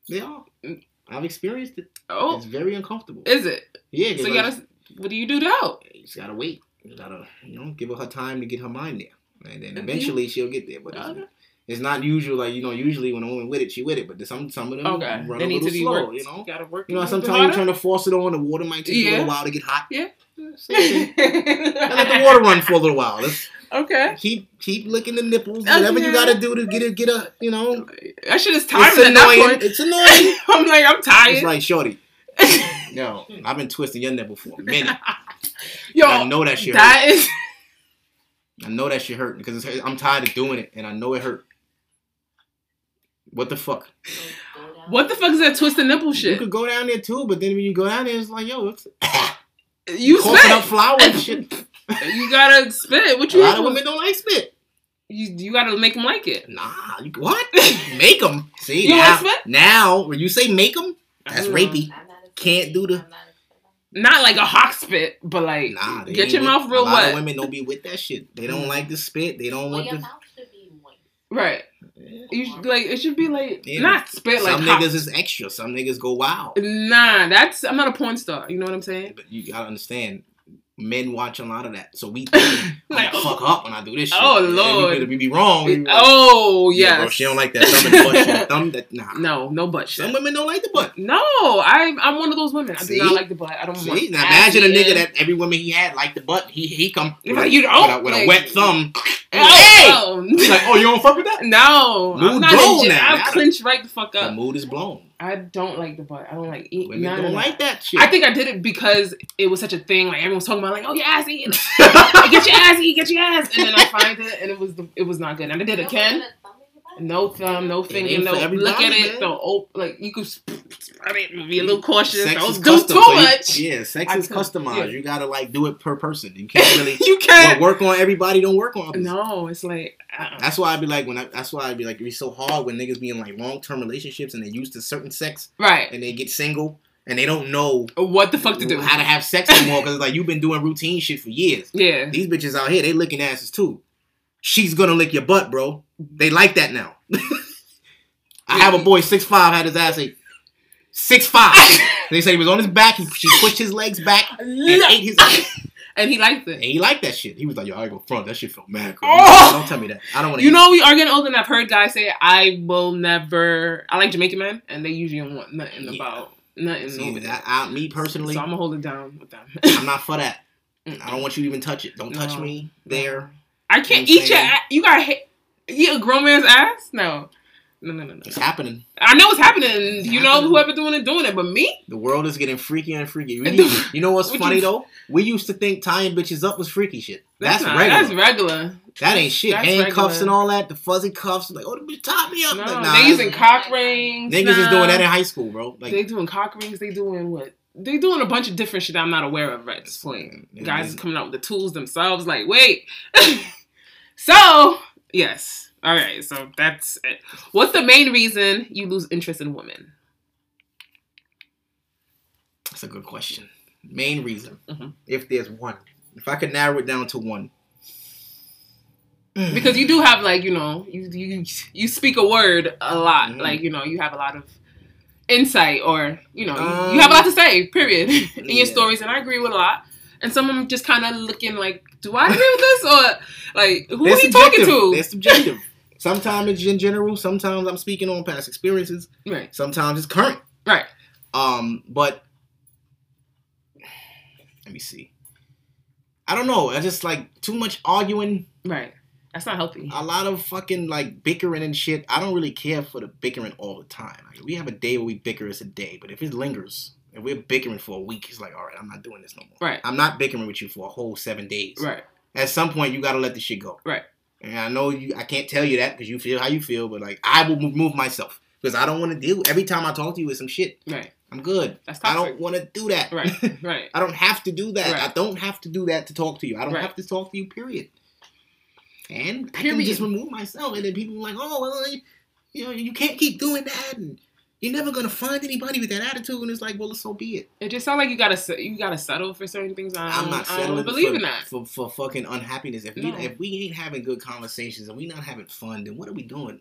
[0.08, 0.44] They are.
[0.64, 0.82] Mm.
[1.08, 1.90] I've experienced it.
[2.08, 3.22] Oh, It's very uncomfortable.
[3.26, 3.64] is it?
[3.90, 4.16] yeah.
[4.16, 4.66] So like, you gotta.
[4.96, 5.82] What do you do help?
[5.92, 6.62] you just gotta wait.
[6.84, 9.76] You gotta, you know, give her her time to get her mind there, and then
[9.76, 10.80] eventually she'll get there.
[10.80, 11.24] But Okay.
[11.68, 12.36] It's not usual.
[12.38, 14.06] Like you know, usually when a woman with it, she with it.
[14.06, 15.92] But some some of them Okay, run they a little slow.
[16.06, 16.14] worked.
[16.14, 16.88] You know, gotta work.
[16.88, 17.00] you know.
[17.00, 18.32] a little bit Sometimes you're trying to force it on.
[18.32, 19.86] The water might take you a little while to get hot.
[19.90, 20.08] Yeah.
[20.38, 23.20] Let the water run for a little while.
[23.20, 24.14] Let's okay.
[24.18, 25.64] keep keep licking the nipples.
[25.66, 27.86] Oh, Whatever you gotta do to get it, get a, you know.
[28.28, 29.58] That shit is tiring It's annoying.
[29.62, 30.36] It's annoying.
[30.48, 31.34] I'm like, I'm tired.
[31.34, 31.98] It's like shorty.
[32.92, 34.96] Yo, I've been twisting your nipple for a minute.
[35.94, 36.80] Yo, I know that shit hurt.
[36.80, 37.28] that is.
[38.64, 41.14] I know that shit hurt because it's, I'm tired of doing it, and I know
[41.14, 41.45] it hurt.
[43.36, 43.88] What the fuck?
[44.88, 46.32] What the fuck is that twisted nipple shit?
[46.32, 48.46] You could go down there too, but then when you go down there, it's like,
[48.46, 48.86] yo, it's
[49.98, 50.68] You coughing up spit.
[50.70, 51.64] flour and shit.
[52.14, 53.16] You gotta spit.
[53.18, 53.42] What A you?
[53.44, 54.54] lot of women don't like spit.
[55.08, 56.48] You you gotta make them like it.
[56.48, 57.46] Nah, you, what?
[57.98, 58.50] make them.
[58.58, 59.46] See You now, like spit?
[59.46, 61.90] now when you say make them, that's rapey.
[62.34, 63.04] Can't do the-
[63.92, 66.92] Not like a hawk spit, but like Nah, get your with- mouth real A lot
[66.94, 67.08] wet.
[67.10, 68.34] of women don't be with that shit.
[68.34, 68.68] They don't Mm.
[68.68, 69.38] like the spit.
[69.38, 70.00] They don't Well, want your the.
[70.00, 70.98] mouth should be moist.
[71.30, 71.62] right.
[72.30, 73.80] You should, like it should be like Yeah.
[73.80, 75.48] not spit like Some hot- niggas is extra.
[75.48, 76.58] Some niggas go wild.
[76.58, 78.46] Nah, that's I'm not a porn star.
[78.50, 79.14] You know what I'm saying?
[79.16, 80.22] But you gotta understand,
[80.78, 81.96] men watch a lot of that.
[81.96, 84.24] So we think Like, I'm fuck up when I do this oh, shit.
[84.24, 84.98] Oh, And Lord.
[85.00, 85.64] we, we be wrong.
[85.64, 86.98] We be like, oh yeah, yes.
[86.98, 88.16] bro, she don't like that thumb in the butt.
[88.16, 89.12] She thumb that nah.
[89.14, 90.04] No, no butt shit.
[90.04, 90.96] Some women don't like the butt.
[90.96, 92.76] No, I I'm one of those women.
[92.76, 92.98] I See?
[92.98, 93.52] do not like the butt.
[93.52, 94.10] I don't want.
[94.10, 94.94] Now imagine a nigga eating.
[94.94, 96.50] that every woman he had liked the butt.
[96.50, 98.92] He he come with, like, a, you don't with, a, with a wet thumb.
[99.32, 101.40] Oh, He's like, oh, you don't fuck with that?
[101.42, 103.16] no, Mood I'm not blown in now.
[103.16, 104.30] I clinch right the fuck up.
[104.30, 105.02] The mood is blown.
[105.18, 106.26] I don't like the butt.
[106.30, 106.88] I don't like eat.
[106.88, 108.00] Women don't of like that shit.
[108.00, 110.08] I think I did it because it was such a thing.
[110.08, 113.10] Like everyone was talking about, like, oh, your ass eating, get your ass eat, get
[113.10, 115.50] your ass, and then I find it, and it was the, it was not good.
[115.50, 116.22] And I did it again.
[116.98, 119.12] No thumb, no finger, no look at it.
[119.12, 119.20] man.
[119.20, 120.26] Don't op- like you could.
[121.04, 122.24] I mean, be a little cautious.
[122.24, 123.58] Sex Don't do custom, too so you- much.
[123.58, 124.76] yeah, sex I is could- customized.
[124.78, 124.84] yeah.
[124.86, 126.32] You gotta like do it per person.
[126.34, 127.60] You can't really You can't.
[127.60, 128.40] work on everybody.
[128.40, 129.02] Don't work on others.
[129.04, 129.98] No, it's like.
[130.40, 132.30] That's why I'd be like when I, that's why I'd be like it'd be so
[132.30, 135.50] hard when niggas be in like long term relationships and they're used to certain sex
[135.58, 135.92] right.
[135.92, 138.80] and they get single and they don't know What the fuck to do?
[138.80, 141.68] how to have sex anymore because like you've been doing routine shit for years.
[141.74, 142.08] Yeah.
[142.08, 143.82] These bitches out here they licking asses too.
[144.40, 145.84] She's gonna lick your butt, bro.
[145.98, 146.96] They like that now.
[148.48, 150.18] I have a boy six five had his ass ate.
[150.92, 151.54] Six five.
[152.10, 152.94] they said he was on his back.
[152.96, 154.58] He, she pushed his legs back and
[154.90, 155.66] ate his ass.
[155.96, 156.66] and he liked And it.
[156.72, 157.36] he liked that shit.
[157.36, 158.26] He was like, "Yo, I go front.
[158.26, 159.08] That shit felt mad." Cool.
[159.12, 159.50] Oh!
[159.52, 160.00] Don't tell me that.
[160.14, 160.44] I don't want to.
[160.46, 163.98] You know, we are getting old, and I've heard guys say, "I will never." I
[163.98, 165.94] like Jamaican men, and they usually don't want nothing Yeah.
[165.94, 167.42] about nothing See, over that.
[167.46, 169.46] I, me personally, So I'm gonna hold it down with them.
[169.64, 170.38] I'm not for that.
[170.86, 171.96] I don't want you to even touch it.
[171.96, 172.40] Don't touch No.
[172.40, 173.30] me there.
[173.68, 174.38] I can't You know eat your.
[174.38, 174.50] saying?
[174.52, 175.16] a- You got to
[175.68, 176.90] eat a grown man's ass?
[176.92, 177.28] No,
[177.82, 178.22] no, no, no, no.
[178.24, 178.84] It's happening.
[178.98, 179.70] I know it's happening.
[179.70, 181.34] It's you know, whoever doing it, doing it.
[181.34, 183.38] But me, The world is getting freaky and freaky.
[183.46, 183.58] And
[183.92, 184.86] You, know what's funny though?
[185.08, 187.24] We used to think tying bitches up was freaky shit.
[187.38, 188.02] That's, not- regular.
[188.02, 188.76] That's regular.
[189.00, 189.52] that ain't shit.
[189.52, 190.20] that's Handcuffs regular.
[190.22, 190.68] and all that.
[190.68, 191.50] The fuzzy cuffs.
[191.50, 192.56] Like, oh, the bitch tied me up.
[192.56, 194.32] No, like, nah, they using that's- cock rings.
[194.34, 195.76] niggas is doing that in high school, bro.
[195.80, 196.78] Like, they doing cock rings.
[196.78, 197.54] They doing what?
[197.78, 200.48] They doing a bunch of different shit I'm not aware of at this point.
[200.64, 202.26] Guys is coming out with the tools themselves.
[202.26, 202.86] Like, wait.
[204.16, 204.78] so
[205.12, 206.22] yes, all right.
[206.24, 207.20] So that's it.
[207.52, 209.92] What's the main reason you lose interest in women?
[212.70, 213.48] that's a good question.
[213.84, 214.92] Main reason, Mhm.
[215.06, 215.76] if there's one,
[216.16, 217.50] if I could narrow it down to one,
[219.34, 221.44] Because you do have like you know you you
[221.74, 223.30] you speak a word a lot.
[223.30, 223.40] Mhm.
[223.42, 224.44] Like you know you have a lot of
[225.28, 227.66] insight or you know Um, you have a lot to say.
[227.66, 229.84] Period in your stories, and I agree with a lot.
[230.26, 233.18] And some of them just kind of looking like, do I agree with this or
[233.54, 234.90] like who They're are you talking to?
[234.92, 235.56] They're subjective.
[235.98, 237.16] Sometimes it's in general.
[237.16, 239.06] Sometimes I'm speaking on past experiences.
[239.24, 240.40] Right, Sometimes it's current.
[240.66, 240.86] right.
[241.32, 242.24] Um, but
[244.64, 245.12] let me see.
[246.26, 246.70] I don't know.
[246.70, 248.48] I just like too much arguing.
[248.64, 248.94] Right.
[249.32, 249.88] That's not healthy.
[249.94, 252.04] A lot of fucking like bickering and shit.
[252.08, 254.18] I don't really care for the bickering all the time.
[254.26, 255.98] Like, we have a day where we bicker, as a day.
[256.00, 258.88] But if it lingers If we're bickering for a week, it's like, all right, I'm
[258.88, 259.56] not doing this no more.
[259.70, 259.80] Right.
[259.84, 261.78] I'm not bickering with you for a whole seven days.
[261.80, 262.04] Right.
[262.34, 263.80] At some point, you gotta let the shit go.
[263.84, 264.02] Right.
[264.42, 265.14] And I know you.
[265.16, 267.56] I can't tell you that because you feel how you feel, but like I will
[267.58, 269.42] move myself because I don't want to deal.
[269.48, 271.10] Every time I talk to you with some shit, Right.
[271.32, 271.78] I'm good.
[272.04, 273.10] I don't want to do that.
[273.12, 273.32] Right.
[273.62, 273.88] Right.
[273.94, 274.92] I don't have to do that.
[274.92, 275.02] Right.
[275.10, 276.58] I don't have to do that to talk to you.
[276.58, 276.82] I don't Right.
[276.82, 277.48] have to talk to you.
[277.48, 277.88] Period.
[279.08, 281.84] And I can just remove myself, and then people are like, oh well,
[282.52, 284.18] you know, you can't keep doing that, and
[284.66, 286.40] you're never gonna find anybody with that attitude.
[286.42, 287.50] And it's like, well, so be it.
[287.60, 289.96] It just sounds like you gotta you gotta settle for certain things.
[289.96, 291.44] I I'm don't, not I don't settling believe for, in that.
[291.48, 292.84] For, for fucking unhappiness.
[292.84, 293.10] If No.
[293.16, 296.12] we if we ain't having good conversations and we not having fun, then what are
[296.12, 296.60] we doing?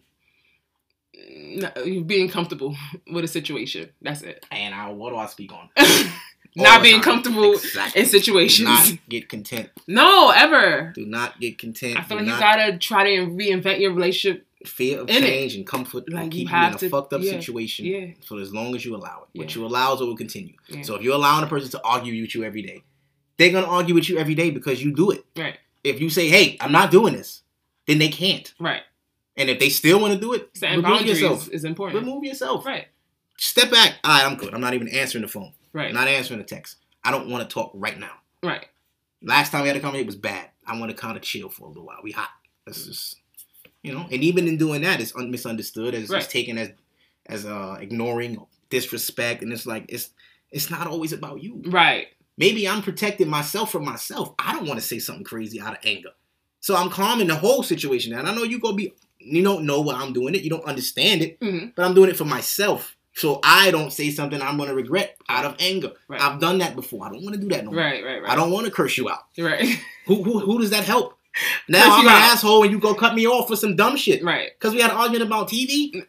[1.17, 1.71] No,
[2.03, 2.75] being comfortable
[3.11, 3.89] with a situation.
[4.01, 4.45] That's it.
[4.51, 5.69] And I, what do I speak on?
[6.57, 7.03] Not being time.
[7.03, 8.01] comfortable Exactly.
[8.01, 8.59] in situations.
[8.69, 9.69] Do not get content.
[9.89, 10.93] No, ever.
[10.95, 11.97] Do not get content.
[11.99, 14.44] I feel Do like you gotta try to reinvent your relationship.
[14.65, 15.27] Fear of in it.
[15.27, 17.85] change and comfort Like, will keep you, have in a to- fucked up yeah, situation
[17.85, 18.07] yeah.
[18.25, 19.39] for as long as you allow it.
[19.39, 20.53] What you allow is what will continue.
[20.67, 20.81] Yeah.
[20.83, 22.83] So if you're allowing a person to argue with you every day,
[23.37, 25.25] they're gonna argue with you every day because you do it.
[25.37, 25.57] Right.
[25.83, 27.41] If you say, "Hey, I'm not doing this,"
[27.85, 28.53] then they can't.
[28.59, 28.81] Right.
[29.37, 31.49] And if they still want to do it, Setting remove yourself.
[31.49, 31.99] is important.
[32.03, 32.65] Remove yourself.
[32.65, 32.87] Right.
[33.37, 33.95] Step back.
[34.03, 34.53] All right, I'm good.
[34.53, 35.51] I'm not even answering the phone.
[35.73, 35.89] Right.
[35.89, 36.77] I'm not answering the text.
[37.03, 38.13] I don't want to talk right now.
[38.43, 38.65] right.
[39.21, 40.49] Last time we had a conversation, it was bad.
[40.67, 41.97] I want to kind of chill for a little while.
[42.03, 42.29] We hot.
[42.65, 43.15] That's just,
[43.85, 44.05] you know.
[44.11, 46.21] And even in doing that, it's un- misunderstood as Right.
[46.23, 46.69] it's taken as
[47.27, 48.37] as uh, ignoring,
[48.69, 50.09] disrespect, and it's like it's
[50.51, 51.61] it's not always about you.
[51.65, 52.07] Right.
[52.37, 54.33] Maybe I'm protecting myself from myself.
[54.39, 56.09] I don't want to say something crazy out of anger,
[56.59, 58.13] so I'm calming the whole situation.
[58.13, 60.41] And I know you gonna be, you don't know why I'm doing it.
[60.43, 61.73] You don't understand it, Mhm.
[61.75, 62.95] but I'm doing it for myself.
[63.13, 65.93] So I don't say something I'm gonna regret out of anger.
[66.09, 66.19] Right.
[66.21, 67.05] I've done that before.
[67.05, 67.79] I don't want to do that no more.
[67.79, 68.03] Right.
[68.03, 68.21] Right.
[68.21, 68.29] Right.
[68.31, 69.23] I don't want to curse you out.
[69.37, 69.79] Right.
[70.07, 71.17] Who, who who does that help?
[71.67, 72.31] Now I'm an out.
[72.33, 74.23] asshole and you go cut me off for some dumb shit.
[74.23, 74.49] right.
[74.57, 76.03] Because we had an argument about TV.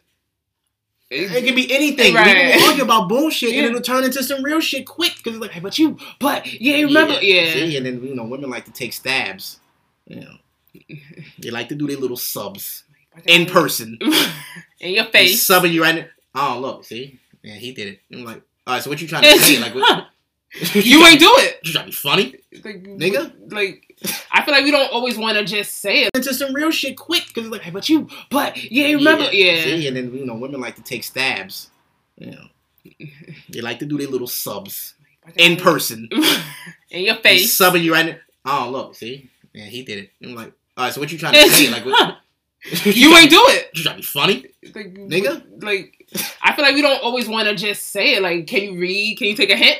[1.09, 2.13] It It- can be anything.
[2.13, 2.25] Right.
[2.27, 3.59] We can argue about bullshit Yeah.
[3.59, 5.15] and it'll turn into some real shit quick.
[5.17, 8.13] Because it's like, Hey, but you, but yeah, you remember, yeah, See, and then you
[8.15, 9.59] know, women like to take stabs.
[10.05, 10.33] You know,
[11.39, 12.83] they like to do their little subs
[13.25, 13.97] in person.
[14.79, 15.45] in your face.
[15.45, 16.05] subbing you right now.
[16.35, 17.99] Oh look, see, yeah, he did it.
[18.13, 19.59] I'm like, all right, so what you trying to say?
[19.61, 20.07] Like, what,
[20.73, 22.35] you ain't do it, you trying to be funny?
[22.63, 23.51] like, Nigga?
[23.51, 23.95] Like,
[24.31, 26.11] I feel like we don't always want to just say it.
[26.15, 27.27] Into some real shit quick.
[27.27, 30.35] Because like, Hey, but you, but yeah, you remember, yeah, See, and then you know,
[30.35, 31.69] women like to take stabs.
[32.17, 32.45] You know,
[33.49, 34.95] they like to do their little subs
[35.35, 36.09] in person.
[36.89, 37.55] in your face.
[37.55, 38.15] subbing you right now.
[38.45, 40.11] Oh look, see, yeah, he did it.
[40.23, 41.69] I'm like, all right, so what you trying to say?
[41.69, 42.17] Like, what,
[42.85, 44.45] you ain't do it, you trying to be funny?
[44.75, 45.43] like, Nigga?
[45.61, 46.07] Like,
[46.41, 48.21] I feel like we don't always want to just say it.
[48.21, 49.17] Like, can you read?
[49.17, 49.79] Can you take a hint?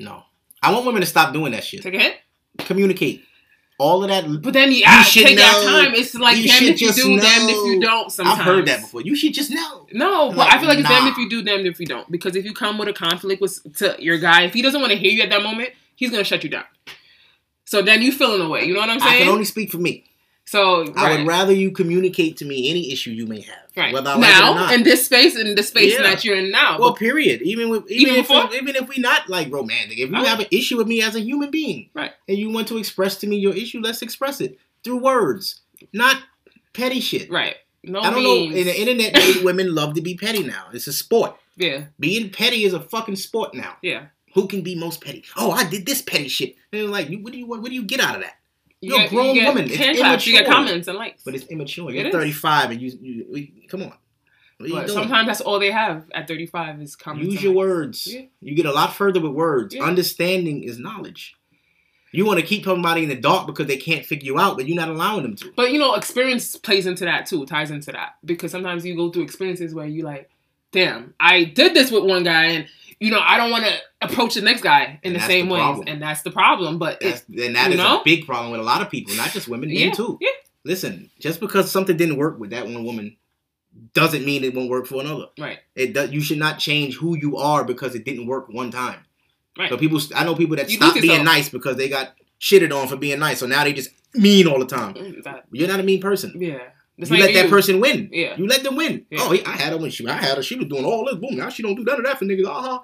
[0.00, 0.24] No,
[0.62, 1.82] I want women to stop doing that shit.
[1.82, 2.16] Take a hint.
[2.58, 3.24] Communicate.
[3.78, 4.42] All of that.
[4.42, 5.94] But then you, ah, should take that time.
[5.94, 8.12] It's like You damn if you do, damn if you don't.
[8.12, 9.00] Sometimes I've heard that before.
[9.00, 9.86] You should just know.
[9.92, 12.08] No, but Like, I feel like it's damned if you do, damned if you don't.
[12.10, 14.92] Because if you come with a conflict with to your guy, if he doesn't want
[14.92, 16.64] to hear you at that moment, he's gonna shut you down.
[17.64, 18.64] So then you feeling away.
[18.66, 19.14] You know what I'm saying?
[19.14, 20.04] I can only speak for me.
[20.52, 23.92] So I would rather you communicate to me any issue you may have, right.
[23.94, 26.02] whether I like it or now in this space, in the space Yeah.
[26.02, 26.78] that you're in now.
[26.78, 27.40] Well, period.
[27.42, 28.48] Even with even, Even if before?
[28.48, 30.28] we, even if we not like romantic, if you Okay.
[30.28, 32.12] have an issue with me as a human being, Right.
[32.28, 35.60] and you want to express to me your issue, let's express it through words,
[35.92, 36.16] not
[36.74, 37.30] petty shit.
[37.30, 37.56] right.
[37.84, 38.52] No I don't means.
[38.52, 38.58] know.
[38.60, 40.66] In the internet, women love to be petty now.
[40.72, 41.36] It's a sport.
[41.56, 43.76] yeah, Being petty is a fucking sport now.
[43.82, 44.06] yeah.
[44.34, 45.24] Who can be most petty?
[45.36, 46.54] Oh, I did this petty shit.
[46.72, 47.60] And like, what do you want?
[47.62, 48.34] What do you get out of that?
[48.82, 49.70] You You're a grown you woman.
[49.70, 50.32] It's immature.
[50.32, 51.22] You get comments and likes.
[51.22, 51.92] But it's immature.
[51.92, 52.12] You're is.
[52.12, 53.92] 35 and you, you we, come on.
[53.92, 57.32] Are But sometimes that's all they have at 35 is comments.
[57.32, 57.58] Use your likes.
[57.58, 58.06] words.
[58.08, 58.22] Yeah.
[58.40, 59.72] You get a lot further with words.
[59.72, 59.84] Yeah.
[59.84, 61.36] Understanding is knowledge.
[62.10, 64.66] You want to keep somebody in the dark because they can't figure you out, but
[64.66, 65.52] you're not allowing them to.
[65.54, 68.16] But you know, experience plays into that too, ties into that.
[68.24, 70.28] Because sometimes you go through experiences where you like,
[70.72, 72.66] damn, I did this with one guy and
[73.02, 75.56] you know, I don't want to approach the next guy in And the same the
[75.56, 75.88] problem.
[75.88, 76.78] And that's the problem.
[76.78, 78.00] But That's, it, and that is know?
[78.00, 80.18] a big problem with a lot of people, not just women, yeah, men too.
[80.20, 80.28] yeah,
[80.64, 83.16] Listen, just because something didn't work with that one woman
[83.94, 85.26] doesn't mean it won't work for another.
[85.38, 88.70] right, It does, you should not change who you are because it didn't work one
[88.70, 89.00] time.
[89.58, 89.68] right.
[89.70, 92.86] So people, I know people that You stop being nice because they got shitted on
[92.88, 94.94] for being nice, so now they just mean all the time.
[95.24, 96.34] That- You're not a mean person.
[96.38, 96.58] yeah.
[96.98, 97.50] It's you let that you.
[97.50, 98.10] person win.
[98.12, 98.36] Yeah.
[98.36, 99.06] You let them win.
[99.10, 99.20] Yeah.
[99.22, 100.42] Oh, I had her when she, I had her.
[100.42, 101.14] She was doing all this.
[101.16, 101.36] Boom.
[101.38, 102.44] Now she don't do none of that for niggas.
[102.44, 102.80] Uh-huh.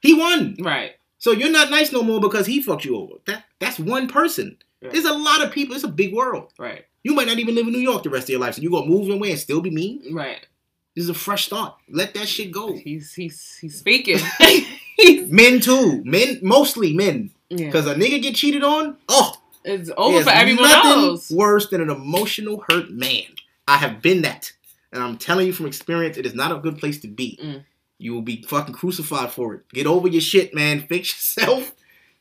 [0.00, 0.56] He won.
[0.60, 0.92] Right.
[1.18, 3.14] So you're not nice no more because he fucked you over.
[3.26, 4.56] That that's one person.
[4.82, 4.92] Right.
[4.92, 5.74] There's a lot of people.
[5.74, 6.52] It's a big world.
[6.58, 6.84] Right.
[7.02, 8.54] You might not even live in New York the rest of your life.
[8.54, 10.14] So you gonna move away and still be mean?
[10.14, 10.46] Right.
[10.94, 11.74] This is a fresh start.
[11.88, 12.76] Let that shit go.
[12.76, 14.18] He's he's he's speaking.
[14.96, 16.02] he's, Men too.
[16.04, 17.30] Men mostly men.
[17.50, 17.66] yeah.
[17.66, 18.96] Because a nigga get cheated on.
[19.08, 19.32] Oh,
[19.64, 21.30] It's over for everyone nothing else.
[21.30, 23.24] Worse than an emotional hurt man.
[23.66, 24.52] I have been that,
[24.92, 27.38] and I'm telling you from experience, it is not a good place to be.
[27.42, 27.64] Mm.
[27.98, 29.68] You will be fucking crucified for it.
[29.70, 30.80] Get over your shit, man.
[30.88, 31.72] Fix yourself.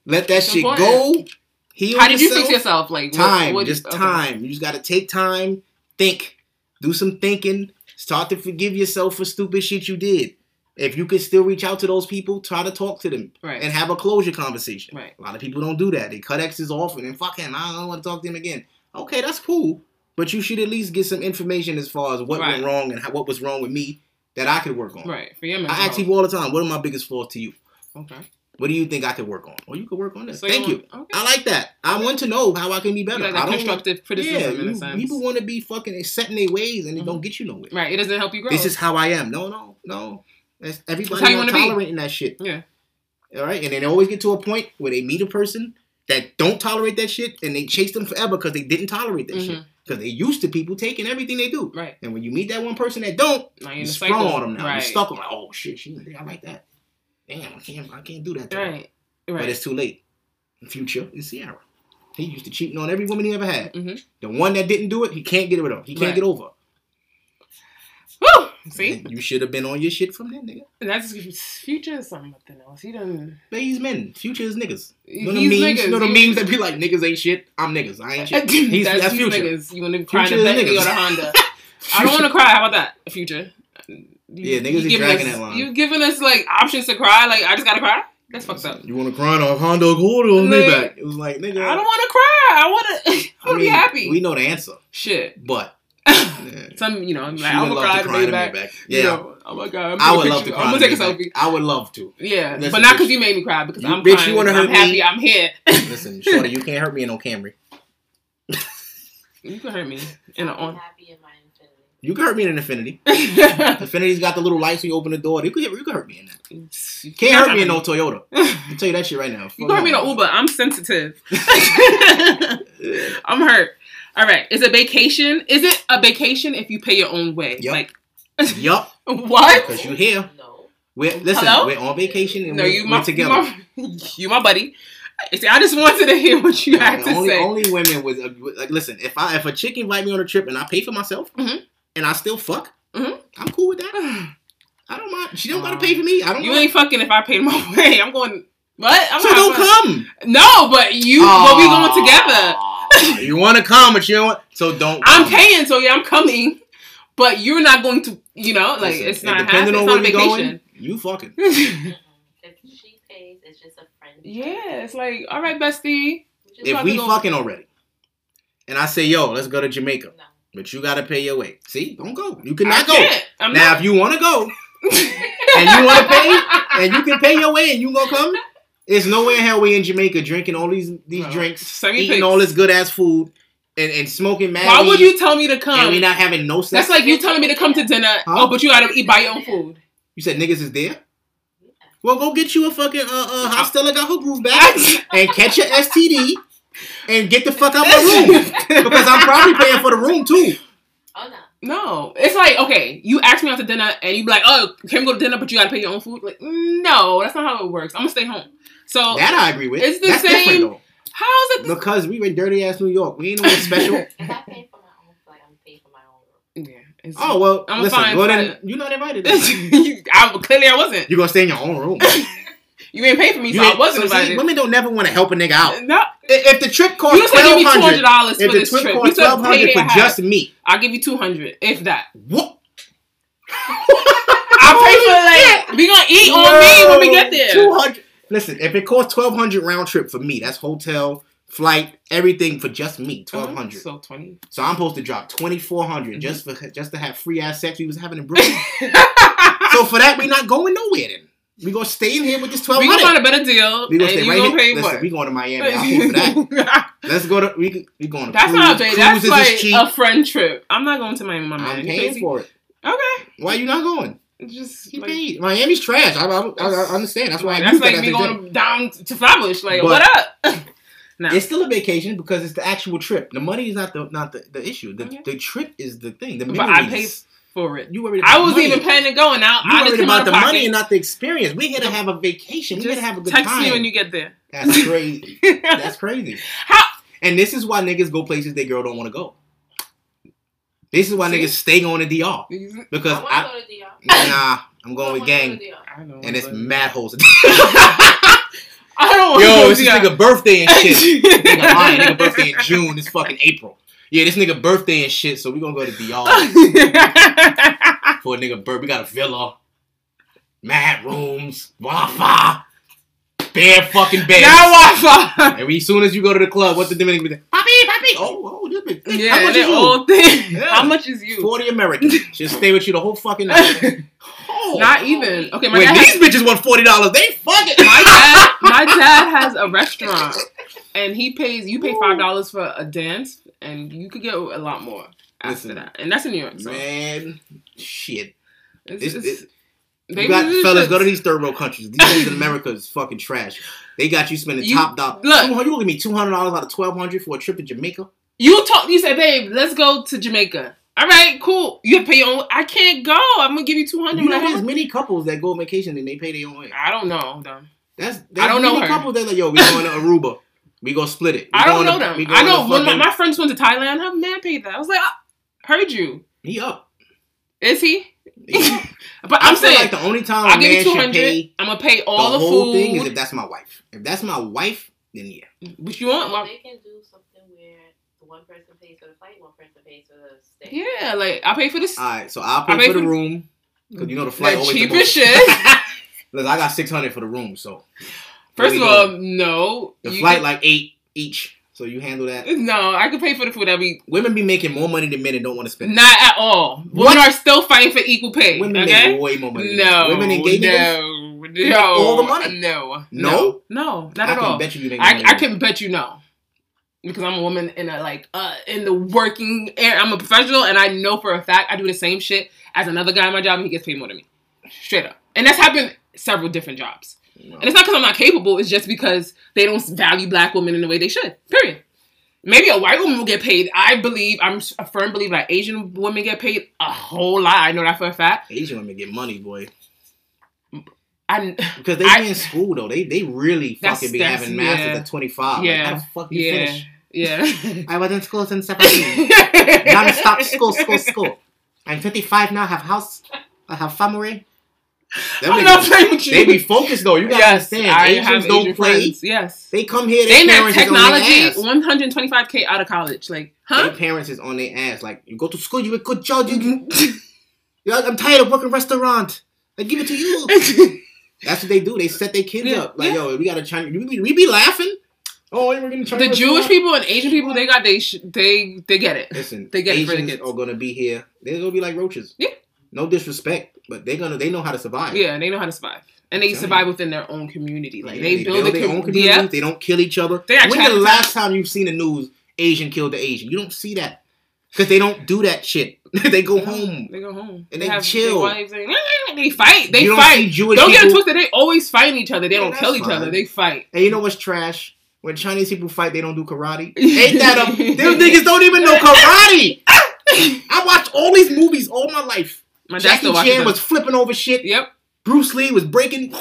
[0.06, 0.88] Let that It's shit important.
[0.88, 1.26] go.
[1.74, 2.90] Heal How did you fix yourself?
[2.90, 3.98] Like what- Time, what- just okay.
[3.98, 4.44] time.
[4.44, 5.62] You just gotta take time,
[5.98, 6.38] think,
[6.82, 10.34] do some thinking, start to forgive yourself for stupid shit you did.
[10.76, 13.62] If you can still reach out to those people, try to talk to them Right.
[13.62, 14.96] and have a closure conversation.
[14.98, 15.14] Right.
[15.18, 16.10] A lot of people don't do that.
[16.12, 17.54] They cut exes off and then fuck him.
[17.56, 18.66] I don't want to talk to him again.
[18.96, 19.82] Okay, that's cool,
[20.16, 22.54] but you should at least get some information as far as what Right.
[22.54, 24.02] went wrong and how, what was wrong with me
[24.38, 25.08] that I could work on.
[25.08, 25.38] Right.
[25.40, 27.40] For your mental I ask people all the time, what are my biggest flaws to
[27.40, 27.54] you?
[27.96, 28.16] Okay.
[28.60, 29.56] What do you think I could work on?
[29.68, 30.40] Well, you could work on this.
[30.40, 30.78] So Thank you.
[30.92, 31.20] want- Okay.
[31.20, 31.76] I like that.
[31.84, 33.26] I want to know how I can be You better.
[33.26, 34.96] like I don't want- constructive criticism yeah, in a you- sense.
[35.02, 37.06] people want to be fucking set in their ways and it Mhm.
[37.06, 37.70] don't get you nowhere.
[37.72, 37.92] right.
[37.92, 38.50] It doesn't help you grow.
[38.50, 39.30] This is how I am.
[39.30, 40.24] No, no, no.
[40.60, 41.60] That's everybody how you wanna be.
[41.60, 42.38] tolerating that shit.
[42.40, 42.62] Yeah.
[43.36, 45.76] All right, and then they always get to a point where they meet a person
[46.08, 49.42] that don't tolerate that shit, and they chase them forever because they didn't tolerate that
[49.42, 49.60] shit.
[49.88, 51.72] Because they used to people taking everything they do.
[51.74, 51.96] Right.
[52.02, 54.54] And when you meet that one person that don't, Now you're you sprung on them
[54.58, 54.66] now.
[54.66, 54.76] Right.
[54.76, 56.66] You stuck on like, oh shit, she, I like that.
[57.28, 58.52] Damn, I can't, I can't do that.
[58.54, 58.60] Her.
[58.60, 58.92] Right.
[59.28, 60.04] But it's too late.
[60.62, 61.58] The future is Ciara.
[62.16, 63.74] He used to cheating on every woman he ever had.
[63.74, 64.02] Mhm.
[64.22, 65.86] The one that didn't do it, he can't get rid of.
[65.86, 66.16] He can't Right.
[66.16, 66.50] get over.
[68.68, 68.72] Woo!
[68.72, 70.62] See, And You should have been on your shit from then, nigga.
[70.80, 71.12] that's
[71.60, 72.82] future is something else.
[72.82, 73.40] He done.
[73.50, 74.14] But he's men.
[74.14, 74.94] Future is niggas.
[75.06, 75.80] You know He's the memes?
[75.80, 75.84] niggas.
[75.86, 77.48] You know the memes that be like, niggas ain't shit.
[77.58, 78.00] I'm niggas.
[78.02, 78.50] I ain't shit.
[78.50, 79.38] He's, that's, that's, future.
[79.38, 79.74] niggas.
[79.74, 80.96] You want to cry in Future the is Bentley or niggas.
[80.96, 81.34] Honda?
[81.98, 82.46] I don't want to cry.
[82.50, 83.12] How about that?
[83.12, 83.52] Future.
[83.88, 85.58] You- Yeah, niggas you is giving dragging us, that line.
[85.58, 87.26] You giving us like options to cry?
[87.28, 88.02] Like I just gotta cry?
[88.30, 88.84] That's fucked up.
[88.84, 90.98] You want to cry on a Honda Accord or Like, Maybach?
[90.98, 91.62] It was like, nigga.
[91.66, 92.50] I don't want to cry.
[92.52, 93.12] I want to.
[93.12, 94.10] I I want to be happy.
[94.10, 95.46] We know the answer, Shit.
[95.48, 95.77] but
[96.08, 96.70] yeah.
[96.78, 98.54] Some, you know, I'm like, I'm gonna cry to to cry in a Maybach.
[98.54, 98.72] Maybach.
[98.88, 99.04] You Yeah.
[99.04, 99.94] know, oh my god.
[99.94, 100.62] I'm I would love to cry.
[100.64, 101.18] I'm gonna take a Maybach.
[101.18, 101.32] selfie.
[101.36, 102.14] I would love to.
[102.20, 103.64] Yeah, Listen, but not because you made me cry.
[103.66, 104.30] Because You- I'm bitch, crying.
[104.30, 104.92] you wanna I'm hurt happy.
[104.94, 105.02] me?
[105.04, 105.50] I'm here.
[105.68, 107.54] Listen, shorty, you can't hurt me in no Camry.
[109.44, 110.00] you can hurt me
[110.36, 110.76] in a I'm on.
[110.76, 111.72] happy in my Infiniti.
[112.02, 113.00] You can hurt me in an Infiniti.
[113.08, 113.44] you
[113.86, 115.44] Infiniti's got the little lights when you open the door.
[115.44, 116.38] You can, you can hurt me in that.
[117.18, 118.22] Can't hurt me in no Toyota.
[118.34, 119.50] I'll tell you that shit right now.
[119.58, 120.24] You can hurt me in an Uber.
[120.32, 121.20] I'm sensitive.
[123.26, 123.72] I'm hurt.
[124.18, 124.48] All right.
[124.52, 125.46] Is a vacation?
[125.48, 127.58] Is it a vacation if you pay your own way?
[127.60, 127.72] Yup.
[127.74, 127.94] Like
[128.58, 129.66] Yup, what?
[129.68, 130.30] because you're here.
[130.38, 130.66] No.
[130.96, 131.46] We're listen.
[131.46, 131.68] Hello?
[131.68, 133.54] We're on vacation and No, we're, you we're my, together.
[133.76, 134.76] You my, you my buddy.
[135.36, 137.40] See, I just wanted to hear what you had to only, say.
[137.44, 138.98] only women with uh, like listen.
[139.02, 141.34] If I if a chick invite me on a trip and I pay for myself
[141.34, 141.64] Mhm.
[141.96, 143.20] and I still fuck, Mhm.
[143.38, 143.94] I'm cool with that.
[144.90, 145.38] I don't mind.
[145.38, 146.22] She don't gotta pay for me.
[146.24, 146.44] I don't.
[146.44, 146.64] you mind.
[146.64, 148.00] ain't fucking if I paid my way.
[148.02, 148.46] I'm going.
[148.78, 149.10] What?
[149.12, 150.32] I'm so not don't fucking- come.
[150.32, 151.22] No, but you.
[151.22, 152.56] But we going together.
[152.98, 154.26] Aw, you want to come, but you don't.
[154.28, 155.02] Want, so don't.
[155.06, 155.34] I'm come.
[155.34, 156.60] paying, so yeah, I'm coming.
[157.16, 158.20] But you're not going to.
[158.36, 159.76] You know, like Listen, it's and not depending happening.
[159.76, 160.60] on It's where not we a going.
[160.60, 160.84] vacation.
[160.86, 161.34] You fucking.
[162.44, 164.16] If she pays, it's just a friend.
[164.24, 166.26] yeah, it's like all right, bestie.
[166.46, 167.66] Which If we go- fucking already,
[168.68, 170.24] and I say, yo, let's go to Jamaica, no.
[170.54, 171.60] but you gotta pay your way.
[171.68, 172.40] See, don't go.
[172.44, 172.94] You I cannot go.
[172.94, 173.26] can't.
[173.40, 173.78] I'm Now, not.
[173.80, 174.44] if you want to go
[174.84, 176.42] and you want to pay,
[176.84, 178.34] and you can pay your way, and you gonna come,
[178.88, 182.08] there's no way in hell we in Jamaica drinking all these these Well, drinks, eating
[182.10, 182.24] pics.
[182.24, 183.32] all this good ass food,
[183.76, 184.66] and, and smoking mad.
[184.66, 185.92] Why would you tell me to And come?
[185.92, 186.72] we not having no sex.
[186.72, 188.08] That's like you telling me to come to dinner.
[188.26, 188.36] Huh?
[188.44, 189.80] Oh, but you gotta eat by your own food.
[190.16, 190.98] you said niggas is there.
[191.62, 191.70] Yeah.
[192.04, 193.50] Well, go get you a fucking uh uh.
[193.50, 194.76] How Stella got her groove back
[195.14, 196.34] and catch your STD.
[197.10, 198.44] And get the fuck out of my room
[198.84, 200.54] because I'm probably paying for the room too.
[201.16, 201.36] Oh no.
[201.60, 204.76] No, it's like okay, you ask me out to dinner and you be like, oh,
[204.88, 205.40] can we go to dinner?
[205.40, 206.22] But you gotta pay your own food.
[206.22, 207.96] Like, no, that's not how it works.
[207.96, 208.44] I'm gonna stay home.
[208.88, 209.82] So That I agree with.
[209.84, 210.82] It's the That's same- different though.
[211.14, 211.68] how is it?
[211.68, 213.18] Because we in dirty ass New York.
[213.20, 213.96] We ain't no special.
[213.96, 216.66] If I pay for my own flight, I'm paying for my own room.
[216.70, 218.00] Yeah, it's, oh well, I'm listen.
[218.00, 219.26] fine, well then you're not invited.
[219.26, 219.36] then.
[220.14, 221.10] I, clearly I wasn't.
[221.10, 222.00] You're gonna stay in your own room.
[222.94, 224.38] You ain't pay for me, You so I ain't- wasn't so see, invited.
[224.38, 225.84] women don't never want to help a nigga out.
[225.84, 228.40] no, If the trip you costs just said give twelve me two hundred hundred, dollars
[228.40, 228.94] if for the this trip trip.
[228.96, 229.96] You costs said twelve hundred pay for half.
[229.96, 232.06] just me, I'll give you two hundred, if that.
[232.14, 232.58] what?
[233.50, 237.54] I'll pay for like we gonna eat on me when we get there.
[237.54, 238.04] Two hundred.
[238.30, 242.70] Listen, if it costs twelve hundred round trip for me, that's hotel, flight, everything for
[242.70, 243.24] just me.
[243.26, 243.82] Twelve hundred.
[243.82, 244.38] So twenty.
[244.50, 246.20] So I'm supposed to drop twenty four Mm-hmm.
[246.20, 248.54] just for just to have free ass sex we was having in Brooklyn.
[249.72, 251.08] so for that, we not going nowhere.
[251.10, 251.28] Then
[251.64, 253.88] we gonna stay in here with this twelve we gonna find a better deal.
[253.90, 254.76] We gonna stay right gonna here.
[254.76, 255.72] Listen, we going to Miami.
[255.74, 256.92] I'll pay for that.
[257.04, 258.60] Let's go to we we going to That's cruise.
[258.60, 260.66] not a That's like a friend trip.
[260.70, 261.56] I'm not going to Miami, my.
[261.58, 262.52] I'm paying for it.
[262.86, 264.20] Okay, Why you not going?
[264.40, 265.40] It's just like.
[265.40, 266.16] Miami's trash.
[266.16, 267.32] I, I, I, understand.
[267.32, 269.64] That's why I that's like me going down to Flatbush.
[269.64, 270.60] Like, But- what up?
[271.20, 271.30] no.
[271.30, 273.32] It's still a vacation because it's the actual trip.
[273.32, 274.94] The money is not the not the, the issue.
[274.94, 275.22] The, Okay.
[275.26, 276.38] the trip is the thing.
[276.38, 277.26] The But I memories.
[277.54, 277.90] for it.
[277.92, 278.66] You worried I was money.
[278.68, 280.90] even planning to go, and now You I worried about the of money and not
[280.90, 281.56] the experience.
[281.56, 282.78] We're here to have a vacation.
[282.78, 283.64] We're here to have a good text time.
[283.64, 284.34] me when you get there.
[284.52, 285.40] That's crazy.
[285.64, 286.38] That's crazy.
[286.66, 286.84] How?
[287.24, 289.34] And this is why niggas go places they girl don't want to go.
[290.92, 291.38] This is why See?
[291.40, 292.46] niggas stay on the DR
[292.90, 294.30] because I, I go to DR.
[294.30, 295.74] Nah, I'm going with gang, they
[296.06, 296.22] know.
[296.24, 297.16] and it's mad hoes.
[299.00, 301.24] I don't want Yo, to it's this nigga birthday and shit.
[301.46, 302.00] nigga lying.
[302.00, 302.98] Nigga birthday in June.
[302.98, 303.78] It's fucking April.
[304.10, 305.40] Yeah, this nigga birthday and shit.
[305.40, 306.26] So we gonna go to DR
[308.24, 308.82] for a nigga birth.
[308.82, 309.58] We got a villa,
[310.64, 312.62] mad rooms, Wi-Fi,
[313.58, 314.42] bare fucking beds.
[314.42, 315.56] Now Wi-Fi.
[315.60, 317.28] And we, as soon as you go to the club, what's the Dominican?
[317.28, 318.16] be like, Papi, papi.
[318.18, 319.18] Oh, oh, this bitch.
[319.20, 320.06] Yeah, How much that is you?
[320.06, 320.52] thing.
[320.56, 320.66] Yeah.
[320.66, 321.42] How much is you?
[321.42, 322.10] Forty American.
[322.34, 324.04] She'll stay with you the whole fucking night.
[324.50, 324.76] Oh.
[324.80, 325.50] Not even.
[325.52, 325.58] Oh.
[325.58, 325.96] Okay, my Wait, dad.
[325.96, 327.12] these Has, bitches want forty dollars.
[327.12, 327.76] They fucking.
[327.86, 328.50] my dad.
[328.62, 330.36] My dad has a restaurant,
[330.96, 331.68] and he pays.
[331.68, 335.08] You pay five dollars for a dance, and you could get a lot more
[335.42, 335.96] after Listen, that.
[336.00, 336.60] And that's in New York.
[336.60, 337.40] So Man,
[337.76, 338.34] shit.
[338.86, 339.46] it's, This, it's, this,
[340.10, 341.90] they you got fellas, go to these third world countries.
[341.92, 343.60] These things in America is fucking trash.
[343.98, 345.20] They got you spending You- top dollar.
[345.24, 345.66] look.
[345.66, 348.08] you at me, two hundred dollars out of twelve hundred for a trip to Jamaica.
[348.40, 348.88] You talk.
[348.90, 351.80] You said, "Babe, let's go to Jamaica." All right, cool.
[351.84, 352.44] You pay your own.
[352.52, 353.18] I can't go.
[353.40, 354.24] I'm gonna give you two hundred.
[354.24, 356.72] You know, there's many couples that go on vacation and they pay their own way.
[356.72, 357.70] I don't know them.
[357.98, 358.88] That's, that's I don't know her.
[358.88, 360.40] couples that like, yo, we going to Aruba.
[360.84, 361.46] We gonna split it.
[361.46, 362.26] We I don't know to- them.
[362.30, 363.98] I know when my, my friends went to Thailand.
[364.00, 364.76] Her man paid that.
[364.76, 365.12] I was like, I
[365.66, 366.24] heard you.
[366.44, 366.92] He up.
[367.62, 368.06] Is he?
[368.48, 368.80] He-
[369.28, 371.14] But I I'm saying, like the only time a I'll give you two should hundred.
[371.14, 373.84] pay I'm gonna pay all the, whole thing is if that's my wife.
[373.92, 375.72] If that's my wife, then yeah.
[375.80, 376.32] But you want?
[376.32, 377.80] Well, Well, they can do something where
[378.20, 380.38] one person pays for the flight, one person pays for the
[380.70, 380.86] stay.
[381.02, 381.94] yeah, like I pay for the.
[382.00, 383.50] All right, so I'll I pay pay for the room
[383.90, 385.50] because you know the flight the always the cheapest most- shit.
[386.32, 387.84] Listen, I got six hundred for the room, so
[388.56, 389.18] First of all, go.
[389.18, 389.96] no.
[390.04, 391.57] the You flight can- like eight each.
[391.78, 392.48] So you handle that.
[392.48, 394.02] no, I could pay for the food I every.
[394.08, 395.92] Women be making more money than men and don't want to spend.
[395.92, 395.94] it.
[395.94, 396.78] Not at all.
[396.92, 397.10] What?
[397.10, 398.60] Women are still fighting for equal pay.
[398.60, 399.12] Women okay.
[399.12, 399.76] make way more money.
[399.76, 401.40] No, women and gay niggas.
[401.54, 402.60] no, no, all the money.
[402.60, 403.62] No, No?
[403.70, 404.58] no, not I at can all.
[404.58, 406.16] bet you you make I, I can bet you no,
[407.04, 410.02] because I'm a woman in a like uh in the working area.
[410.02, 412.88] I'm a professional, and I know for a fact I do the same shit as
[412.88, 414.26] another guy in my job, and he gets paid more than me,
[414.82, 415.18] straight up.
[415.36, 417.17] And that's happened several different jobs.
[417.44, 417.54] Men.
[417.54, 418.58] And it's not because I'm not capable.
[418.58, 421.36] It's just because they don't value black women in the way they should.
[421.50, 421.84] Period.
[422.44, 423.70] Maybe a white woman will get paid.
[423.76, 427.56] I believe I'm a firm believer that Asian women get paid a whole lot.
[427.56, 428.52] I know that for a fact.
[428.52, 429.68] Asian women get money, boy,
[431.30, 432.88] I because they I- be in school though.
[432.88, 435.00] They they really fucking be having masters yeah.
[435.00, 435.64] at twenty five.
[435.64, 435.78] Yeah.
[435.78, 436.88] Like, how the fuck you yeah finish?
[437.12, 437.84] yeah.
[437.94, 439.30] I was in school since seventeen.
[439.86, 441.40] Non-stop school, school, school.
[441.86, 442.66] I'm 25 now.
[442.68, 443.24] Have house.
[443.68, 444.46] I have family.
[445.42, 446.34] Them I'm niggas- not playing with you.
[446.34, 447.16] They be focused though.
[447.16, 447.88] You gotta yes, understand.
[447.92, 448.92] I Asians have don't Asian play.
[449.00, 449.24] friends.
[449.24, 449.70] Yes.
[449.70, 450.26] They come here.
[450.26, 452.30] They Their in that parents is on their technology,
[452.62, 453.30] 125k out of college.
[453.30, 453.84] Like, huh?
[453.84, 455.02] Their parents is on their ass.
[455.02, 456.50] Like you go to school, you a good job.
[456.50, 456.88] You, you,
[457.86, 459.42] you're I'm tired of working restaurant.
[459.80, 460.46] I give it to you.
[461.44, 461.98] That's what they do.
[461.98, 462.98] They set their kids Yeah, up.
[462.98, 463.16] Like, yeah.
[463.16, 463.94] yo, we got a Chinese.
[463.94, 464.96] We be, we be laughing.
[465.52, 466.68] Oh, you're working Chinese the Jewish restaurant?
[466.70, 469.32] people and Asian people, they got they sh- they they get it.
[469.32, 470.42] Listen, They get it for the Asians kids.
[470.42, 471.26] are gonna be here.
[471.42, 472.36] They're gonna be like roaches.
[472.38, 472.50] Yeah.
[472.92, 474.38] No disrespect, but they're gonna.
[474.38, 475.16] They know how to survive.
[475.16, 478.02] Yeah, they know how to survive, and they survive within their own community.
[478.04, 479.22] Like Yeah, they, build, a their com- own community.
[479.28, 480.44] Yeah, They don't kill each other.
[480.48, 483.50] They when the last time you've seen the news Asian killed the Asian?
[483.52, 484.24] You don't see that
[484.72, 486.00] because they don't do that shit.
[486.32, 487.10] they go home.
[487.12, 488.42] They go home And they have chill.
[488.42, 488.88] wives and-
[489.36, 489.92] they fight.
[489.92, 490.50] They don't fight.
[490.50, 491.36] Jewish Don't get twisted.
[491.36, 492.48] They always fight each other.
[492.48, 493.30] They Yeah, don't kill each other.
[493.30, 493.88] They fight.
[493.94, 494.96] And you know what's trash?
[495.22, 496.94] When Chinese people fight, they don't do karate.
[496.98, 497.96] Ain't that a?
[497.96, 499.84] Them niggas don't even know karate.
[499.88, 502.64] I watched all these movies all my life.
[502.90, 504.64] My Jackie Chan was flipping over shit.
[504.66, 504.92] Yep.
[505.24, 506.34] Bruce Lee was breaking.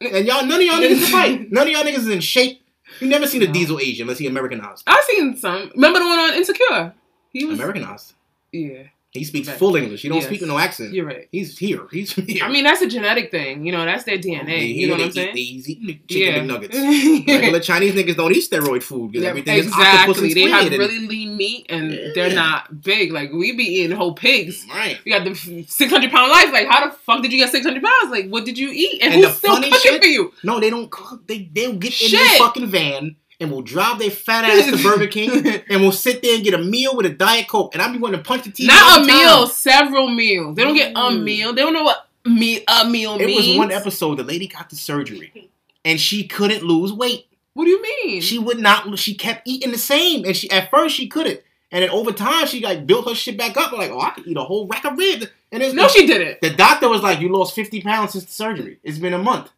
[0.00, 1.52] And y'all, none of y'all niggas fight.
[1.52, 2.62] None of y'all niggas is in shape.
[3.00, 3.52] You never seen a No.
[3.52, 4.82] diesel Asian unless he Americanized.
[4.86, 5.70] I've seen some.
[5.74, 6.94] Remember the one on Insecure?
[7.30, 7.58] He was.
[7.58, 8.14] Americanized.
[8.50, 9.58] Yeah, He speaks Right.
[9.58, 10.02] full English.
[10.02, 10.26] He don't Yes.
[10.26, 10.94] speak with no accent.
[10.94, 11.26] you're right.
[11.32, 11.82] He's here.
[11.90, 12.44] He's here.
[12.44, 13.66] I mean, that's a genetic thing.
[13.66, 14.58] You know, that's their DNA.
[14.58, 15.34] here, You know what I'm saying?
[15.34, 16.56] They eat chicken yeah.
[16.56, 17.26] McNuggets.
[17.40, 19.82] Regular Chinese niggas don't eat steroid food because Yeah, everything is octopus
[20.22, 20.26] exactly.
[20.28, 22.08] and They have and- really lean meat and Yeah.
[22.14, 23.10] they're not big.
[23.12, 24.64] Like we be eating whole pigs.
[24.72, 24.98] right.
[25.04, 25.34] We got the
[25.66, 26.52] six hundred pound life.
[26.52, 28.12] Like how the fuck did you get six hundred pounds?
[28.12, 29.00] Like what did you eat?
[29.02, 30.32] And, And who's the still funny cooking shit- for you?
[30.44, 31.26] No, they don't cook.
[31.26, 32.12] They they'll get in Shit.
[32.20, 36.22] their fucking van and will drive their fat ass to Burger King and will sit
[36.22, 37.74] there and get a meal with a diet coke.
[37.74, 38.66] And I'll be wanting to punch the TV.
[38.66, 40.56] Not a every meal, several meals.
[40.56, 41.22] They don't get a Mm.
[41.22, 41.52] meal.
[41.54, 43.48] They don't know what me a meal It means.
[43.48, 44.16] was one episode.
[44.16, 45.50] The lady got the surgery,
[45.84, 47.26] and she couldn't lose weight.
[47.54, 48.20] What do you mean?
[48.20, 48.98] She would not.
[48.98, 51.40] She kept eating the same, and she at first she couldn't,
[51.72, 53.72] and then over time she like built her shit back up.
[53.72, 55.26] Like, oh, I could eat a whole rack of ribs.
[55.50, 56.40] And it's no, she didn't.
[56.42, 58.78] The doctor was like, "You lost fifty pounds since the surgery.
[58.84, 59.50] It's been a month.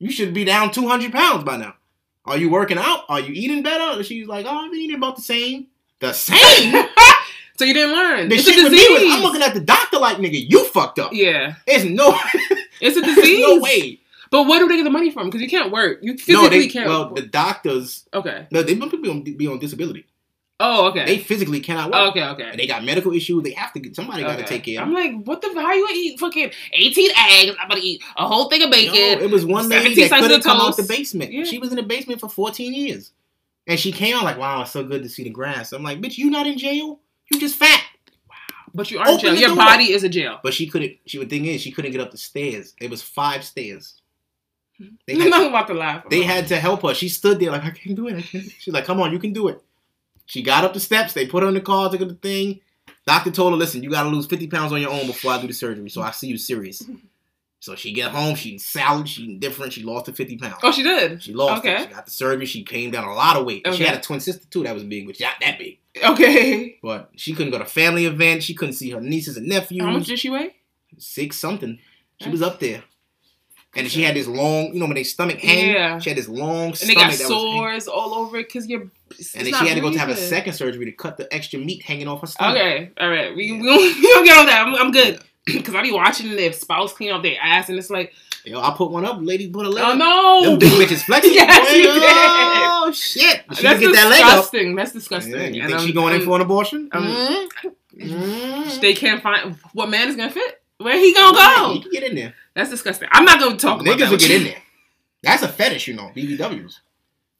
[0.00, 1.74] You should be down two hundred pounds by now.
[2.28, 3.04] Are you working out?
[3.08, 5.66] Are you eating better?" And she's like, "Oh, I'm eating about the same.
[6.00, 6.84] The same."
[7.56, 8.28] so you didn't learn.
[8.28, 8.70] the it's a disease.
[8.70, 11.12] me was, I'm looking at the doctor like, "Nigga, you fucked up.
[11.12, 12.18] yeah, It's no,
[12.80, 13.40] it's a there's disease.
[13.46, 14.00] no way."
[14.30, 15.26] But where do they get the money from?
[15.28, 16.00] Because you can't work.
[16.02, 16.86] You No, physically they can't.
[16.88, 18.46] well, the doctors okay.
[18.50, 20.04] no, they must be on, be on disability.
[20.60, 21.04] Oh, okay.
[21.04, 21.94] They physically cannot work.
[21.94, 22.50] Oh, okay, okay.
[22.50, 23.44] And they got medical issues.
[23.44, 24.56] They have to get somebody got to Okay.
[24.56, 24.82] take care.
[24.82, 25.16] of I'm them.
[25.18, 25.48] like, what the?
[25.54, 27.56] How you gonna eat fucking 18 eggs?
[27.60, 29.22] I'm gonna eat a whole thing of No, bacon.
[29.22, 31.32] it was one lady 17 that couldn't come out the basement.
[31.32, 31.44] Yeah.
[31.44, 33.12] She was in the basement for 14 years,
[33.68, 36.00] and she came out like, "Wow, it's so good to see the grass." I'm like,
[36.00, 36.98] "Bitch, you not in jail?
[37.30, 37.84] You just fat."
[38.28, 38.34] Wow.
[38.74, 39.34] But you are in jail.
[39.36, 39.56] Your door.
[39.58, 40.40] body is a jail.
[40.42, 40.96] But she couldn't.
[41.06, 42.74] She the thing is, she couldn't get up the stairs.
[42.80, 43.94] It was five stairs.
[45.06, 46.08] They I'm had, not about to laugh.
[46.08, 46.94] they had to help her.
[46.94, 48.44] She stood there like, "I can't do it." I can't.
[48.58, 49.62] She's like, "Come on, you can do it."
[50.28, 51.12] She got up the steps.
[51.12, 52.60] They put her in the car, took her to the thing.
[53.06, 55.40] Doctor told her, "Listen, you got to lose 50 pounds on your own before I
[55.40, 55.88] do the surgery.
[55.90, 56.82] So I see you serious."
[57.60, 58.36] So she get home.
[58.36, 59.08] She eating salad.
[59.08, 59.72] She eating different.
[59.72, 60.54] She lost the 50 pounds.
[60.62, 61.20] Oh, she did.
[61.20, 61.74] She lost Okay.
[61.74, 61.88] it.
[61.88, 62.46] She got the surgery.
[62.46, 63.66] She came down a lot of weight.
[63.66, 65.78] And She had a twin sister too that was big, but not that big.
[66.00, 66.78] Okay.
[66.80, 68.44] But she couldn't go to family events.
[68.44, 69.82] She couldn't see her nieces and nephews.
[69.82, 70.54] How much did she weigh?
[70.98, 71.80] Six something.
[72.22, 72.84] She was up there.
[73.76, 75.72] And she had this long, you know, when they stomach hang.
[75.74, 75.98] Yeah.
[75.98, 78.66] She had this long And stomach they got that was sores all over it because
[78.66, 78.80] you're.
[78.82, 81.58] And then she had to go to have a second surgery to cut the extra
[81.58, 82.56] meat hanging off her stomach.
[82.56, 83.34] Okay, all right.
[83.36, 83.60] We, Yeah.
[83.60, 84.66] we, don't, we don't get on that.
[84.66, 85.20] I'm, I'm good.
[85.46, 88.12] Because I be watching their spouse clean up their ass and it's like,
[88.44, 89.18] Yo, I put one up.
[89.20, 90.50] Lady put a leg oh no.
[90.50, 91.34] Them big bitches flexing.
[91.34, 91.92] Yes, you did.
[92.02, 93.44] Oh, shit.
[93.54, 94.28] She That's get that leg up.
[94.36, 94.74] disgusting.
[94.76, 95.32] That's disgusting.
[95.34, 96.88] Yeah, you And think she I'm- going in I'm- for an abortion?
[96.92, 97.48] um, Mm.
[97.98, 98.80] Mm.
[98.80, 100.62] They can't find what man is gonna fit.
[100.78, 101.72] Where he gonna go?
[101.72, 101.82] You go?
[101.82, 102.34] can get in there.
[102.58, 103.08] That's disgusting.
[103.12, 104.04] I'm not gonna talk about that.
[104.08, 104.62] Niggas will get in there.
[105.22, 106.10] That's a fetish, you know.
[106.12, 106.80] BBWs.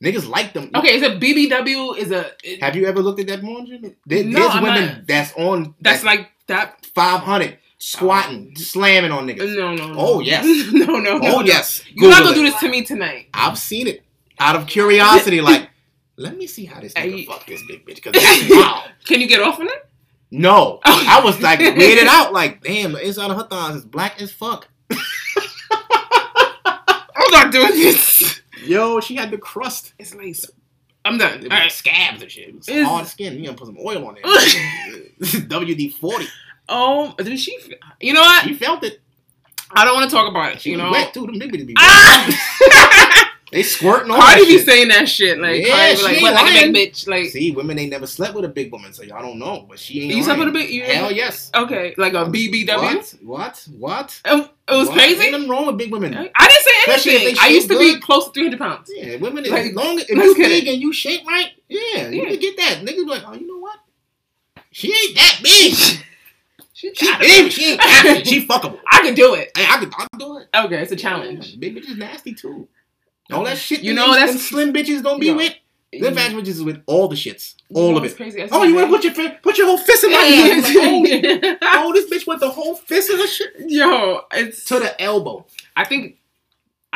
[0.00, 0.70] Niggas like them.
[0.72, 3.66] Okay, is so BBW is a it- Have you ever looked at that porn?
[4.06, 5.06] There, No, there's I'm women not.
[5.08, 5.74] that's on.
[5.80, 6.86] that's like that.
[6.94, 8.60] 500 squatting, oh.
[8.60, 9.56] slamming on niggas.
[9.56, 9.94] No, no, no.
[9.98, 10.44] Oh, yes.
[10.72, 11.40] no, no, oh no.
[11.40, 11.82] yes.
[11.92, 13.26] You're not gonna do this to me tonight.
[13.34, 14.04] I've seen it
[14.38, 15.40] out of curiosity.
[15.50, 15.68] like,
[16.14, 17.26] let me see how this nigga Hey.
[17.26, 18.00] fuck this big bitch.
[18.00, 18.14] Cause
[18.50, 18.84] wow.
[19.04, 19.84] Can you get off on it?
[20.30, 21.04] No, oh.
[21.08, 22.32] I was like weirded out.
[22.32, 24.68] Like, damn, the inside of her thighs is black as fuck.
[27.18, 28.40] I'm not doing this.
[28.64, 29.92] Yo, she had the crust.
[29.98, 30.36] It's like
[31.04, 31.44] I'm done.
[31.44, 31.70] It right.
[31.72, 32.48] scabs and shit.
[32.48, 33.38] It was Is- hard skin.
[33.38, 34.24] You gonna put some oil on it.
[35.20, 36.26] WD forty.
[36.68, 37.58] Oh, did she?
[38.00, 38.44] You know what?
[38.44, 39.00] She felt it.
[39.70, 40.60] I don't want to talk about it.
[40.60, 40.90] She You know.
[40.90, 41.26] wet too.
[41.26, 41.74] Them bitches be.
[41.78, 43.24] Ah!
[43.50, 44.66] They squirting on Cardi B shit.
[44.66, 47.30] saying that shit like, Yeah, Cardi like, ain't what, like a big bitch, like.
[47.30, 49.64] See, women ain't never slept with a big woman, so y'all don't know.
[49.66, 50.14] But she ain't.
[50.14, 51.50] You slept with a big- you- Hell yes.
[51.54, 52.68] Okay, like a BBW.
[52.78, 53.16] What?
[53.22, 53.66] What?
[53.78, 54.20] What?
[54.26, 55.30] It, it was crazy.
[55.30, 56.14] Nothing wrong with big women.
[56.14, 57.36] I didn't say Especially anything.
[57.40, 58.90] I used to be close to 300 pounds.
[58.94, 60.72] Yeah, women as long as you big it.
[60.72, 62.28] and you shape right, yeah, you Yeah.
[62.30, 62.74] can get that.
[62.82, 63.78] Niggas be like, oh, you know what?
[64.70, 65.74] She ain't that big.
[66.74, 67.50] She, She big.
[67.50, 68.24] She ain't that big.
[68.26, 68.78] She fuckable.
[68.92, 69.50] I could do it.
[69.56, 70.48] Hey, I could, I could do it.
[70.54, 71.58] Okay, it's a challenge.
[71.58, 72.68] Big bitches nasty too.
[73.32, 73.80] All that shit.
[73.80, 75.54] You know, that's- slim bitches don't be with.
[75.90, 78.14] Fat bitches is with all the shits, all of it.
[78.14, 78.46] Crazy?
[78.52, 80.62] Oh, you want to put your fi- put your whole fist in my hand?
[81.58, 84.64] Like, oh, oh, this bitch went the whole fist in the shit Yo, it's.
[84.66, 85.46] to the elbow.
[85.74, 86.17] I think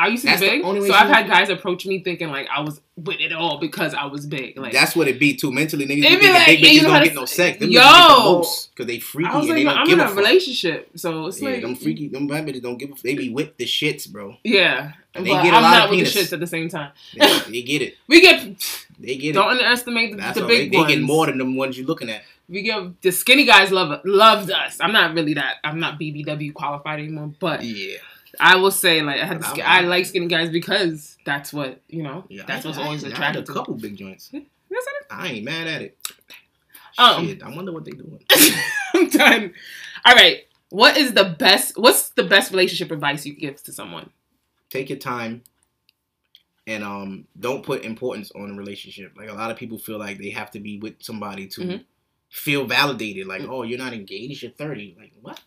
[0.03, 2.47] I used to That's be the big, so I've had guys approach me thinking like
[2.53, 4.57] I was with it all because I was big.
[4.57, 5.51] Like That's what it be too.
[5.51, 7.59] Mentally, niggas They be like, big bitches don't get no sex.
[7.59, 7.79] Them Yo.
[7.79, 10.13] get the because they freaky I was like, they don't I'm give in a a
[10.13, 12.95] relationship, so it's Yeah, like them freaky, them bad bitches don't give a.
[13.01, 14.35] They be with the shits, bro.
[14.43, 16.13] Yeah, And but they get a I'm lot not of with penis.
[16.13, 16.91] the shits at the same time.
[17.17, 17.95] They, they get it.
[18.07, 18.41] We get
[18.99, 19.33] They get it.
[19.33, 19.51] don't it.
[19.51, 20.45] underestimate the, That's the.
[20.45, 22.23] They, big they get more than them ones you're looking at.
[22.49, 24.77] we get the skinny guys love loved us.
[24.81, 25.55] I'm not really that.
[25.63, 27.97] I'm not BBW qualified anymore, but Yeah,
[28.39, 32.03] I will say like I had I- I like skinny guys because that's what you
[32.03, 32.25] know.
[32.29, 32.43] yeah.
[32.47, 33.49] that's I- what's I- always I had attractive.
[33.49, 34.31] a couple big joints.
[35.11, 35.97] I ain't mad at it.
[36.97, 37.27] Um.
[37.27, 38.23] Shit, I wonder what they doing.
[38.93, 39.53] I'm done.
[40.05, 40.41] All right.
[40.69, 41.77] What is the best?
[41.77, 44.09] What's the best relationship advice you give to someone?
[44.69, 45.43] Take your time.
[46.65, 49.13] And um, don't put importance on a relationship.
[49.17, 51.83] Like a lot of people feel like they have to be with somebody to Mhm.
[52.29, 53.27] feel validated.
[53.27, 53.49] Like, Mm.
[53.49, 54.41] oh, you're not engaged.
[54.43, 54.95] You're thirty.
[54.97, 55.41] Like what?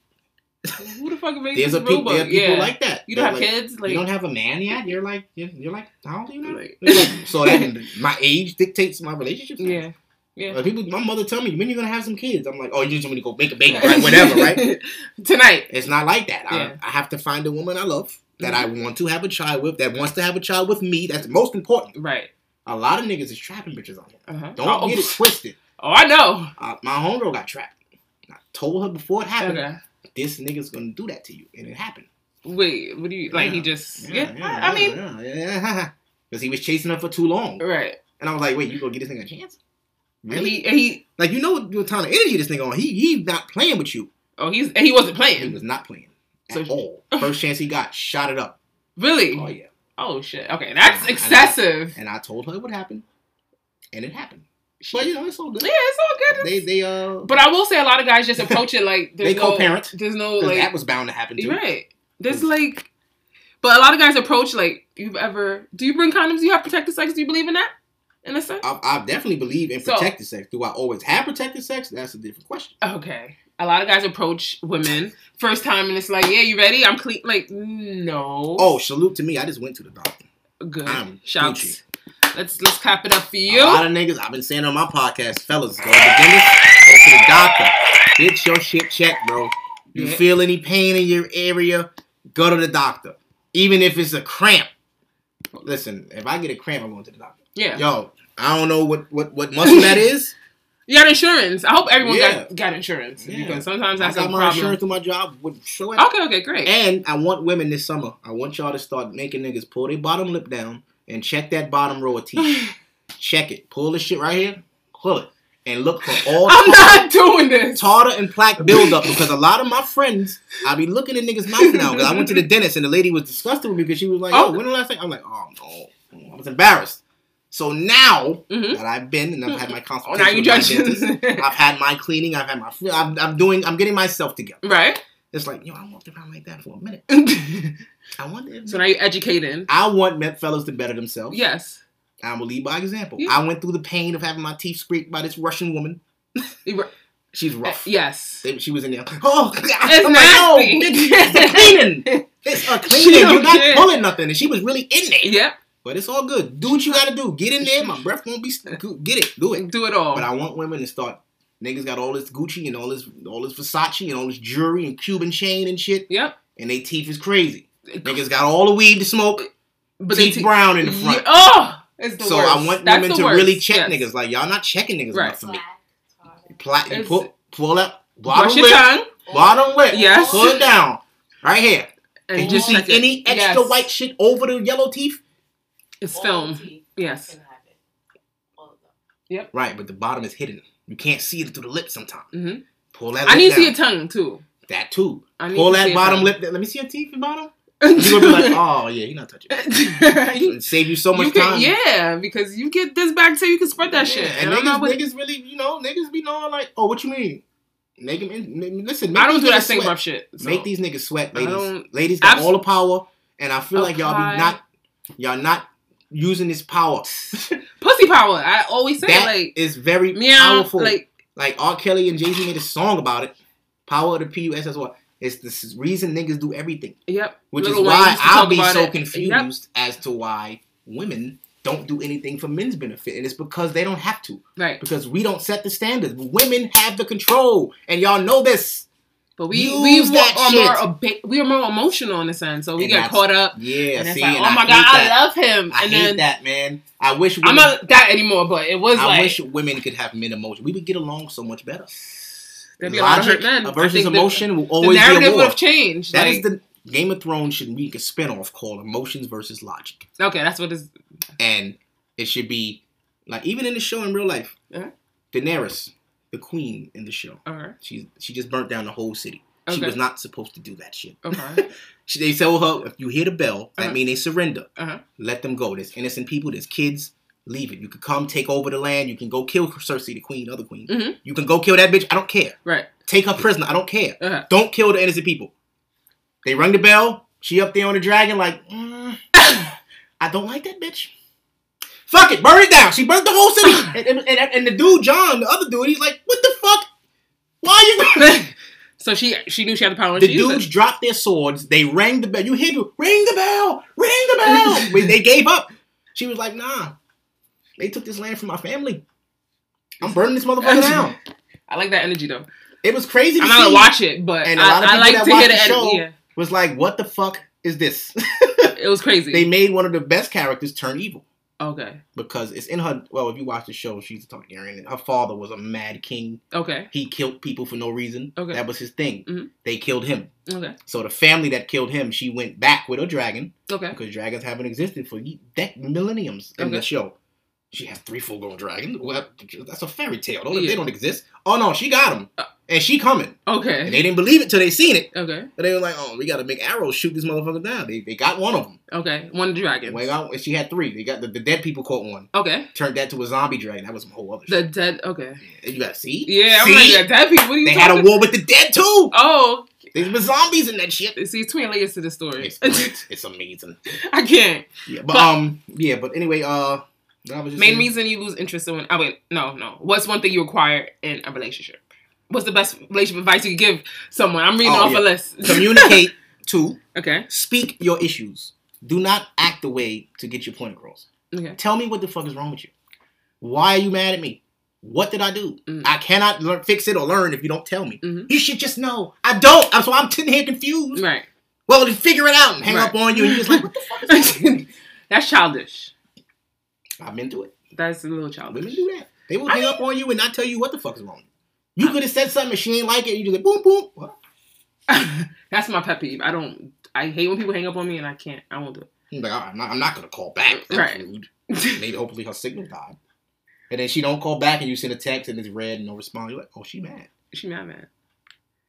[0.98, 1.96] Who the fuck made There's a people.
[1.96, 2.12] robot?
[2.14, 2.58] There are people yeah.
[2.58, 3.04] like that.
[3.06, 3.80] you don't They're have like, kids.
[3.80, 4.86] Like you don't have a man yet.
[4.86, 6.56] You're like you're, you're like how old are you now?
[6.56, 6.78] Like-
[7.26, 9.58] so that my age dictates my relationship.
[9.60, 9.92] yeah.
[10.36, 10.52] Yeah.
[10.52, 12.46] Like people, my mother tell me when you're gonna have some kids.
[12.46, 14.02] I'm like, oh, you just want to go make a baby, right?
[14.02, 14.78] Whatever, right?
[15.24, 15.68] Tonight.
[15.70, 16.44] It's not like that.
[16.44, 16.58] Yeah.
[16.58, 16.84] Mm-hmm.
[16.84, 19.28] I, I have to find a woman I love that I want to have a
[19.28, 21.06] child with, that wants to have a child with me.
[21.06, 22.04] That's most important.
[22.04, 22.30] Right.
[22.66, 24.18] A lot of niggas is trapping bitches on here.
[24.28, 24.52] Uh-huh.
[24.54, 25.56] Don't oh, get it twisted.
[25.80, 26.48] oh, I know.
[26.58, 27.74] Uh, my homegirl got trapped.
[28.30, 29.76] I told her before it happened, Okay.
[30.16, 32.06] This nigga's gonna do that to you, and it happened.
[32.44, 32.98] Wait.
[32.98, 33.50] What do you like?
[33.52, 33.62] He Yeah.
[33.62, 34.08] just.
[34.08, 34.34] Yeah.
[34.42, 34.96] I, I yeah, mean.
[35.24, 35.90] yeah, yeah.
[36.30, 37.96] because he was chasing her for too long, Right.
[38.20, 39.58] and I was like, wait, you gonna get this nigga a chance?
[40.22, 40.50] And Really?
[40.50, 40.66] he.
[40.66, 41.06] and he.
[41.18, 42.76] Like you know what what kind of energy this nigga on?
[42.78, 44.10] He he's not playing with you.
[44.38, 44.72] Oh, he's.
[44.72, 45.40] And he wasn't playing.
[45.42, 46.08] He was not playing
[46.50, 47.04] So- at all.
[47.20, 48.60] First chance he got, shot it up.
[48.96, 49.38] Really.
[49.38, 49.66] Oh yeah.
[49.98, 50.48] Oh shit.
[50.50, 51.94] Okay, that's And I- excessive.
[51.96, 53.02] And I told her what happened,
[53.92, 54.42] and it happened.
[54.92, 55.62] But you know it's all good.
[55.62, 56.46] Yeah, it's all good.
[56.46, 57.20] They they uh.
[57.20, 59.50] But I will say a lot of guys just approach it like there's They no,
[59.52, 59.94] co-parent.
[59.94, 61.50] There's no like that was bound to happen too.
[61.50, 61.86] Right.
[62.20, 62.90] There's like,
[63.60, 65.66] but a lot of guys approach like you've ever.
[65.74, 66.38] Do you bring condoms?
[66.40, 67.12] Do you have protected sex?
[67.14, 67.70] Do you believe in that?
[68.26, 68.60] in a sense.
[68.64, 70.48] I, I definitely believe in So- protected sex.
[70.50, 71.88] Do I always have protected sex?
[71.90, 72.76] That's a different question.
[72.82, 73.36] Okay.
[73.58, 76.84] A lot of guys approach women first time and it's like, yeah, you ready?
[76.84, 77.20] I'm clean.
[77.24, 78.56] Like, no.
[78.58, 79.38] Oh, salute to me.
[79.38, 80.26] I just went to the doctor.
[80.68, 80.86] good.
[80.88, 81.60] I'm Shouts.
[81.62, 81.82] Gucci.
[82.36, 83.62] Let's let's clap it up for you.
[83.62, 86.46] A lot of niggas, I've been saying on my podcast, fellas, go to the dentist,
[86.86, 87.64] go to the doctor.
[88.18, 89.48] Get your shit checked, bro.
[89.94, 90.16] You Yeah.
[90.16, 91.90] feel any pain in your area,
[92.34, 93.16] go to the doctor.
[93.54, 94.68] Even if it's a cramp.
[95.62, 97.42] Listen, if I get a cramp, I'm going to the doctor.
[97.54, 97.78] Yeah.
[97.78, 100.34] Yo, I don't know what, what, what muscle that is.
[100.88, 101.64] You got insurance.
[101.64, 102.44] I hope everyone Yeah.
[102.44, 103.44] got, got insurance Yeah.
[103.48, 104.56] because sometimes I that's a got my problem.
[104.58, 105.36] insurance through my job.
[105.42, 105.98] Would show it.
[105.98, 106.68] Okay, okay, great.
[106.68, 108.12] And I want women this summer.
[108.22, 111.70] I want y'all to start making niggas pull their bottom lip down and check that
[111.70, 112.70] bottom row of teeth.
[113.18, 113.70] check it.
[113.70, 114.62] Pull this shit right here.
[115.00, 115.28] Pull it.
[115.66, 117.80] And look for all I'm tartar, not doing this.
[117.80, 121.50] tartar and plaque buildup because a lot of my friends, I be looking at niggas'
[121.50, 123.82] mouth now because I went to the dentist and the lady was disgusted with me
[123.84, 124.52] because she was like, "Yo, Oh.
[124.52, 125.48] when the last time?" I'm like, "Oh
[126.12, 127.02] no," I was embarrassed.
[127.50, 128.76] So now Mhm.
[128.76, 130.68] that I've been and I've had my Oh, consultation, now you judge.
[130.68, 134.60] dentist, I've had my cleaning, I've had my, I'm, I'm doing, I'm getting myself together.
[134.68, 135.02] right.
[135.36, 137.04] It's like, yo, I walked around like that for a minute.
[138.18, 138.68] I want it.
[138.68, 139.66] so now you're educating.
[139.68, 141.36] I want men fellas to better themselves.
[141.36, 141.82] Yes.
[142.22, 143.18] I'm gonna lead by example.
[143.20, 143.28] Yeah.
[143.30, 146.00] I went through the pain of having my teeth scraped by this Russian woman.
[147.32, 147.86] She's uh, rough.
[147.86, 148.40] yes.
[148.42, 149.04] They- She was in there.
[149.22, 150.78] Oh, It's I'm like, nasty.
[150.82, 152.26] it's a cleaning.
[152.44, 153.20] It's a cleaning.
[153.30, 153.74] You're not care.
[153.74, 154.28] pulling nothing.
[154.28, 155.20] And she was really in there.
[155.24, 155.52] Yep.
[155.84, 156.58] But it's all good.
[156.58, 157.34] Do what you gotta do.
[157.36, 157.84] Get in there.
[157.84, 158.50] My breath won't be.
[159.02, 159.38] Get it.
[159.38, 159.70] Do it.
[159.70, 160.14] Do it all.
[160.14, 161.20] But I want women to start.
[161.64, 164.86] Niggas got all this Gucci and all this, all this Versace and all this jewelry
[164.86, 166.36] and Cuban chain and shit, yep.
[166.58, 167.68] and they teeth is crazy.
[167.86, 169.42] Niggas got all the weed to smoke,
[169.98, 171.18] But they teeth te- brown in the front.
[171.18, 172.56] Yeah, oh, it's the so worst.
[172.56, 173.36] I want That's women to worst.
[173.36, 173.90] really check Yes.
[173.90, 174.12] niggas.
[174.14, 175.26] Like y'all not checking niggas Right.
[175.28, 175.58] enough for me.
[176.62, 176.86] Black.
[176.88, 179.94] Pla- you pull, pull up, bottom Brush your tongue bottom lip.
[179.96, 180.30] Yes.
[180.30, 180.98] Pull it down,
[181.42, 181.88] right here.
[182.28, 182.88] and If you just see it.
[182.90, 183.70] any extra Yes.
[183.70, 185.22] white shit over the yellow teeth,
[186.02, 186.58] It's All film.
[186.58, 187.30] teeth Yes.
[187.30, 187.76] can have it.
[188.58, 188.78] All of
[189.30, 189.46] them.
[189.54, 189.74] right?
[189.76, 190.60] But the bottom is hidden.
[190.86, 192.24] You can't see it through the lip sometimes.
[192.34, 192.62] Mhm.
[192.92, 193.28] Pull that.
[193.28, 194.42] I need to see your tongue too.
[194.68, 195.22] That too.
[195.38, 196.38] I need Pull to see that bottom lip.
[196.40, 197.50] Let me see your teeth and bottom.
[197.82, 199.48] You're gonna be like, oh yeah, you're not touching.
[199.50, 200.62] it.
[200.64, 201.60] save you so much you can, time.
[201.60, 204.30] yeah, because you get this back, bacteria, you can spread that shit.
[204.30, 207.42] And, And, niggas, niggas really, you know, niggas be knowing like, oh, what you mean?
[207.98, 209.12] Make them in, listen.
[209.12, 210.30] Make I don't do that same rough shit.
[210.34, 210.48] so.
[210.48, 211.84] Make these niggas sweat, ladies.
[211.92, 213.06] Ladies got Abs- all the power,
[213.38, 214.62] and I feel like y'all be not,
[215.18, 215.68] y'all not
[216.10, 217.00] using his power.
[217.80, 218.36] pussy power.
[218.44, 220.82] I always say That like is very meow, powerful.
[220.82, 221.76] like Like R.
[221.76, 223.36] Kelly and Jay Z made a song about it.
[223.86, 224.88] Power of the P U S S Y.
[225.20, 227.40] It's the reason niggas do everything, yep.
[227.50, 228.92] which Lil is why I'll be so it.
[228.92, 233.82] confused as to why women don't do anything for men's benefit, and it's because they
[233.82, 234.40] don't have to.
[234.58, 234.78] Right.
[234.78, 236.14] Because we don't set the standards.
[236.16, 238.85] Women have the control, and y'all know this.
[239.38, 241.00] But we Use we more, that are shit.
[241.02, 243.54] more we are more emotional in a sense, so we And get caught up.
[243.58, 245.10] Yeah, and see, like, and oh my god, that.
[245.12, 245.72] I love him.
[245.74, 246.82] I and hate then that, man.
[247.00, 249.92] I wish I'm women, not that anymore, but it was I like wish women could
[249.94, 250.64] have men emotion.
[250.64, 251.84] We would get along so much better.
[252.80, 253.74] there'd be a lot of Logic men.
[253.74, 256.12] Versus think the- emotion will The, always be narrative a would have changed.
[256.14, 260.08] That is like, the Game of Thrones should make a spinoff called Emotions versus Logic,
[260.18, 260.38] okay.
[260.42, 260.88] That's what is.
[261.38, 261.74] and
[262.16, 262.84] it should be
[263.28, 264.90] like even in the show in real life, Uh-huh.
[265.32, 265.90] Daenerys,
[266.32, 267.72] the queen in the show, Okay.
[267.80, 269.42] she she just burnt down the whole city.
[269.68, 271.16] She was not supposed to do that shit.
[271.24, 271.68] Okay.
[272.08, 273.92] She, they tell her if you hear the bell, that Uh-huh.
[273.92, 274.66] means they surrender.
[274.76, 275.00] Uh-huh.
[275.18, 275.74] Let them go.
[275.74, 276.52] There's innocent people.
[276.52, 277.10] There's kids.
[277.46, 277.80] Leave it.
[277.80, 279.08] You can come take over the land.
[279.08, 280.86] You can go kill Cersei, the queen, other queen.
[280.86, 281.16] Mhm.
[281.24, 282.06] You can go kill that bitch.
[282.12, 282.52] I don't care.
[282.62, 282.86] Right.
[283.06, 283.66] Take her prisoner.
[283.68, 284.16] I don't care.
[284.20, 284.44] Uh-huh.
[284.50, 285.52] Don't kill the innocent people.
[286.44, 287.26] They rung the bell.
[287.40, 291.08] She up there on the dragon, like, mm, I don't like that bitch.
[292.06, 292.92] Fuck it, burn it down.
[292.92, 294.08] She burnt the whole city.
[294.08, 296.84] and, and, and, the dude, Jon, the other dude, he's like, what the fuck?
[297.60, 298.44] Why you?
[298.96, 300.20] so she she knew she had the power.
[300.20, 301.66] The dudes dropped their swords.
[301.66, 302.44] They rang the bell.
[302.44, 305.06] You hear the ring the bell, ring the bell.
[305.06, 305.72] They gave up.
[306.14, 306.92] She was like, nah.
[307.78, 309.04] They took this land from my family.
[310.00, 311.16] I'm burning this motherfucker down.
[311.68, 312.46] I like that energy though.
[312.84, 314.92] It was crazy to I'm not gonna watch it, but And a lot of I,
[314.92, 315.92] I people like that to watch hear the the show-.
[315.92, 316.10] Yeah.
[316.36, 318.14] Was like, what the fuck is this?
[318.78, 319.32] It was crazy.
[319.32, 321.24] they made one of the best characters turn evil
[321.60, 322.00] okay.
[322.14, 323.04] because it's in her.
[323.10, 324.88] Well, if you watch the show, she's a Targaryen.
[324.88, 326.40] Her father was a mad king.
[326.52, 326.88] Okay.
[326.92, 328.32] He killed people for no reason.
[328.36, 328.52] Okay.
[328.54, 329.24] That was his thing.
[329.24, 329.50] Mhm.
[329.64, 330.30] They killed him.
[330.52, 330.74] Okay.
[330.86, 333.52] So the family that killed him, she went back with a dragon.
[333.70, 333.88] Okay.
[333.90, 336.76] because dragons haven't existed for dec- millenniums in Okay.
[336.76, 337.14] the show.
[337.72, 338.96] She has three full-grown dragons.
[339.00, 339.26] Well,
[339.66, 340.44] that's a fairy tale.
[340.44, 340.68] Don't- Yeah.
[340.68, 341.24] They don't exist.
[341.44, 342.44] Oh no, she got them, Uh.
[342.68, 343.34] and she coming.
[343.46, 343.82] Okay.
[343.82, 345.10] And they didn't believe it till they seen it.
[345.14, 345.40] Okay.
[345.40, 348.00] And they were like, "Oh, we got to make arrows shoot this motherfucker down." They,
[348.00, 348.78] they got one of them.
[348.92, 349.28] Okay.
[349.32, 349.96] One dragon.
[350.08, 350.94] Out, and she had three.
[350.94, 352.28] They got the, the dead people caught one.
[352.34, 352.66] Okay.
[352.74, 353.84] Turned that to a zombie dragon.
[353.84, 354.72] That was some whole other The shit.
[354.72, 355.00] dead.
[355.04, 355.34] Okay.
[355.64, 356.24] You got to see.
[356.28, 356.96] Yeah, I'm See?
[356.96, 357.48] like dead people.
[357.48, 359.10] What are you They had a war with the dead too.
[359.12, 361.14] Oh, There's been zombies in that shit.
[361.28, 362.46] see, it's twin layers to the story.
[362.46, 363.06] It's great.
[363.10, 363.76] it's amazing.
[364.12, 364.64] I can't.
[364.88, 366.95] Yeah, but But- um, yeah, but anyway, uh, I was just
[367.28, 368.86] Main saying- reason you lose interest in.
[368.90, 369.76] Oh wait, no, no.
[369.80, 371.80] What's one thing you require in a relationship?
[372.28, 374.42] What's the best relationship advice you could give someone?
[374.42, 374.98] I'm reading Oh, off yeah.
[374.98, 375.36] a list.
[375.44, 376.12] Communicate.
[376.46, 376.78] Two.
[376.96, 377.26] okay.
[377.28, 378.52] Speak your issues.
[378.84, 381.06] Do not act the way to get your point across.
[381.34, 381.54] Okay.
[381.56, 382.70] Tell me what the fuck is wrong with you.
[383.40, 384.42] Why are you mad at me?
[384.80, 385.58] What did I do?
[385.66, 385.82] Mm.
[385.84, 387.98] I cannot learn, fix it or learn if you don't tell me.
[388.02, 388.30] Mhm.
[388.30, 389.14] You should just know.
[389.24, 389.74] I don't.
[389.74, 391.02] I'm so I'm sitting here confused.
[391.02, 391.24] Right.
[391.68, 392.88] Well, then figure it out and hang Right.
[392.88, 393.24] up on you.
[393.24, 394.10] And you're just like, what the fuck is
[394.42, 394.66] wrong with you?
[395.10, 395.92] That's childish.
[397.00, 397.54] I've been through it.
[397.76, 398.74] That's a little Women childish.
[398.76, 399.08] do that.
[399.28, 400.96] They will I hang mean- up on you and not tell you what the fuck
[400.96, 401.22] is wrong.
[401.74, 403.16] You could have said something and she ain't like it.
[403.18, 403.90] You just like boom boom.
[403.94, 404.16] What?
[405.50, 406.20] That's my pet peeve.
[406.22, 406.72] I don't.
[406.94, 408.42] I hate when people hang up on me and I can't.
[408.50, 408.90] I won't do it.
[409.10, 410.64] He's like, I'm not, I'm not gonna call back.
[410.70, 411.00] Right.
[411.00, 411.26] rude.
[411.48, 412.96] Maybe hopefully her signal died.
[413.70, 415.86] And then she don't call back and you send a text and it's red and
[415.86, 416.30] no response.
[416.30, 417.08] You're like, oh, she mad.
[417.34, 417.86] she mad, man.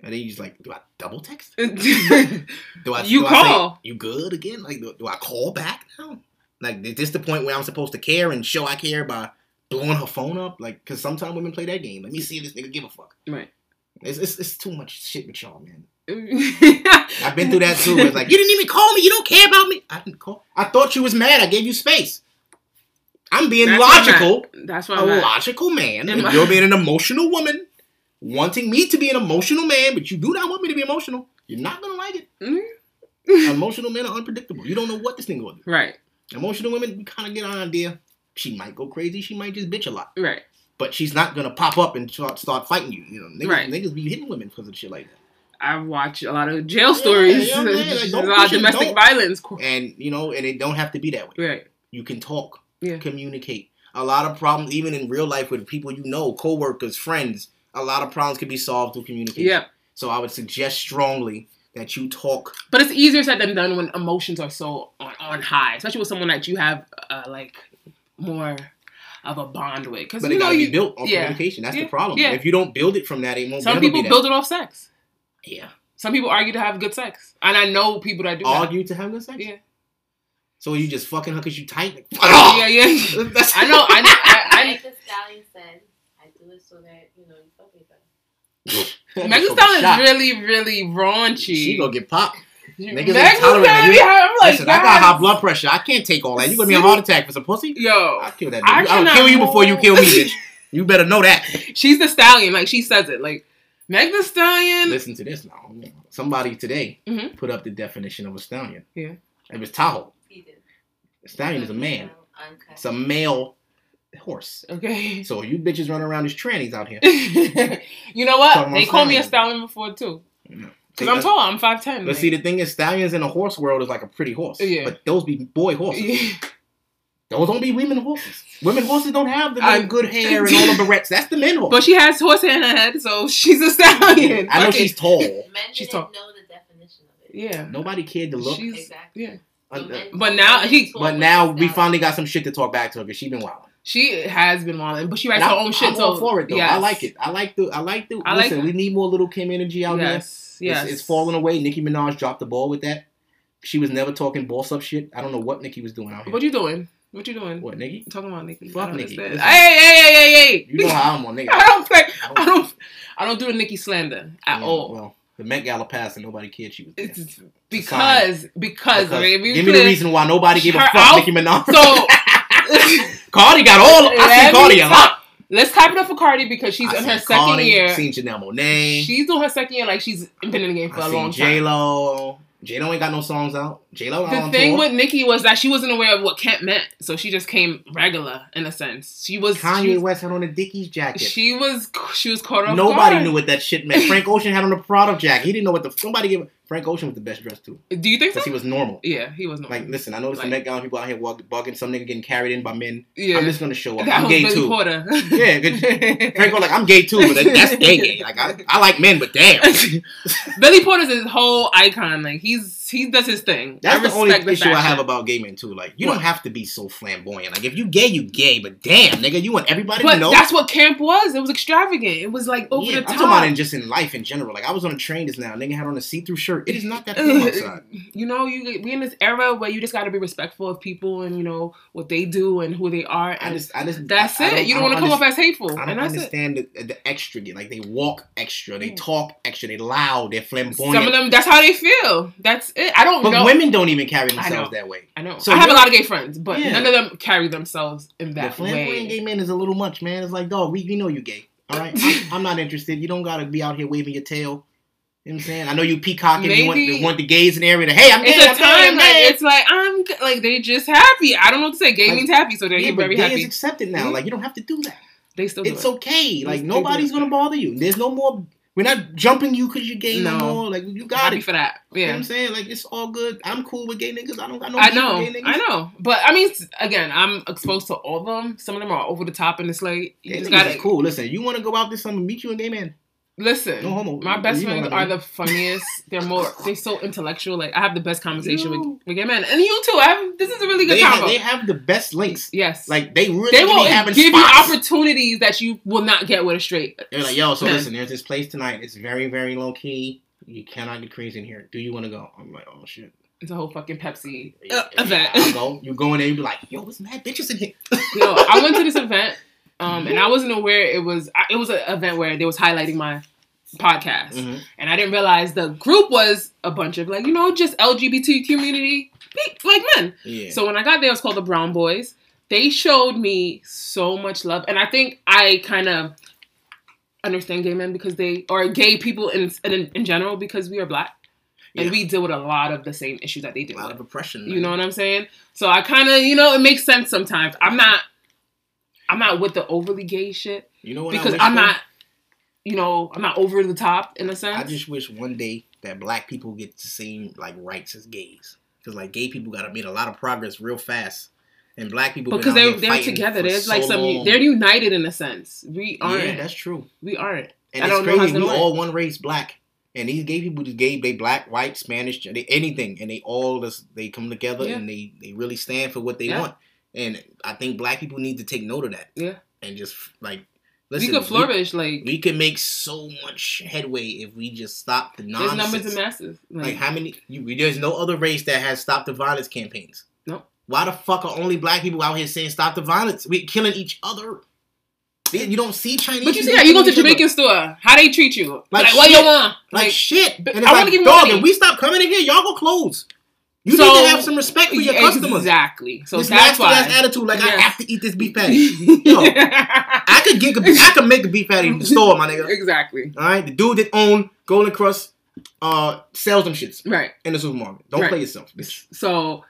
[0.02, 1.56] And then you just like, do I double text?
[1.58, 3.80] Do I You do I say, call.
[3.84, 4.62] you good again?
[4.62, 6.20] Like, do, do I call back now?
[6.62, 9.30] Like, is this the point where I'm supposed to care and show I care by
[9.70, 10.60] blowing her phone up?
[10.60, 12.04] Like, because sometimes women play that game.
[12.04, 13.16] Let me see if this nigga give a fuck.
[13.28, 13.50] Right.
[14.02, 15.84] It's, it's, it's too much shit with y'all, man.
[17.24, 17.98] I've been through that too.
[17.98, 19.02] It's like, you didn't even call me.
[19.02, 19.84] You don't care about me.
[19.90, 20.44] I didn't call.
[20.56, 21.42] I thought you was mad.
[21.42, 22.22] I gave you space.
[23.32, 24.46] I'm being That's logical.
[24.54, 24.68] at.
[24.68, 26.10] That's why a I'm logical man.
[26.10, 27.66] Am And I- you're being an emotional woman,
[28.22, 30.82] wanting me to be an emotional man, but you do not want me to be
[30.82, 31.28] emotional.
[31.48, 32.30] You're not gonna like it.
[32.42, 33.54] Mhm.
[33.54, 34.66] emotional men are unpredictable.
[34.66, 35.62] You don't know what this thing will do.
[35.66, 35.98] Right.
[36.34, 38.00] Emotional women, we kind of get an idea.
[38.36, 39.22] She might go crazy.
[39.22, 40.42] She might just bitch a lot, Right.
[40.78, 43.04] but she's not gonna pop up and start, start fighting you.
[43.10, 43.70] You know, niggas, Right.
[43.70, 45.18] niggas be hitting women because of shit like that.
[45.60, 47.48] I watch a lot of jail stories.
[47.50, 49.42] yeah, man, like, There's a lot of domestic violence.
[49.62, 51.48] And you know, and it don't have to be that way.
[51.48, 51.68] Right.
[51.92, 52.98] You can talk, Yeah.
[52.98, 53.72] communicate.
[53.96, 57.48] A lot of problems, even in real life, with people you know, coworkers, friends.
[57.74, 59.50] A lot of problems can be solved through communication.
[59.50, 59.66] Yeah.
[59.96, 61.48] So I would suggest strongly
[61.78, 62.56] that you talk.
[62.72, 66.08] But it's easier said than done when emotions are so on, on high, especially with
[66.08, 67.56] someone that you have uh, like
[68.18, 68.56] more
[69.24, 70.02] of a bond with.
[70.04, 71.26] Because But you it know gotta you, be built on yeah.
[71.26, 71.64] communication.
[71.64, 71.84] That's Yeah.
[71.84, 72.18] the problem.
[72.20, 72.32] Yeah.
[72.32, 74.46] If you don't build it from that, it won't some people be build it off
[74.48, 74.90] sex.
[75.46, 75.70] Yeah.
[75.96, 78.50] Some people argue to have good sex, and I know people that do that.
[78.56, 79.38] Argue to have good sex?
[79.40, 79.56] Yeah.
[80.60, 81.96] So you just fucking her because you tight?
[81.96, 83.24] Like, Yeah, yeah.
[83.24, 83.86] That's- I know.
[83.88, 84.10] I know.
[84.12, 85.82] I, Like the stallion said,
[86.20, 88.88] I do it so that you know you fuck me better.
[89.16, 91.56] I, Megan Megan Stallion is really, really raunchy.
[91.56, 92.38] She gonna get popped.
[92.80, 93.66] Niggas Megan ain't tolerant.
[93.66, 95.70] Stallion, You- I'm like, Listen, I got high blood pressure.
[95.72, 96.50] I can't take all that.
[96.50, 97.74] You gonna be a heart attack for some pussy?
[97.76, 98.90] Yo, I'll kill that I dude.
[98.92, 100.32] I'll kill you before you kill me, bitch.
[100.72, 101.44] You better know that.
[101.76, 102.54] she's the stallion.
[102.54, 103.22] Like she says it.
[103.22, 103.46] Like
[103.90, 104.90] Meg the Stallion.
[104.90, 105.72] Listen to this now.
[106.10, 107.36] Somebody today Mhm.
[107.38, 108.84] put up the definition of a stallion.
[108.94, 109.14] Yeah.
[109.52, 110.12] It was Tahoe.
[110.28, 110.58] He did.
[111.26, 112.10] A stallion is a man.
[112.40, 112.68] Uncut.
[112.74, 113.56] It's a male
[114.20, 114.66] horse.
[114.70, 115.24] Okay.
[115.24, 117.00] So you bitches running around as trannies out here.
[118.14, 118.58] you know what?
[118.58, 119.68] about They called me a stallion.
[119.68, 120.22] stallion before too.
[120.50, 120.68] Yeah.
[120.96, 121.40] Cause I'm tall.
[121.40, 122.06] I'm five ten.
[122.06, 124.60] But see, the thing is, stallions in the horse world is like a pretty horse.
[124.60, 124.84] Yeah.
[124.86, 126.32] But those be boy horses.
[127.30, 128.44] Those don't be women horses.
[128.64, 131.10] Women horses don't have the I- good hair and all the barrettes.
[131.10, 131.72] That's the men horse.
[131.72, 134.48] But she has horse hair in her head, so she's a stallion.
[134.50, 134.78] I know Fuck it.
[134.78, 135.20] she's tall.
[135.20, 136.12] Men She's didn't tall.
[136.14, 137.36] know the definition of it.
[137.36, 137.68] Yeah.
[137.70, 138.56] Nobody cared to look.
[138.58, 139.24] She's Exactly.
[139.24, 139.36] yeah.
[139.70, 139.84] Uh,
[140.14, 143.04] But now he- but now we finally got some shit to talk back to her
[143.06, 143.64] because she been wild.
[143.88, 145.88] She has been wilding, but she writes And her I- own shit.
[145.90, 146.60] I'm so all for it though.
[146.60, 147.16] I like it.
[147.18, 147.72] I like the.
[147.72, 148.22] I like the.
[148.26, 148.64] I like listen, it.
[148.66, 149.98] we need more little Kim energy out.
[149.98, 150.58] Yes.
[150.60, 150.84] Yes.
[150.84, 151.62] It's, it's falling away.
[151.62, 153.06] Nicki Minaj dropped the ball with that.
[153.64, 155.10] She was never talking boss up shit.
[155.16, 156.34] I don't know what Nicki was doing out here.
[156.34, 156.90] What you doing?
[157.12, 157.62] What you doing?
[157.62, 158.04] What Nicki?
[158.10, 158.68] Talking about Nicki.
[158.68, 159.16] Fuck I don't Nicki.
[159.16, 160.68] Hey, hey, hey, hey, hey.
[160.70, 161.50] You know how I'm on nigga.
[161.54, 162.04] I don't play.
[162.24, 162.74] I don't- I don't.
[163.20, 164.94] I don't do the Nicki slander at Yeah, all.
[164.94, 167.06] Well, the Met Gala passed and nobody cared she was there.
[167.06, 167.40] It's
[167.70, 171.32] because because, Because- okay, give me the reason why nobody gave a fuck out- Nicki
[171.32, 171.66] Minaj.
[171.74, 174.10] So Cardi got all.
[174.20, 175.20] I see Cardi a lot.
[175.50, 177.90] let's clap it up for Cardi because she's I in her second Cardi, year.
[177.96, 179.04] Seen Janelle Monae.
[179.04, 181.32] She's doing her second year like she's been in the game for I a long
[181.32, 181.64] J time.
[181.66, 182.40] Lo.
[182.64, 183.82] J Lo ain't got no songs out.
[183.98, 184.80] J Lo The thing tour.
[184.80, 187.84] with Nicki was that she wasn't aware of what Kent meant, so she just came
[187.94, 189.24] regular in a sense.
[189.26, 191.22] She was Kanye she, West had on a Dickies jacket.
[191.22, 193.24] she was she was caught off Nobody guard.
[193.24, 194.04] knew what that shit meant.
[194.06, 195.46] Frank Ocean had on a Prada jacket.
[195.46, 196.48] He didn't know what the somebody gave.
[196.68, 198.42] Frank Ocean was the best dressed too Do you think so?
[198.42, 199.00] because he was normal.
[199.02, 199.72] yeah, he was not.
[199.72, 201.78] Like, listen, I noticed Like- the Met Gala people out here walk, bugging.
[201.78, 203.06] Some nigga getting carried in by men.
[203.16, 204.06] yeah, I'm just gonna show up.
[204.06, 204.68] that I'm was gay Billy too.
[204.68, 205.06] Porter.
[205.32, 208.22] Yeah, good- Frank was like, I'm gay too, but that- that's gay gay.
[208.22, 209.62] Like I, I like men, but damn.
[210.60, 212.22] Billy Porter's his whole icon.
[212.24, 213.80] Like he's he does his thing.
[213.82, 215.74] That's I the only respect issue I have about gay men too.
[215.74, 216.14] Like, you What?
[216.16, 217.52] don't have to be so flamboyant.
[217.54, 218.60] Like, if you gay, you gay.
[218.60, 220.32] But damn, nigga, you want everybody But to know.
[220.32, 221.36] that's what camp was.
[221.36, 222.18] It was extravagant.
[222.18, 223.14] It was like over yeah, the I'm top.
[223.16, 224.54] talking about in just in life in general.
[224.54, 225.54] Like, I was on a train just now.
[225.56, 226.68] Nigga had on a see-through shirt.
[226.70, 227.84] It is not that cool outside.
[227.92, 230.80] you know, you we in this era where you just got to be respectful of
[230.80, 233.38] people and you know what they do and who they are.
[233.40, 234.08] I just, I just.
[234.08, 234.68] that's I- I it.
[234.68, 236.18] you don't want to come off as hateful, I don't that's it.
[236.18, 237.42] understand the, the extra.
[237.54, 238.96] Like they walk extra, they Mm.
[238.98, 240.94] talk extra, they loud, they're flamboyant.
[240.94, 242.34] Some of them, that's how they feel.
[242.40, 242.72] That's.
[242.96, 243.30] I don't know.
[243.32, 243.46] But know.
[243.46, 245.06] women don't even carry themselves that way.
[245.18, 245.40] I know.
[245.40, 246.72] So I have a lot of gay friends, but Yeah.
[246.74, 249.08] none of them carry themselves in that flamboyant way.
[249.08, 250.24] gay man is a little much, man.
[250.24, 251.48] It's like, dog, we, we know you gay.
[251.70, 253.00] All right, I'm, I'm not interested.
[253.00, 254.66] You don't gotta be out here waving your tail.
[255.26, 255.68] You know what I'm saying?
[255.68, 256.50] I know you peacocking.
[256.50, 258.32] You want, you want the gays in the area to, hey, I'm gay.
[258.32, 261.36] It's a I'm time I'm like it's like I'm like they just happy.
[261.36, 261.92] I don't know what to say.
[261.94, 263.42] Gay Like, means happy, so they're yeah, very gay happy.
[263.42, 264.06] is accepted now.
[264.08, 264.14] Mhm.
[264.14, 264.96] Like you don't have to do that.
[265.36, 265.88] they still do It's it.
[265.96, 266.44] okay.
[266.46, 267.78] Like They nobody's gonna bother you.
[267.78, 268.46] There's no more.
[268.78, 270.38] We're not jumping you because you're gay no.
[270.38, 270.54] No.
[270.54, 270.70] more.
[270.70, 271.44] Like you got happy it.
[271.44, 271.80] for that.
[271.92, 272.16] You know what Yeah.
[272.16, 272.52] I'm saying?
[272.54, 273.42] Like it's all good.
[273.44, 274.40] I'm cool with gay niggas.
[274.40, 275.46] I don't got no I know, with gay niggas.
[275.48, 278.60] I know, but I mean, again, I'm exposed to all of them.
[278.60, 281.02] Some of them are over the top, and it's like you just gotta is cool.
[281.02, 282.94] Listen, you want to go out this summer, meet you a gay man.
[283.38, 283.84] Listen.
[283.84, 284.20] No homo.
[284.22, 285.86] My best You friends are the funniest.
[286.10, 286.46] They're more.
[286.66, 287.58] They're so intellectual.
[287.58, 288.80] Like I have the best conversation You.
[288.92, 289.98] with with gay men, and you too.
[289.98, 290.38] I have.
[290.38, 291.28] This is a really good They have, combo.
[291.28, 292.50] they have the best links.
[292.54, 293.84] yes, Like they really they will
[294.14, 294.70] give spots.
[294.70, 297.00] you opportunities that you will not get with a straight.
[297.12, 297.76] They're like, yo, so man.
[297.76, 298.82] listen, there's this place tonight.
[298.84, 300.22] It's very, very low key.
[300.46, 301.68] You cannot get crazy in here.
[301.72, 302.30] Do you want to go?
[302.38, 303.12] I'm like, oh shit.
[303.40, 305.30] It's a whole fucking Pepsi uh, event.
[305.36, 305.80] I'll go.
[305.84, 307.74] You go in there, you be like, yo, what's mad bitches in here?
[308.16, 309.38] Yo, I went to this event,
[309.80, 311.30] um, and I wasn't aware it was.
[311.50, 313.22] It was an event where they was highlighting my
[313.78, 314.60] podcast, Mhm.
[314.78, 318.46] and I didn't realize the group was a bunch of like you know just LGBT
[318.48, 319.12] community
[319.64, 320.14] like men.
[320.24, 320.50] Yeah.
[320.52, 322.16] So when I got there, it was called the Brown Boys.
[322.50, 326.14] They showed me so much love, and I think I kind of
[327.24, 330.86] understand gay men because they or gay people in in, in general because we are
[330.86, 331.14] black
[331.76, 333.88] and we deal with a lot of the same issues that they a deal lot
[333.88, 333.96] with.
[333.96, 334.46] of oppression.
[334.48, 334.62] You man.
[334.64, 335.28] know what I'm saying?
[335.54, 337.54] So I kind of, you know, it makes sense sometimes.
[337.62, 338.00] I'm not,
[339.10, 341.16] I'm not with the overly gay shit You know what?
[341.16, 341.62] I because I'm for?
[341.62, 341.78] not,
[342.66, 344.58] you know, I'm not over the top in a sense.
[344.58, 348.58] I just wish one day that black people get the same like rights as gays.
[348.80, 351.30] Because like gay people got to made a lot of progress real fast,
[351.78, 353.42] and black people because out they're together.
[353.42, 354.26] There's like some, long.
[354.26, 355.64] they're united in a sense.
[355.68, 356.24] We aren't.
[356.24, 356.88] Yeah, that's true.
[357.02, 357.52] we aren't.
[357.74, 358.40] And I it's don't know how crazy.
[358.40, 359.56] We all one race, black.
[359.94, 363.60] And these gay people just gay, they black, white, Spanish, they, anything, and they all
[363.62, 364.76] just they come together Yeah.
[364.76, 366.42] and they they really stand for what they Yeah.
[366.42, 366.56] want.
[366.98, 369.08] And I think black people need to take note of that.
[369.16, 369.36] Yeah.
[369.62, 370.46] And just like
[370.90, 371.74] listen, we could flourish.
[371.74, 375.52] like We, can make so much headway if we just stop the nonsense.
[375.58, 376.40] there's numbers of masses.
[376.50, 377.14] Like, Like how many?
[377.28, 380.06] You, there's no other race that has stopped the violence campaigns.
[380.26, 380.44] No.
[380.66, 383.26] Why the fuck are only black people out here saying stop the violence?
[383.28, 384.42] We killing each other.
[385.34, 386.24] You don't see Chinese.
[386.24, 386.92] but you see how you go to.
[386.92, 387.78] Jamaican store?
[387.82, 388.64] How they treat you?
[388.72, 389.20] Like Like, what shit.
[389.20, 389.56] you want?
[389.74, 390.38] like, Like, shit.
[390.40, 391.38] And it's I like, dog, money.
[391.38, 393.06] if we stop coming in here, y'all go close.
[393.68, 395.40] You So- need to have some respect for your customers.
[395.42, 396.04] Exactly.
[396.06, 396.74] So this that's why.
[396.74, 398.56] ass attitude, like I have to eat this beef patty.
[399.06, 402.30] Yo, I could get, a, I could make a beef patty in the store, my
[402.30, 402.48] nigga.
[402.50, 403.12] exactly.
[403.18, 405.10] All right, the dude that owned Golden Krust,
[405.62, 407.12] uh, sells them shits Right.
[407.26, 407.90] in the supermarket.
[407.90, 408.10] Don't Right.
[408.10, 408.86] play yourself, bitch.
[408.94, 409.44] So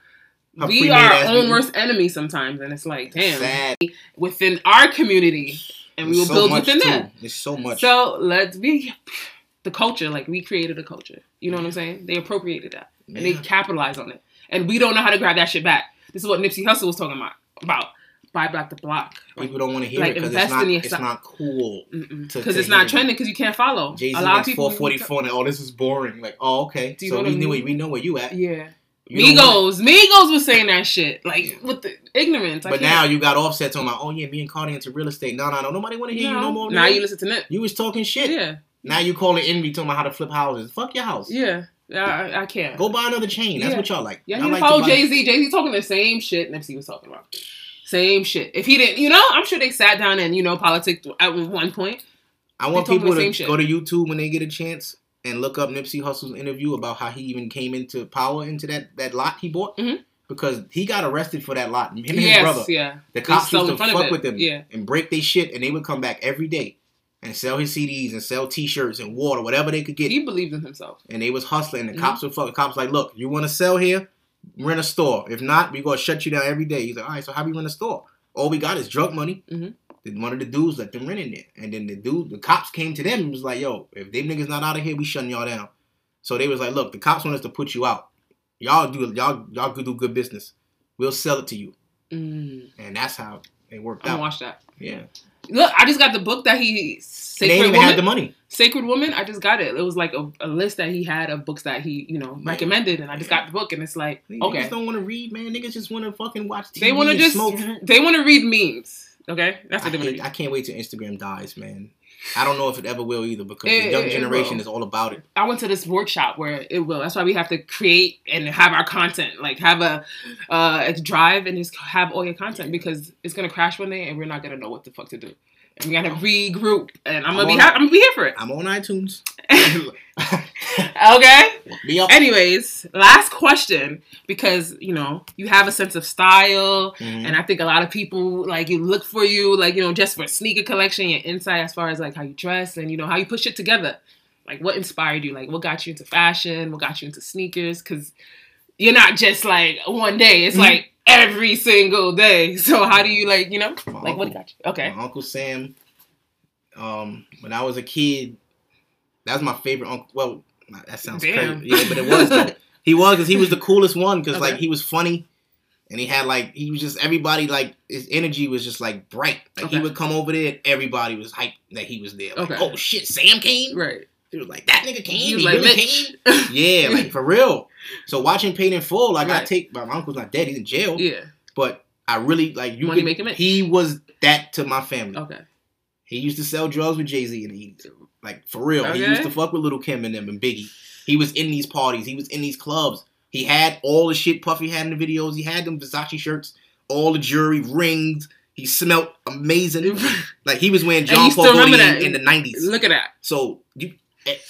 [0.58, 3.76] Her we are our own worst enemy sometimes, and it's like, damn, Sad.
[4.16, 5.60] within our community,
[5.96, 6.88] and we will so build within too.
[6.88, 7.10] there.
[7.20, 7.80] There's so much.
[7.80, 8.92] So let's be
[9.62, 10.08] the culture.
[10.10, 11.20] Like we created a culture.
[11.40, 12.06] You know what I'm saying?
[12.06, 13.40] They appropriated that and they Yeah.
[13.42, 15.84] capitalized on it, and we don't know how to grab that shit back.
[16.12, 17.32] This is what Nipsey Hussle was talking about.
[17.62, 17.86] About
[18.32, 19.14] buy back the block.
[19.38, 20.68] People don't want to hear like, it because it's not.
[20.68, 21.84] It's not cool.
[21.90, 23.14] Because it's not trending.
[23.14, 23.96] Because you can't follow.
[23.96, 24.70] Jay Z a lot of people.
[24.70, 26.20] four forty four, and oh, this is boring.
[26.20, 26.94] Like, oh, okay.
[26.98, 28.34] Do you So know we knew we know where you at.
[28.34, 28.68] Yeah.
[29.10, 32.66] You Migos, Migos was saying that shit like with the ignorance.
[32.66, 34.90] I But can't- now you got offset talking about, oh yeah, me and Cardi into
[34.90, 35.34] real estate.
[35.34, 35.70] No, no, no.
[35.70, 36.70] Nobody want to hear you no more.
[36.70, 37.44] Now you listen to Nip.
[37.48, 38.30] You was talking shit.
[38.30, 40.70] Yeah, Now you calling envy talking about how to flip houses.
[40.72, 41.30] Fuck your house.
[41.30, 41.64] yeah.
[41.94, 42.76] I, I- can't.
[42.76, 43.60] Go buy another chain.
[43.60, 43.76] That's Yeah.
[43.78, 44.22] what y'all like.
[44.26, 45.24] Yeah, he like follow Jay Z.
[45.24, 47.26] Jay Z talking the same shit Nipsey was talking about.
[47.84, 48.50] Same shit.
[48.54, 51.34] If he didn't, you know, I'm sure they sat down and you know politics at
[51.34, 52.04] one point.
[52.60, 53.46] I want people to shit.
[53.46, 56.96] go to YouTube when they get a chance and look up Nipsey Hussle's interview about
[56.96, 59.76] how he even came into power into that, that lot he bought.
[59.78, 60.00] Mhm.
[60.28, 61.92] Because he got arrested for that lot.
[61.92, 62.64] Him and his yes, brother.
[62.68, 62.96] yeah.
[63.14, 64.62] The cops used to fuck with them Yeah.
[64.72, 66.76] and break their shit, and they would come back every day
[67.22, 70.10] and sell his CDs and sell T-shirts and water, whatever they could get.
[70.12, 70.98] He believed in himself.
[71.10, 71.86] and they was hustling.
[71.86, 71.98] The Mhm.
[71.98, 72.46] cops would fuck.
[72.46, 74.08] The cops like, look, you want to sell here?
[74.58, 75.24] Rent a store.
[75.30, 76.86] If not, we gonna shut you down every day.
[76.86, 78.04] He's like, all right, so how we rent a store?
[78.34, 79.42] All we got is drug money.
[79.50, 79.74] Mhm.
[80.04, 82.38] Then one of the dudes let them rent in there, and then the dude, the
[82.38, 84.94] cops came to them and was like, yo, if them niggas not out of here,
[84.96, 85.68] we shutting y'all down.
[86.22, 88.08] So they was like, look, the cops want us to put you out.
[88.60, 90.52] Y'all do y'all y'all could do good business.
[90.98, 91.74] We'll sell it to you,
[92.12, 94.20] Mm, and that's how it worked I'm out.
[94.20, 94.62] watch that.
[94.78, 95.02] Yeah,
[95.50, 97.88] Look, I just got the book that he they Sacred ain't even Woman.
[97.88, 98.34] had the money.
[98.48, 99.12] Sacred Woman.
[99.14, 99.74] I just got it.
[99.76, 102.36] It was like a, a list that he had of books that he you know
[102.42, 102.50] Yeah.
[102.50, 105.04] recommended, and I just got the book, and it's like okay, Niggas don't want to
[105.04, 105.52] read, man.
[105.54, 107.54] Niggas just want to fucking watch TV they want to and just smoke.
[107.82, 109.04] they want to read memes.
[109.28, 110.20] Okay, that's I, what they want to read.
[110.22, 111.90] I can't wait till Instagram dies, man.
[112.36, 114.54] I don't know if it ever will either because It- the young it- it generation
[114.56, 114.60] will.
[114.62, 115.22] is all about it.
[115.36, 117.00] I went to this workshop where it will.
[117.00, 120.04] That's why we have to create and have our content, like have a,
[120.50, 124.08] uh, a drive and just have all your content because it's gonna crash one day
[124.08, 125.32] and we're not gonna know what the fuck to do.
[125.78, 126.90] And we gotta regroup.
[127.06, 128.34] And I'm gonna I'm be ha- I'm gonna be here for it.
[128.36, 129.22] I'm on iTunes.
[131.14, 131.50] Okay.
[132.10, 137.26] Anyways, last question because you know you have a sense of style, Mhm.
[137.26, 139.92] and I think a lot of people like you look for you like you know
[139.92, 142.90] just for a sneaker collection, your insight as far as like how you dress and
[142.90, 143.96] you know how you put shit together.
[144.46, 145.32] Like what inspired you?
[145.34, 146.70] Like what got you into fashion?
[146.72, 147.82] What got you into sneakers?
[147.82, 148.12] Because
[148.78, 150.44] you're not just like one day.
[150.44, 150.60] It's Mhm.
[150.60, 152.56] like every single day.
[152.68, 154.70] So how do you like you know My like what got you?
[154.70, 154.90] Okay.
[154.90, 155.74] My Uncle Sam.
[156.76, 158.36] Um, when I was a kid,
[159.26, 160.08] that was my favorite uncle.
[160.14, 160.44] Well,
[160.86, 161.60] that sounds Damn.
[161.60, 161.68] crazy.
[161.76, 162.46] Yeah, but it was though.
[162.84, 165.26] He was because he was the coolest one because like he was funny,
[165.90, 169.40] and he had like he was just everybody like his energy was just like bright.
[169.58, 172.30] Like he would come over there, and everybody was hyped that he was there.
[172.34, 172.64] Like, Okay.
[172.64, 173.76] oh shit, Sam came.
[173.76, 174.06] Right.
[174.30, 175.16] He was like that nigga came.
[175.16, 176.16] He He, like really Mitch.
[176.24, 176.44] came.
[176.52, 177.68] Yeah, like for real.
[178.06, 179.46] So watching Paid in Full, like I Right.
[179.46, 180.98] take my uncle's not dead; he's in jail.
[180.98, 181.24] yeah.
[181.54, 182.86] But I really like you.
[182.86, 183.36] Money could- making Mitch.
[183.36, 185.18] He was that to my family.
[185.18, 185.40] Okay.
[186.04, 187.86] He used to sell drugs with Jay Z in the 80s.
[188.28, 188.84] Like for real.
[188.92, 190.70] He used to fuck with Little Kim and them and Biggie.
[191.06, 192.04] He was in these parties.
[192.04, 193.04] He was in these clubs.
[193.30, 195.34] He had all the shit Puffy had in the videos.
[195.34, 196.52] He had them Versace shirts,
[196.88, 198.28] all the jewelry, rings.
[198.52, 199.98] He smelled amazing.
[200.44, 202.62] Like he was wearing John Paul Gaultier in the 90s.
[202.62, 203.10] Look at that.
[203.20, 203.94] So you,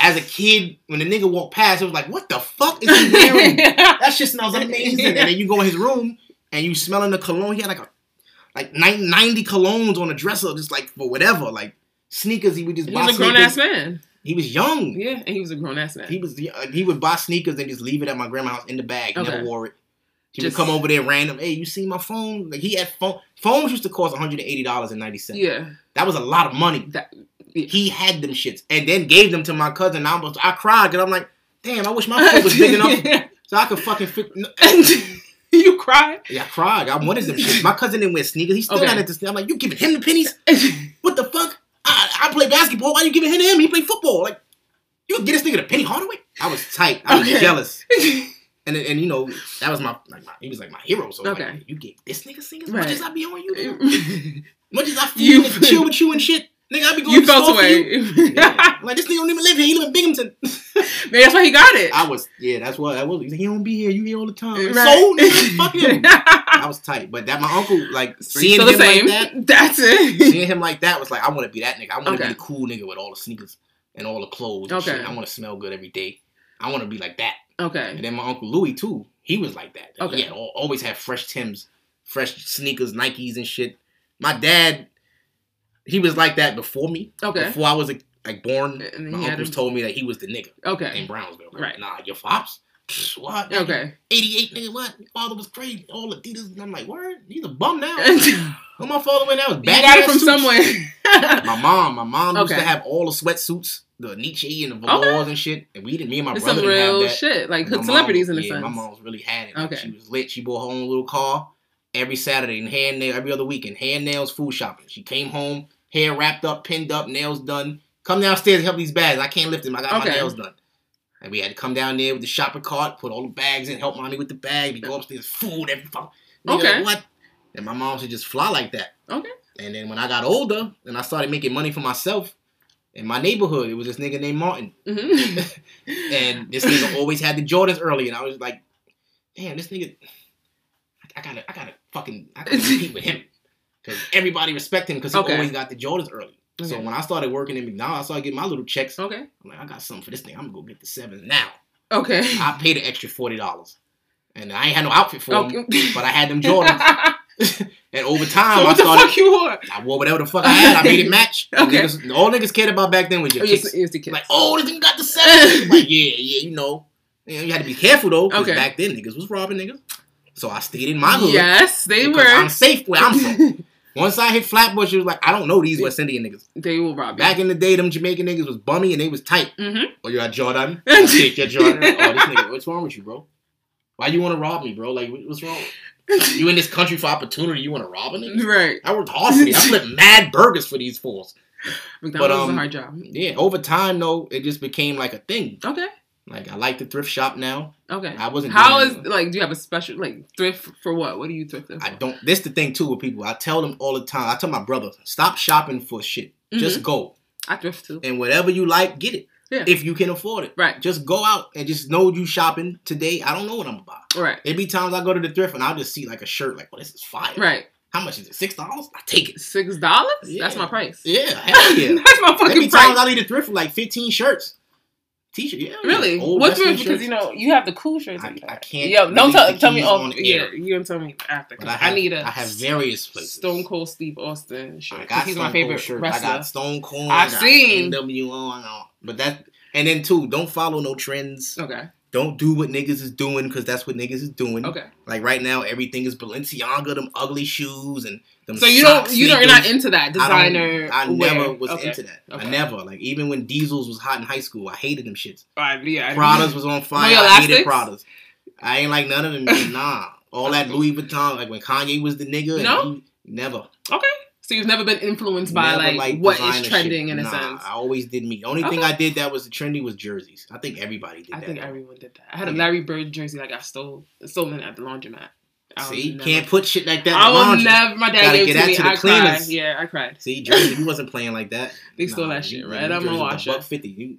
[0.00, 2.88] as a kid, when the nigga walked past, it was like, what the fuck is
[2.88, 3.56] he wearing?
[3.56, 5.06] that shit smells amazing.
[5.06, 6.18] And then you go in his room
[6.52, 7.54] and you smelling the cologne.
[7.54, 7.88] He had like a
[8.54, 11.50] like 90 colognes on a dresser, just like for whatever.
[11.50, 11.74] Like
[12.08, 14.00] sneakers, he would just He buy was a grown ass man.
[14.24, 14.92] He was young.
[14.98, 16.08] Yeah, and he was a grown ass man.
[16.08, 18.64] He was like, he would buy sneakers and just leave it at my grandma's house
[18.66, 19.14] in the bag.
[19.14, 19.30] He Okay.
[19.30, 19.72] never wore it.
[20.32, 21.38] He Just- would come over there random.
[21.38, 22.50] Hey, you see my phone?
[22.50, 23.18] Like he had phone.
[23.40, 25.38] Phones used to cost one hundred and eighty dollars and ninety cents.
[25.38, 25.70] yeah.
[25.94, 26.84] That was a lot of money.
[26.88, 27.14] That,
[27.54, 27.64] yeah.
[27.66, 30.04] He had them shits and then gave them to my cousin.
[30.06, 31.28] I was I cried because I'm like,
[31.62, 34.30] damn, I wish my foot was big enough so I could fucking fit.
[35.52, 36.20] you cried.
[36.28, 36.88] Yeah, I cried.
[36.88, 37.62] I wanted them shits.
[37.64, 38.56] My cousin didn't wear sneakers.
[38.56, 38.86] He's still Okay.
[38.86, 39.22] not at this.
[39.22, 40.34] I'm like, you giving him the pennies?
[41.00, 41.57] What the fuck?
[41.88, 42.92] I, I play basketball.
[42.94, 43.60] Why you giving him to him?
[43.60, 44.22] He play football.
[44.22, 44.40] Like,
[45.08, 46.16] you get this nigga the Penny Hardaway?
[46.40, 47.02] I was tight.
[47.04, 47.40] I was Okay.
[47.40, 47.84] jealous.
[48.68, 49.26] And and you know
[49.60, 51.10] that was my like my, he was like my hero.
[51.10, 51.42] So Okay.
[51.52, 52.80] like, you get this nigga sing as Right.
[52.80, 54.42] much as I be on you,
[54.72, 56.84] much as I feel You- chill with you and shit, nigga.
[56.84, 57.54] I be going to the felt you.
[57.54, 58.32] away.
[58.34, 58.74] Yeah.
[58.82, 59.66] Like this nigga don't even live here.
[59.66, 60.36] He live in Binghamton.
[61.10, 61.90] Man, that's why he got it.
[61.94, 62.58] I was yeah.
[62.58, 63.20] That's why I was.
[63.22, 63.90] Like, he don't be here.
[63.90, 64.70] You here all the time.
[64.70, 64.74] Right.
[64.98, 66.02] So nigga, fuck him.
[66.58, 69.06] I was tight, but that my uncle like seeing him the same.
[69.06, 69.46] like that.
[69.46, 70.20] That's it.
[70.32, 71.90] Seeing him like that was like I want to be that nigga.
[71.90, 72.22] I want to Okay.
[72.24, 73.56] be the cool nigga with all the sneakers
[73.94, 74.70] and all the clothes.
[74.70, 74.98] And Okay.
[74.98, 75.06] shit.
[75.08, 76.20] I want to smell good every day.
[76.60, 77.34] I want to be like that.
[77.60, 77.90] Okay.
[77.90, 79.06] And then my uncle Louis too.
[79.22, 79.94] He was like that.
[80.00, 80.16] Okay.
[80.16, 81.68] He had al- always had fresh Tims,
[82.04, 83.76] fresh sneakers, Nikes and shit.
[84.20, 84.86] My dad,
[85.84, 87.12] he was like that before me.
[87.22, 87.44] Okay.
[87.44, 87.88] Before I was
[88.24, 91.00] like born, my uncles told me that he was the nigga Okay.
[91.00, 91.50] in Brownsville.
[91.52, 91.78] Right.
[91.78, 92.60] Nah, your pops.
[93.18, 93.52] What?
[93.52, 93.94] Okay.
[94.10, 94.94] 88 nigga, what?
[94.98, 95.84] Your father was crazy.
[95.92, 96.52] All Adidas.
[96.52, 97.16] And I'm like, word?
[97.28, 97.96] He's a bum now.
[98.78, 100.60] Who my father went out was got it from somewhere.
[101.44, 105.26] My mom, my mom used to have all the sweatsuits, the Nietzsche and the velours
[105.26, 105.66] and shit.
[105.74, 107.08] And we didn't, me and my It's brother some didn't have real that.
[107.16, 108.62] shit, like hood mom- celebrities in the yeah, sense.
[108.62, 109.56] My mom's really had it.
[109.56, 109.76] Like, Okay.
[109.82, 110.30] She was lit.
[110.30, 111.48] She bought her own little car
[111.94, 113.78] every Saturday and hair nail every other weekend.
[113.78, 114.84] Hair nails, food shopping.
[114.88, 117.80] She came home, hair wrapped up, pinned up, nails done.
[118.04, 119.18] Come downstairs and help these bags.
[119.18, 119.74] I can't lift them.
[119.76, 120.54] I got my nails done.
[121.20, 123.68] And we had to come down there with the shopping cart, put all the bags
[123.68, 124.74] in, help mommy with the bag.
[124.74, 126.12] We go upstairs, food, every fuck.
[126.48, 126.76] Okay.
[126.76, 127.04] like, what?
[127.54, 128.94] And my mom should just fly like that.
[129.10, 129.30] Okay.
[129.58, 132.34] And then when I got older and I started making money for myself
[132.94, 134.72] in my neighborhood, it was this nigga named Martin.
[134.86, 135.38] hmm
[136.12, 138.62] And this nigga always had the Jordans early, and I was like,
[139.36, 139.96] damn, this nigga,
[141.16, 143.24] I gotta, I gotta fucking, I gotta compete with him.
[143.82, 145.32] Because everybody respect him because he Okay.
[145.32, 146.37] always got the Jordans early.
[146.62, 148.98] So when I started working in McDonald's, I started getting my little checks.
[148.98, 149.16] Okay.
[149.44, 150.34] I'm like, I got something for this thing.
[150.34, 151.48] I'm gonna go get the sevens now.
[151.92, 152.20] Okay.
[152.40, 153.76] I paid an extra forty dollars,
[154.34, 155.54] and I ain't had no outfit for Okay.
[155.68, 156.80] them, but I had them Jordans.
[157.92, 159.06] and over time, so I started.
[159.06, 159.56] fuck you wore?
[159.72, 160.76] I wore whatever the fuck I had.
[160.76, 161.48] I made it match.
[161.58, 161.82] Okay.
[161.82, 163.64] Niggas, all niggas cared about back then was your Oh, kicks.
[163.64, 164.12] yes, yes, the kids.
[164.12, 165.68] Like, oh, this nigga got the seven.
[165.70, 166.86] like, yeah, yeah, you know.
[167.26, 168.54] You, had to be careful though, because Okay.
[168.56, 169.78] back then niggas was robbing niggas.
[170.34, 171.32] So I stayed in my hood.
[171.32, 172.20] yes, they were.
[172.20, 173.64] I'm safe where I'm from.
[173.98, 176.46] Once I hit Flatbush, it was like, I don't know these West Indian niggas.
[176.56, 177.18] they will rob you.
[177.18, 179.52] Back in the day, them Jamaican niggas was bummy and they was tight.
[179.58, 180.82] hmm Oh, you got Jordan?
[180.88, 181.82] I take your Jordan.
[181.82, 183.26] oh, this nigga, what's wrong with you, bro?
[183.96, 184.92] Why you want to rob me, bro?
[184.92, 185.58] Like, what's wrong?
[186.34, 188.42] You in this country for opportunity, you want to rob a nigga?
[188.44, 188.80] Right.
[188.84, 189.56] I worked hard for these.
[189.56, 191.34] I flipped mad burgers for these fools.
[192.00, 192.94] McDonald's is um, a hard job.
[193.02, 195.58] Yeah, over time though, it just became like a thing.
[195.64, 195.88] Okay.
[196.30, 197.74] Like I like the thrift shop now.
[197.90, 198.14] Okay.
[198.16, 198.52] I wasn't.
[198.52, 199.06] How is it.
[199.06, 199.30] like?
[199.30, 201.18] Do you have a special like thrift for what?
[201.18, 201.68] What do you thrift?
[201.68, 201.78] for?
[201.82, 202.16] I don't.
[202.24, 203.24] This the thing too with people.
[203.24, 204.28] I tell them all the time.
[204.28, 206.32] I tell my brother, stop shopping for shit.
[206.52, 207.14] Just go
[207.46, 208.00] I thrift too.
[208.02, 209.26] and whatever you like, get it.
[209.26, 209.54] Mm-hmm.
[209.54, 209.64] Yeah.
[209.66, 210.80] If you can afford it, Right.
[210.80, 213.22] Just go out and just know you shopping today.
[213.22, 213.98] I don't know what I'm buy.
[214.14, 214.38] Right.
[214.44, 216.56] There be times I go to the thrift and I'll just see like a shirt,
[216.58, 217.32] like, oh, this is fire.
[217.36, 217.66] Right.
[217.90, 218.34] How much is it?
[218.34, 218.90] Six dollars?
[218.94, 219.40] I take it.
[219.40, 220.10] Six dollars?
[220.24, 220.44] Yeah.
[220.44, 221.00] That's my price.
[221.04, 221.94] Yeah, hell yeah.
[222.04, 222.98] That's my There be fucking times price.
[222.98, 224.54] I leave the thrift for like 15 shirts.
[225.38, 225.60] T-shirt.
[225.60, 226.18] Yeah, Really?
[226.18, 226.76] What's What wrestling?
[226.76, 228.22] Because you know you have the cool shirts.
[228.24, 230.54] I- I can't Yo, don't tell, tell me on Yeah, air.
[230.54, 231.56] you gonna tell me after.
[231.66, 233.32] I, I, need a I have various places.
[233.34, 236.00] Stone Cold Steve Austin I got he's Stone my favorite shirt.
[236.00, 236.28] wrestler.
[236.28, 237.10] I got Stone Cold.
[237.10, 237.92] I've seen.
[237.92, 238.52] NWO.
[238.52, 238.82] I know.
[239.02, 239.44] But that
[239.74, 241.56] and then too, don't follow no trends.
[241.58, 241.88] Okay.
[242.10, 244.64] Don't do what niggas is doing because that's what niggas is doing.
[244.64, 244.84] Okay.
[245.06, 248.56] Like right now, everything is Balenciaga, them ugly shoes and them.
[248.56, 250.88] So you don't you don't you're not into that designer.
[250.90, 251.34] I, wear.
[251.34, 251.88] never was okay.
[251.88, 252.22] into that.
[252.30, 252.46] Okay.
[252.46, 254.68] I never like even when Diesels was hot in high school.
[254.68, 255.44] I hated them shits.
[255.58, 256.08] Alright, yeah.
[256.08, 257.14] I- Pradas was on fire.
[257.14, 257.66] I hated?
[257.66, 258.04] Pradas.
[258.60, 259.44] I ain't like none of them.
[259.72, 261.36] nah, all that Louis Vuitton.
[261.36, 262.54] Like when Kanye was the nigga.
[262.54, 262.92] and No?
[262.94, 263.68] he- never.
[263.92, 264.06] Okay.
[264.48, 267.30] So you've never been influenced by Never like liked what is trending in a Nah,
[267.30, 267.60] sense.
[267.66, 268.36] I always did me.
[268.36, 270.46] The only thing I did that was trendy was jerseys.
[270.50, 271.42] I think everybody did I that.
[271.42, 271.66] I think though.
[271.66, 272.22] everyone did that.
[272.32, 275.28] I had a Larry Bird jersey that I stole stolen at the laundromat.
[275.76, 277.10] I See, never- can't put shit like that.
[277.10, 277.96] in I will never.
[277.96, 278.74] My dad Gotta gave get it to me.
[278.76, 279.00] to the I cried.
[279.22, 279.52] cleaners.
[279.52, 280.16] Yeah, I cried.
[280.22, 281.74] See, Jersey, you wasn't playing like that.
[281.98, 282.84] They stole that shit right.
[282.84, 283.64] I'm gonna Jersey was watch a buck it.
[283.64, 283.88] fifty.
[283.90, 284.16] You,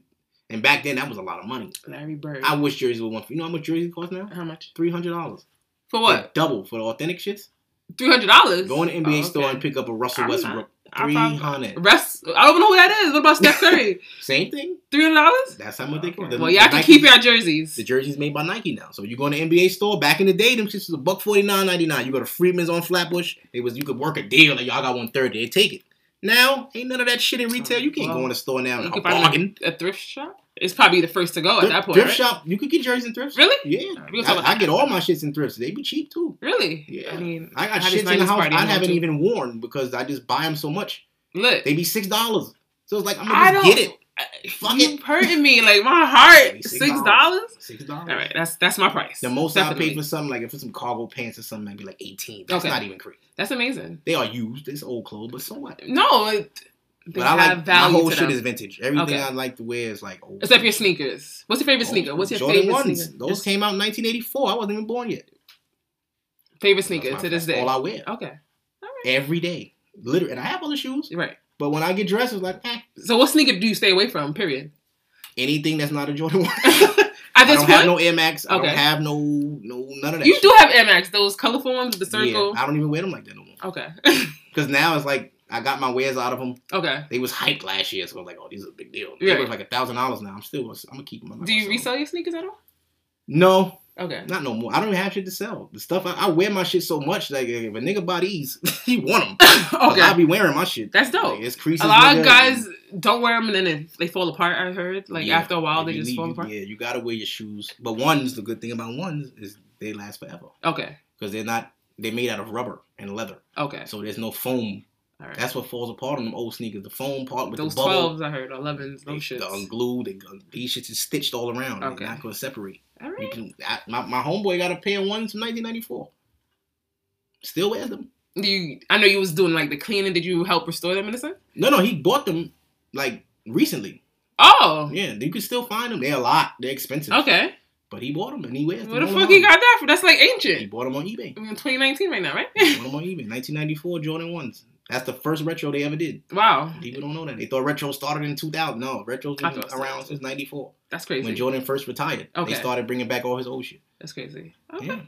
[0.52, 1.72] and back then that was a lot of money.
[1.88, 2.44] Larry Bird.
[2.44, 3.24] I wish Jersey would one.
[3.30, 4.30] You know how much Jersey cost now?
[4.32, 4.74] How much?
[4.76, 5.44] Three hundred dollars.
[5.88, 6.36] For what?
[6.36, 7.48] Double for the authentic shits.
[7.98, 8.68] Three hundred dollars.
[8.68, 10.56] Go in the NBA Oh, store and pick up a Russell I'm Westbrook.
[10.56, 11.86] not- I Three probably- hundred.
[11.86, 12.24] Rest.
[12.36, 13.14] I don't know who that is.
[13.14, 14.00] What about Steph Curry?
[14.22, 14.78] Same thing.
[14.90, 15.56] Three hundred dollars.
[15.58, 16.32] That's how much they cost.
[16.32, 17.76] The- Well, y'all the can keep your jerseys.
[17.76, 18.90] The jerseys made by Nike now.
[18.92, 20.00] So you go in the NBA store.
[20.00, 22.06] Back in the day, them shits was a buck forty nine ninety nine.
[22.08, 23.36] You go to Freeman's on Flatbush.
[23.54, 24.56] It was you could work a deal.
[24.56, 25.42] Like y'all got one thirty.
[25.44, 25.84] They take it.
[26.24, 27.78] Now ain't none of that shit in retail.
[27.78, 29.32] Oh, you can't go in the store now You and can bargain.
[29.32, 30.42] find a, a thrift shop.
[30.62, 31.94] It's probably the first to go at Thrift, that point.
[31.96, 32.16] thrift right?
[32.18, 32.42] shop.
[32.46, 33.38] You could get jerseys in thrifts.
[33.38, 33.56] Really?
[33.66, 33.90] Yeah.
[33.98, 35.58] Alright, we'll talk I, I get all my shits in thrifts.
[35.58, 36.38] They be cheap too.
[36.42, 36.86] Really?
[36.88, 37.14] Yeah.
[37.14, 38.94] I mean, I got shits in the house I haven't too.
[38.94, 41.08] even worn because I just buy them so much.
[41.34, 41.64] Look.
[41.64, 42.54] They be six dollars.
[42.88, 43.96] So it's like I'm gonna just get it.
[44.52, 45.04] Fuck you it.
[45.04, 46.62] hurting me like my heart.
[46.66, 47.56] Six dollars.
[47.60, 48.10] Six dollars.
[48.10, 49.22] All right, that's that's my price.
[49.22, 49.90] The most I Definitely.
[49.92, 52.46] pay for something like if it's some cargo pants or something, might be like eighteen.
[52.48, 52.74] That's Okay.
[52.74, 53.20] not even crazy.
[53.38, 54.02] That's amazing.
[54.06, 54.68] They are used.
[54.68, 55.80] It's old clothes, but so what?
[55.88, 56.52] No, it,
[57.14, 58.80] But I have like my whole shit is vintage.
[58.82, 59.22] Everything Okay.
[59.22, 60.42] I like to wear is like old.
[60.44, 61.44] Except your sneakers.
[61.48, 62.16] What's your favorite Oh, sneaker?
[62.16, 63.04] What's your Jordan favorite ones.
[63.06, 63.18] sneaker?
[63.28, 64.50] Those came out in 1984.
[64.50, 65.30] I wasn't even born yet.
[66.62, 67.60] favorite sneaker to this day.
[67.62, 68.26] all I wear Okay,
[68.84, 69.06] All right.
[69.06, 70.32] every day, literally.
[70.32, 71.38] And I have other shoes, right.
[71.58, 74.10] but when I get dressed, it's like eh, So what sneaker do you stay away
[74.10, 74.34] from?
[74.34, 74.72] Period.
[75.38, 76.52] anything that's not a Jordan one.
[77.36, 78.46] At I don't point, have no Air Max.
[78.46, 78.54] Okay.
[78.56, 79.18] I don't have no
[79.62, 80.26] no none of that.
[80.26, 80.42] you shit.
[80.44, 82.54] do have Air Max, those colorful ones with the circle.
[82.54, 83.56] Yeah, I don't even wear them like that no more.
[83.64, 83.88] Okay,
[84.50, 86.56] Because now it's like I got my wares out of them.
[86.72, 87.06] okay.
[87.10, 89.16] They was hyped last year, so I was like, oh, these are a big deal.
[89.20, 89.40] They Right.
[89.40, 90.34] were like a thousand dollars now.
[90.36, 91.44] I'm still gonna, I'm gonna keep them.
[91.44, 92.60] Do you resell your sneakers at all?
[93.28, 94.24] No, Okay.
[94.28, 94.72] not no more.
[94.74, 95.70] I don't even have shit to sell.
[95.74, 97.30] The stuff I, I wear my shit so much.
[97.32, 99.66] Like if a nigga buy these, he want them.
[99.92, 100.02] okay.
[100.02, 100.92] I'll be wearing my shit.
[100.92, 101.34] That's dope.
[101.36, 101.86] Like, it's creases.
[101.86, 102.66] A lot of guys
[103.00, 104.56] don't wear them and then they, they fall apart.
[104.58, 105.38] I heard like Yeah.
[105.40, 106.50] after a while they just fall apart.
[106.50, 107.74] Yeah, you gotta wear your shoes.
[107.80, 110.98] But ones, the good thing about ones is they last forever Okay.
[111.18, 111.72] because they're not.
[112.02, 113.84] They're made out of rubber and leather, Okay.
[113.86, 114.86] so there's no foam.
[115.20, 115.36] Right.
[115.36, 116.82] That's what falls apart on them old sneakers.
[116.84, 117.92] The foam part with those the bubble.
[117.92, 119.40] twelves I heard, elevens, They, those shits.
[119.40, 120.06] they're unglued.
[120.06, 120.18] They,
[120.52, 121.84] these shits is stitched all around.
[121.84, 122.06] Okay.
[122.06, 122.80] They're not gonna separate.
[123.02, 126.10] All You can, I, my, my homeboy got a pair of ones from 1994.
[127.44, 128.10] Still wears them.
[128.36, 128.80] Do you?
[128.90, 130.14] I know you was doing like the cleaning.
[130.14, 131.36] Did you help restore them in a sense?
[131.56, 132.54] No, no, he bought them
[132.94, 134.04] like recently.
[134.38, 134.90] Oh.
[134.94, 136.00] Yeah, you can still find them.
[136.00, 136.52] They're a lot.
[136.62, 137.14] They're expensive.
[137.14, 137.56] Okay.
[137.90, 138.92] But he bought them and he wears them.
[138.92, 139.88] Where the fuck he got that from?
[139.88, 140.60] That's like ancient.
[140.60, 141.36] He bought them on eBay.
[141.36, 142.48] We're in 2019 right now, right?
[142.56, 143.28] He bought them on eBay.
[143.28, 144.64] 1994 Jordan ones.
[144.90, 146.24] That's the first retro they ever did.
[146.32, 146.74] wow.
[146.82, 147.38] People don't know that.
[147.38, 148.80] They thought retro started in 2000.
[148.80, 150.72] No, retro's been around since 94.
[150.90, 151.26] That's crazy.
[151.26, 152.28] When Jordan first retired.
[152.36, 152.54] Okay.
[152.54, 153.82] They started bringing back all his old shit.
[154.00, 154.56] That's crazy.
[154.74, 154.88] Okay.
[154.88, 155.00] Yeah.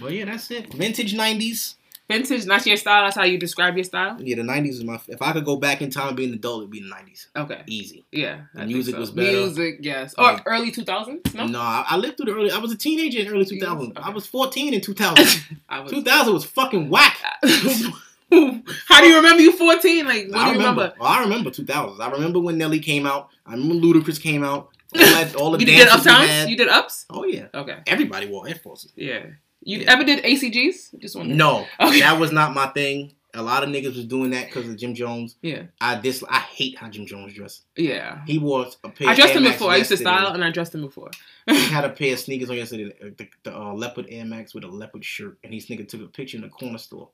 [0.00, 0.72] Well, yeah, that's it.
[0.72, 1.74] Vintage 90s.
[2.08, 3.04] Vintage, that's your style.
[3.04, 4.16] That's how you describe your style.
[4.20, 5.00] Yeah, the 90s is my.
[5.08, 7.26] If I could go back in time and be an adult, it'd be the 90s.
[7.34, 7.62] Okay.
[7.66, 8.04] Easy.
[8.12, 8.42] Yeah.
[8.54, 9.00] The music so.
[9.00, 9.32] was better.
[9.32, 10.14] Music, yes.
[10.16, 11.34] Or Like- early 2000s.
[11.34, 11.46] No.
[11.46, 12.52] No, I, I lived through the early.
[12.52, 13.90] I was a teenager in early 2000.
[13.90, 14.00] Okay.
[14.00, 15.58] I was 14 in 2000.
[15.68, 15.90] I was.
[15.90, 17.18] 2000 was fucking whack.
[18.88, 20.04] How do you remember you 14?
[20.06, 20.82] Like, what I do you remember.
[20.82, 20.94] remember?
[20.98, 22.00] Well, I remember 2000s.
[22.00, 23.28] I remember when Nelly came out.
[23.46, 24.70] I remember Ludacris came out.
[24.94, 26.48] All that, all the You did dances we uptowns?
[26.48, 27.06] You did ups?
[27.10, 27.76] Oh yeah, Okay.
[27.86, 28.92] everybody wore Air Forces.
[28.96, 29.26] Yeah.
[29.60, 29.92] You Yeah.
[29.92, 30.98] ever did ACGs?
[31.00, 31.16] Just.
[31.16, 32.00] No, Okay.
[32.00, 33.12] that was not my thing.
[33.34, 35.36] A lot of niggas was doing that because of Jim Jones.
[35.42, 35.64] Yeah.
[35.80, 36.22] I dis.
[36.30, 37.64] I hate how Jim Jones dressed.
[37.76, 38.20] Yeah.
[38.26, 39.08] He wore a pair.
[39.08, 39.72] I dressed Air him Max before.
[39.72, 41.10] I used to style and I dressed him before.
[41.46, 44.54] He had a pair of sneakers on yesterday, the, the, the uh, leopard Air Max
[44.54, 47.10] with a leopard shirt, and nigga took a picture in the corner store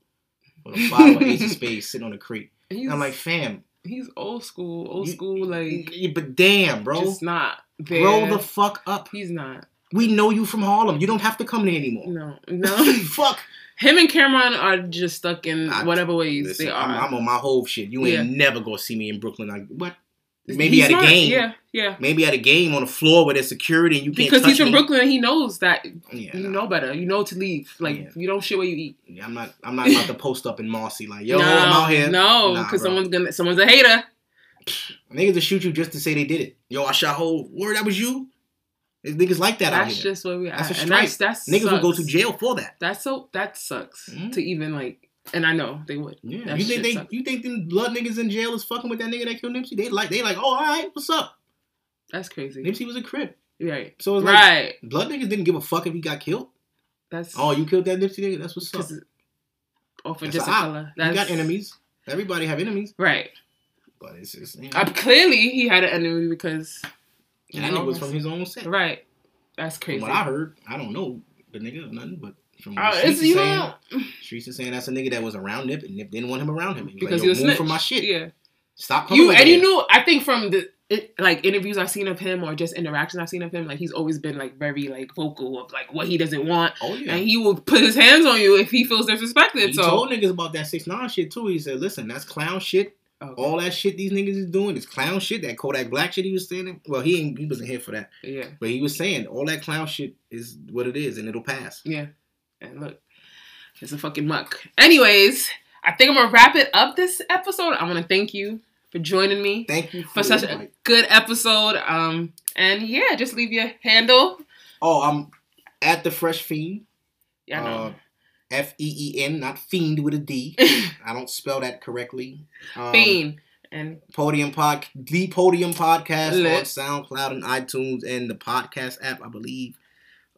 [0.65, 2.51] with a bottle of Ace of Spades sitting on the crate.
[2.71, 7.23] I'm like, fam, he's old school, old You- school, like y- but damn, bro, just
[7.23, 8.03] not there.
[8.03, 9.09] grow the fuck up.
[9.13, 9.67] He's not.
[9.93, 11.01] We know you from Harlem.
[11.01, 12.07] You don't have to come there anymore.
[12.09, 12.93] No, no.
[13.05, 13.39] fuck.
[13.79, 17.07] Him and Cam'ron are just stuck in I- whatever ways Listen, they I'm, are.
[17.07, 17.89] I'm on my whole shit.
[17.91, 18.37] You ain't Yeah.
[18.37, 19.49] never gonna see me in Brooklyn.
[19.49, 19.95] Like what?
[20.47, 21.07] Maybe He's at a smart.
[21.07, 21.31] game.
[21.31, 21.97] Yeah, yeah.
[22.01, 24.49] Maybe at a game on the floor where there's security and you can't Because touch
[24.51, 24.73] he's from me.
[24.73, 26.63] Brooklyn and he knows that Yeah, you nah.
[26.63, 26.93] know better.
[26.93, 27.73] You know to leave.
[27.79, 28.09] Like Yeah.
[28.17, 28.97] you don't shit where you eat.
[29.07, 29.55] Yeah, I'm not.
[29.63, 32.11] I'm not about to post up in Marcy like, yo, no, I'm out here.
[32.11, 32.89] No, because bro.
[32.91, 34.03] someone's gonna someone's a hater.
[35.13, 36.57] Niggas will shoot you just to say they did it.
[36.69, 37.77] Yo, I shot whole word.
[37.77, 38.29] That was you.
[39.05, 40.57] Niggas like that out That's just where we are.
[40.57, 41.01] That's a and stripe.
[41.03, 42.77] that's that's niggas will go to jail for that.
[42.79, 44.33] That's so that sucks Mhm.
[44.35, 46.19] to even like, and I know they would.
[46.23, 46.45] Yeah.
[46.47, 47.13] That you think they sucks.
[47.13, 49.77] you think them blood niggas in jail is fucking with that nigga that killed Nipsey?
[49.77, 51.39] They like they like, oh all right, what's up?
[52.13, 52.63] That's crazy.
[52.63, 53.39] Nipsey was a crip.
[53.61, 53.95] Right.
[54.01, 54.75] So it's like Right.
[54.83, 56.49] blood niggas didn't give a fuck if he got killed.
[57.11, 58.41] That's Oh, you killed that Nipsey nigga?
[58.41, 58.87] That's what's up.
[60.05, 60.61] or for just a a op.
[60.65, 60.93] color.
[60.97, 61.75] You got enemies.
[62.09, 62.93] Everybody have enemies.
[62.99, 63.31] Right.
[64.01, 66.83] But it's just Uh, clearly, he had an enemy because.
[67.49, 68.67] you and that know, nigga was from his own set.
[68.67, 69.05] Right.
[69.57, 70.03] That's From crazy.
[70.03, 71.21] what I heard, I don't know
[71.53, 73.75] the nigga or nothing, but from Uh, is you saying, know,
[74.31, 76.77] is saying that's a nigga that was around Nip and Nip didn't want him around
[76.77, 76.89] him.
[76.89, 77.57] He because like, he was snitch.
[77.57, 78.05] from my shit.
[78.05, 78.29] Yeah.
[78.75, 79.85] Stop coming You and you knew.
[79.91, 83.29] I think from the it, like interviews I've seen of him or just interactions I've
[83.29, 86.19] seen of him, like he's always been like very like vocal of like what he
[86.19, 87.15] doesn't want, Oh yeah.
[87.15, 89.69] and he will put his hands on you if he feels disrespected.
[89.69, 91.47] He so told niggas about that six nine shit too.
[91.49, 92.97] He said, "Listen, that's clown shit.
[93.23, 93.41] Okay.
[93.41, 95.43] All that shit these niggas is doing is clown shit.
[95.43, 96.81] That Kodak Black shit he was saying.
[96.89, 99.63] Well, he ain't, he wasn't here for that, yeah, but he was saying all that
[99.63, 101.83] clown shit is what it is, and it'll pass.
[101.85, 102.07] yeah.
[102.63, 103.01] And look,
[103.81, 104.61] it's a fucking muck.
[104.79, 105.51] Anyways,
[105.83, 107.75] I think I'm gonna wrap it up this episode.
[107.75, 108.61] I want to thank you
[108.91, 109.65] for joining me.
[109.65, 111.77] Thank you for such a good episode.
[111.77, 114.39] Um, and yeah, just leave your handle.
[114.81, 115.31] Oh, I'm
[115.81, 116.87] at the Fresh Feen.
[117.47, 117.95] Yeah, I know.
[118.51, 120.55] F E E N, not fiend with a D.
[121.05, 122.47] I don't spell that correctly.
[122.77, 123.41] Um, Fiend
[123.73, 126.59] and Podium Pod, the Podium Podcast Lit.
[126.59, 129.79] on SoundCloud and iTunes and the podcast app, I believe.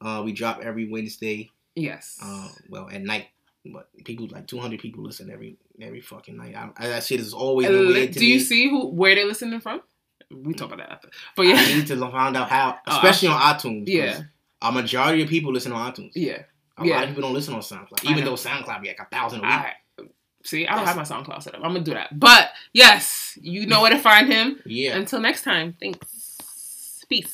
[0.00, 1.50] Uh, we drop every Wednesday.
[1.74, 3.26] Yes, Uh, well, at night.
[3.66, 6.54] But people like 200 people listen every every fucking night.
[6.54, 8.40] I, I, that shit is always been weird to do you me.
[8.40, 9.80] see who where they're listening from?
[10.30, 11.08] We talk about that after.
[11.34, 13.84] But I yeah, need to find out how, Oh, especially on iTunes.
[13.86, 14.20] yeah,
[14.60, 16.10] a majority of people listen on iTunes.
[16.14, 16.42] yeah.
[16.76, 16.94] A yeah.
[16.96, 19.42] lot of people don't listen on SoundCloud, even though SoundCloud be like a thousand a
[19.44, 19.50] week.
[19.52, 19.72] I
[20.44, 20.66] see.
[20.66, 21.60] I don't have my SoundCloud set up.
[21.64, 22.18] I'm gonna do that.
[22.18, 24.60] But yes, you know where to find him.
[24.66, 24.96] Yeah.
[24.96, 25.74] Until next time.
[25.80, 27.04] Thanks.
[27.08, 27.32] Peace.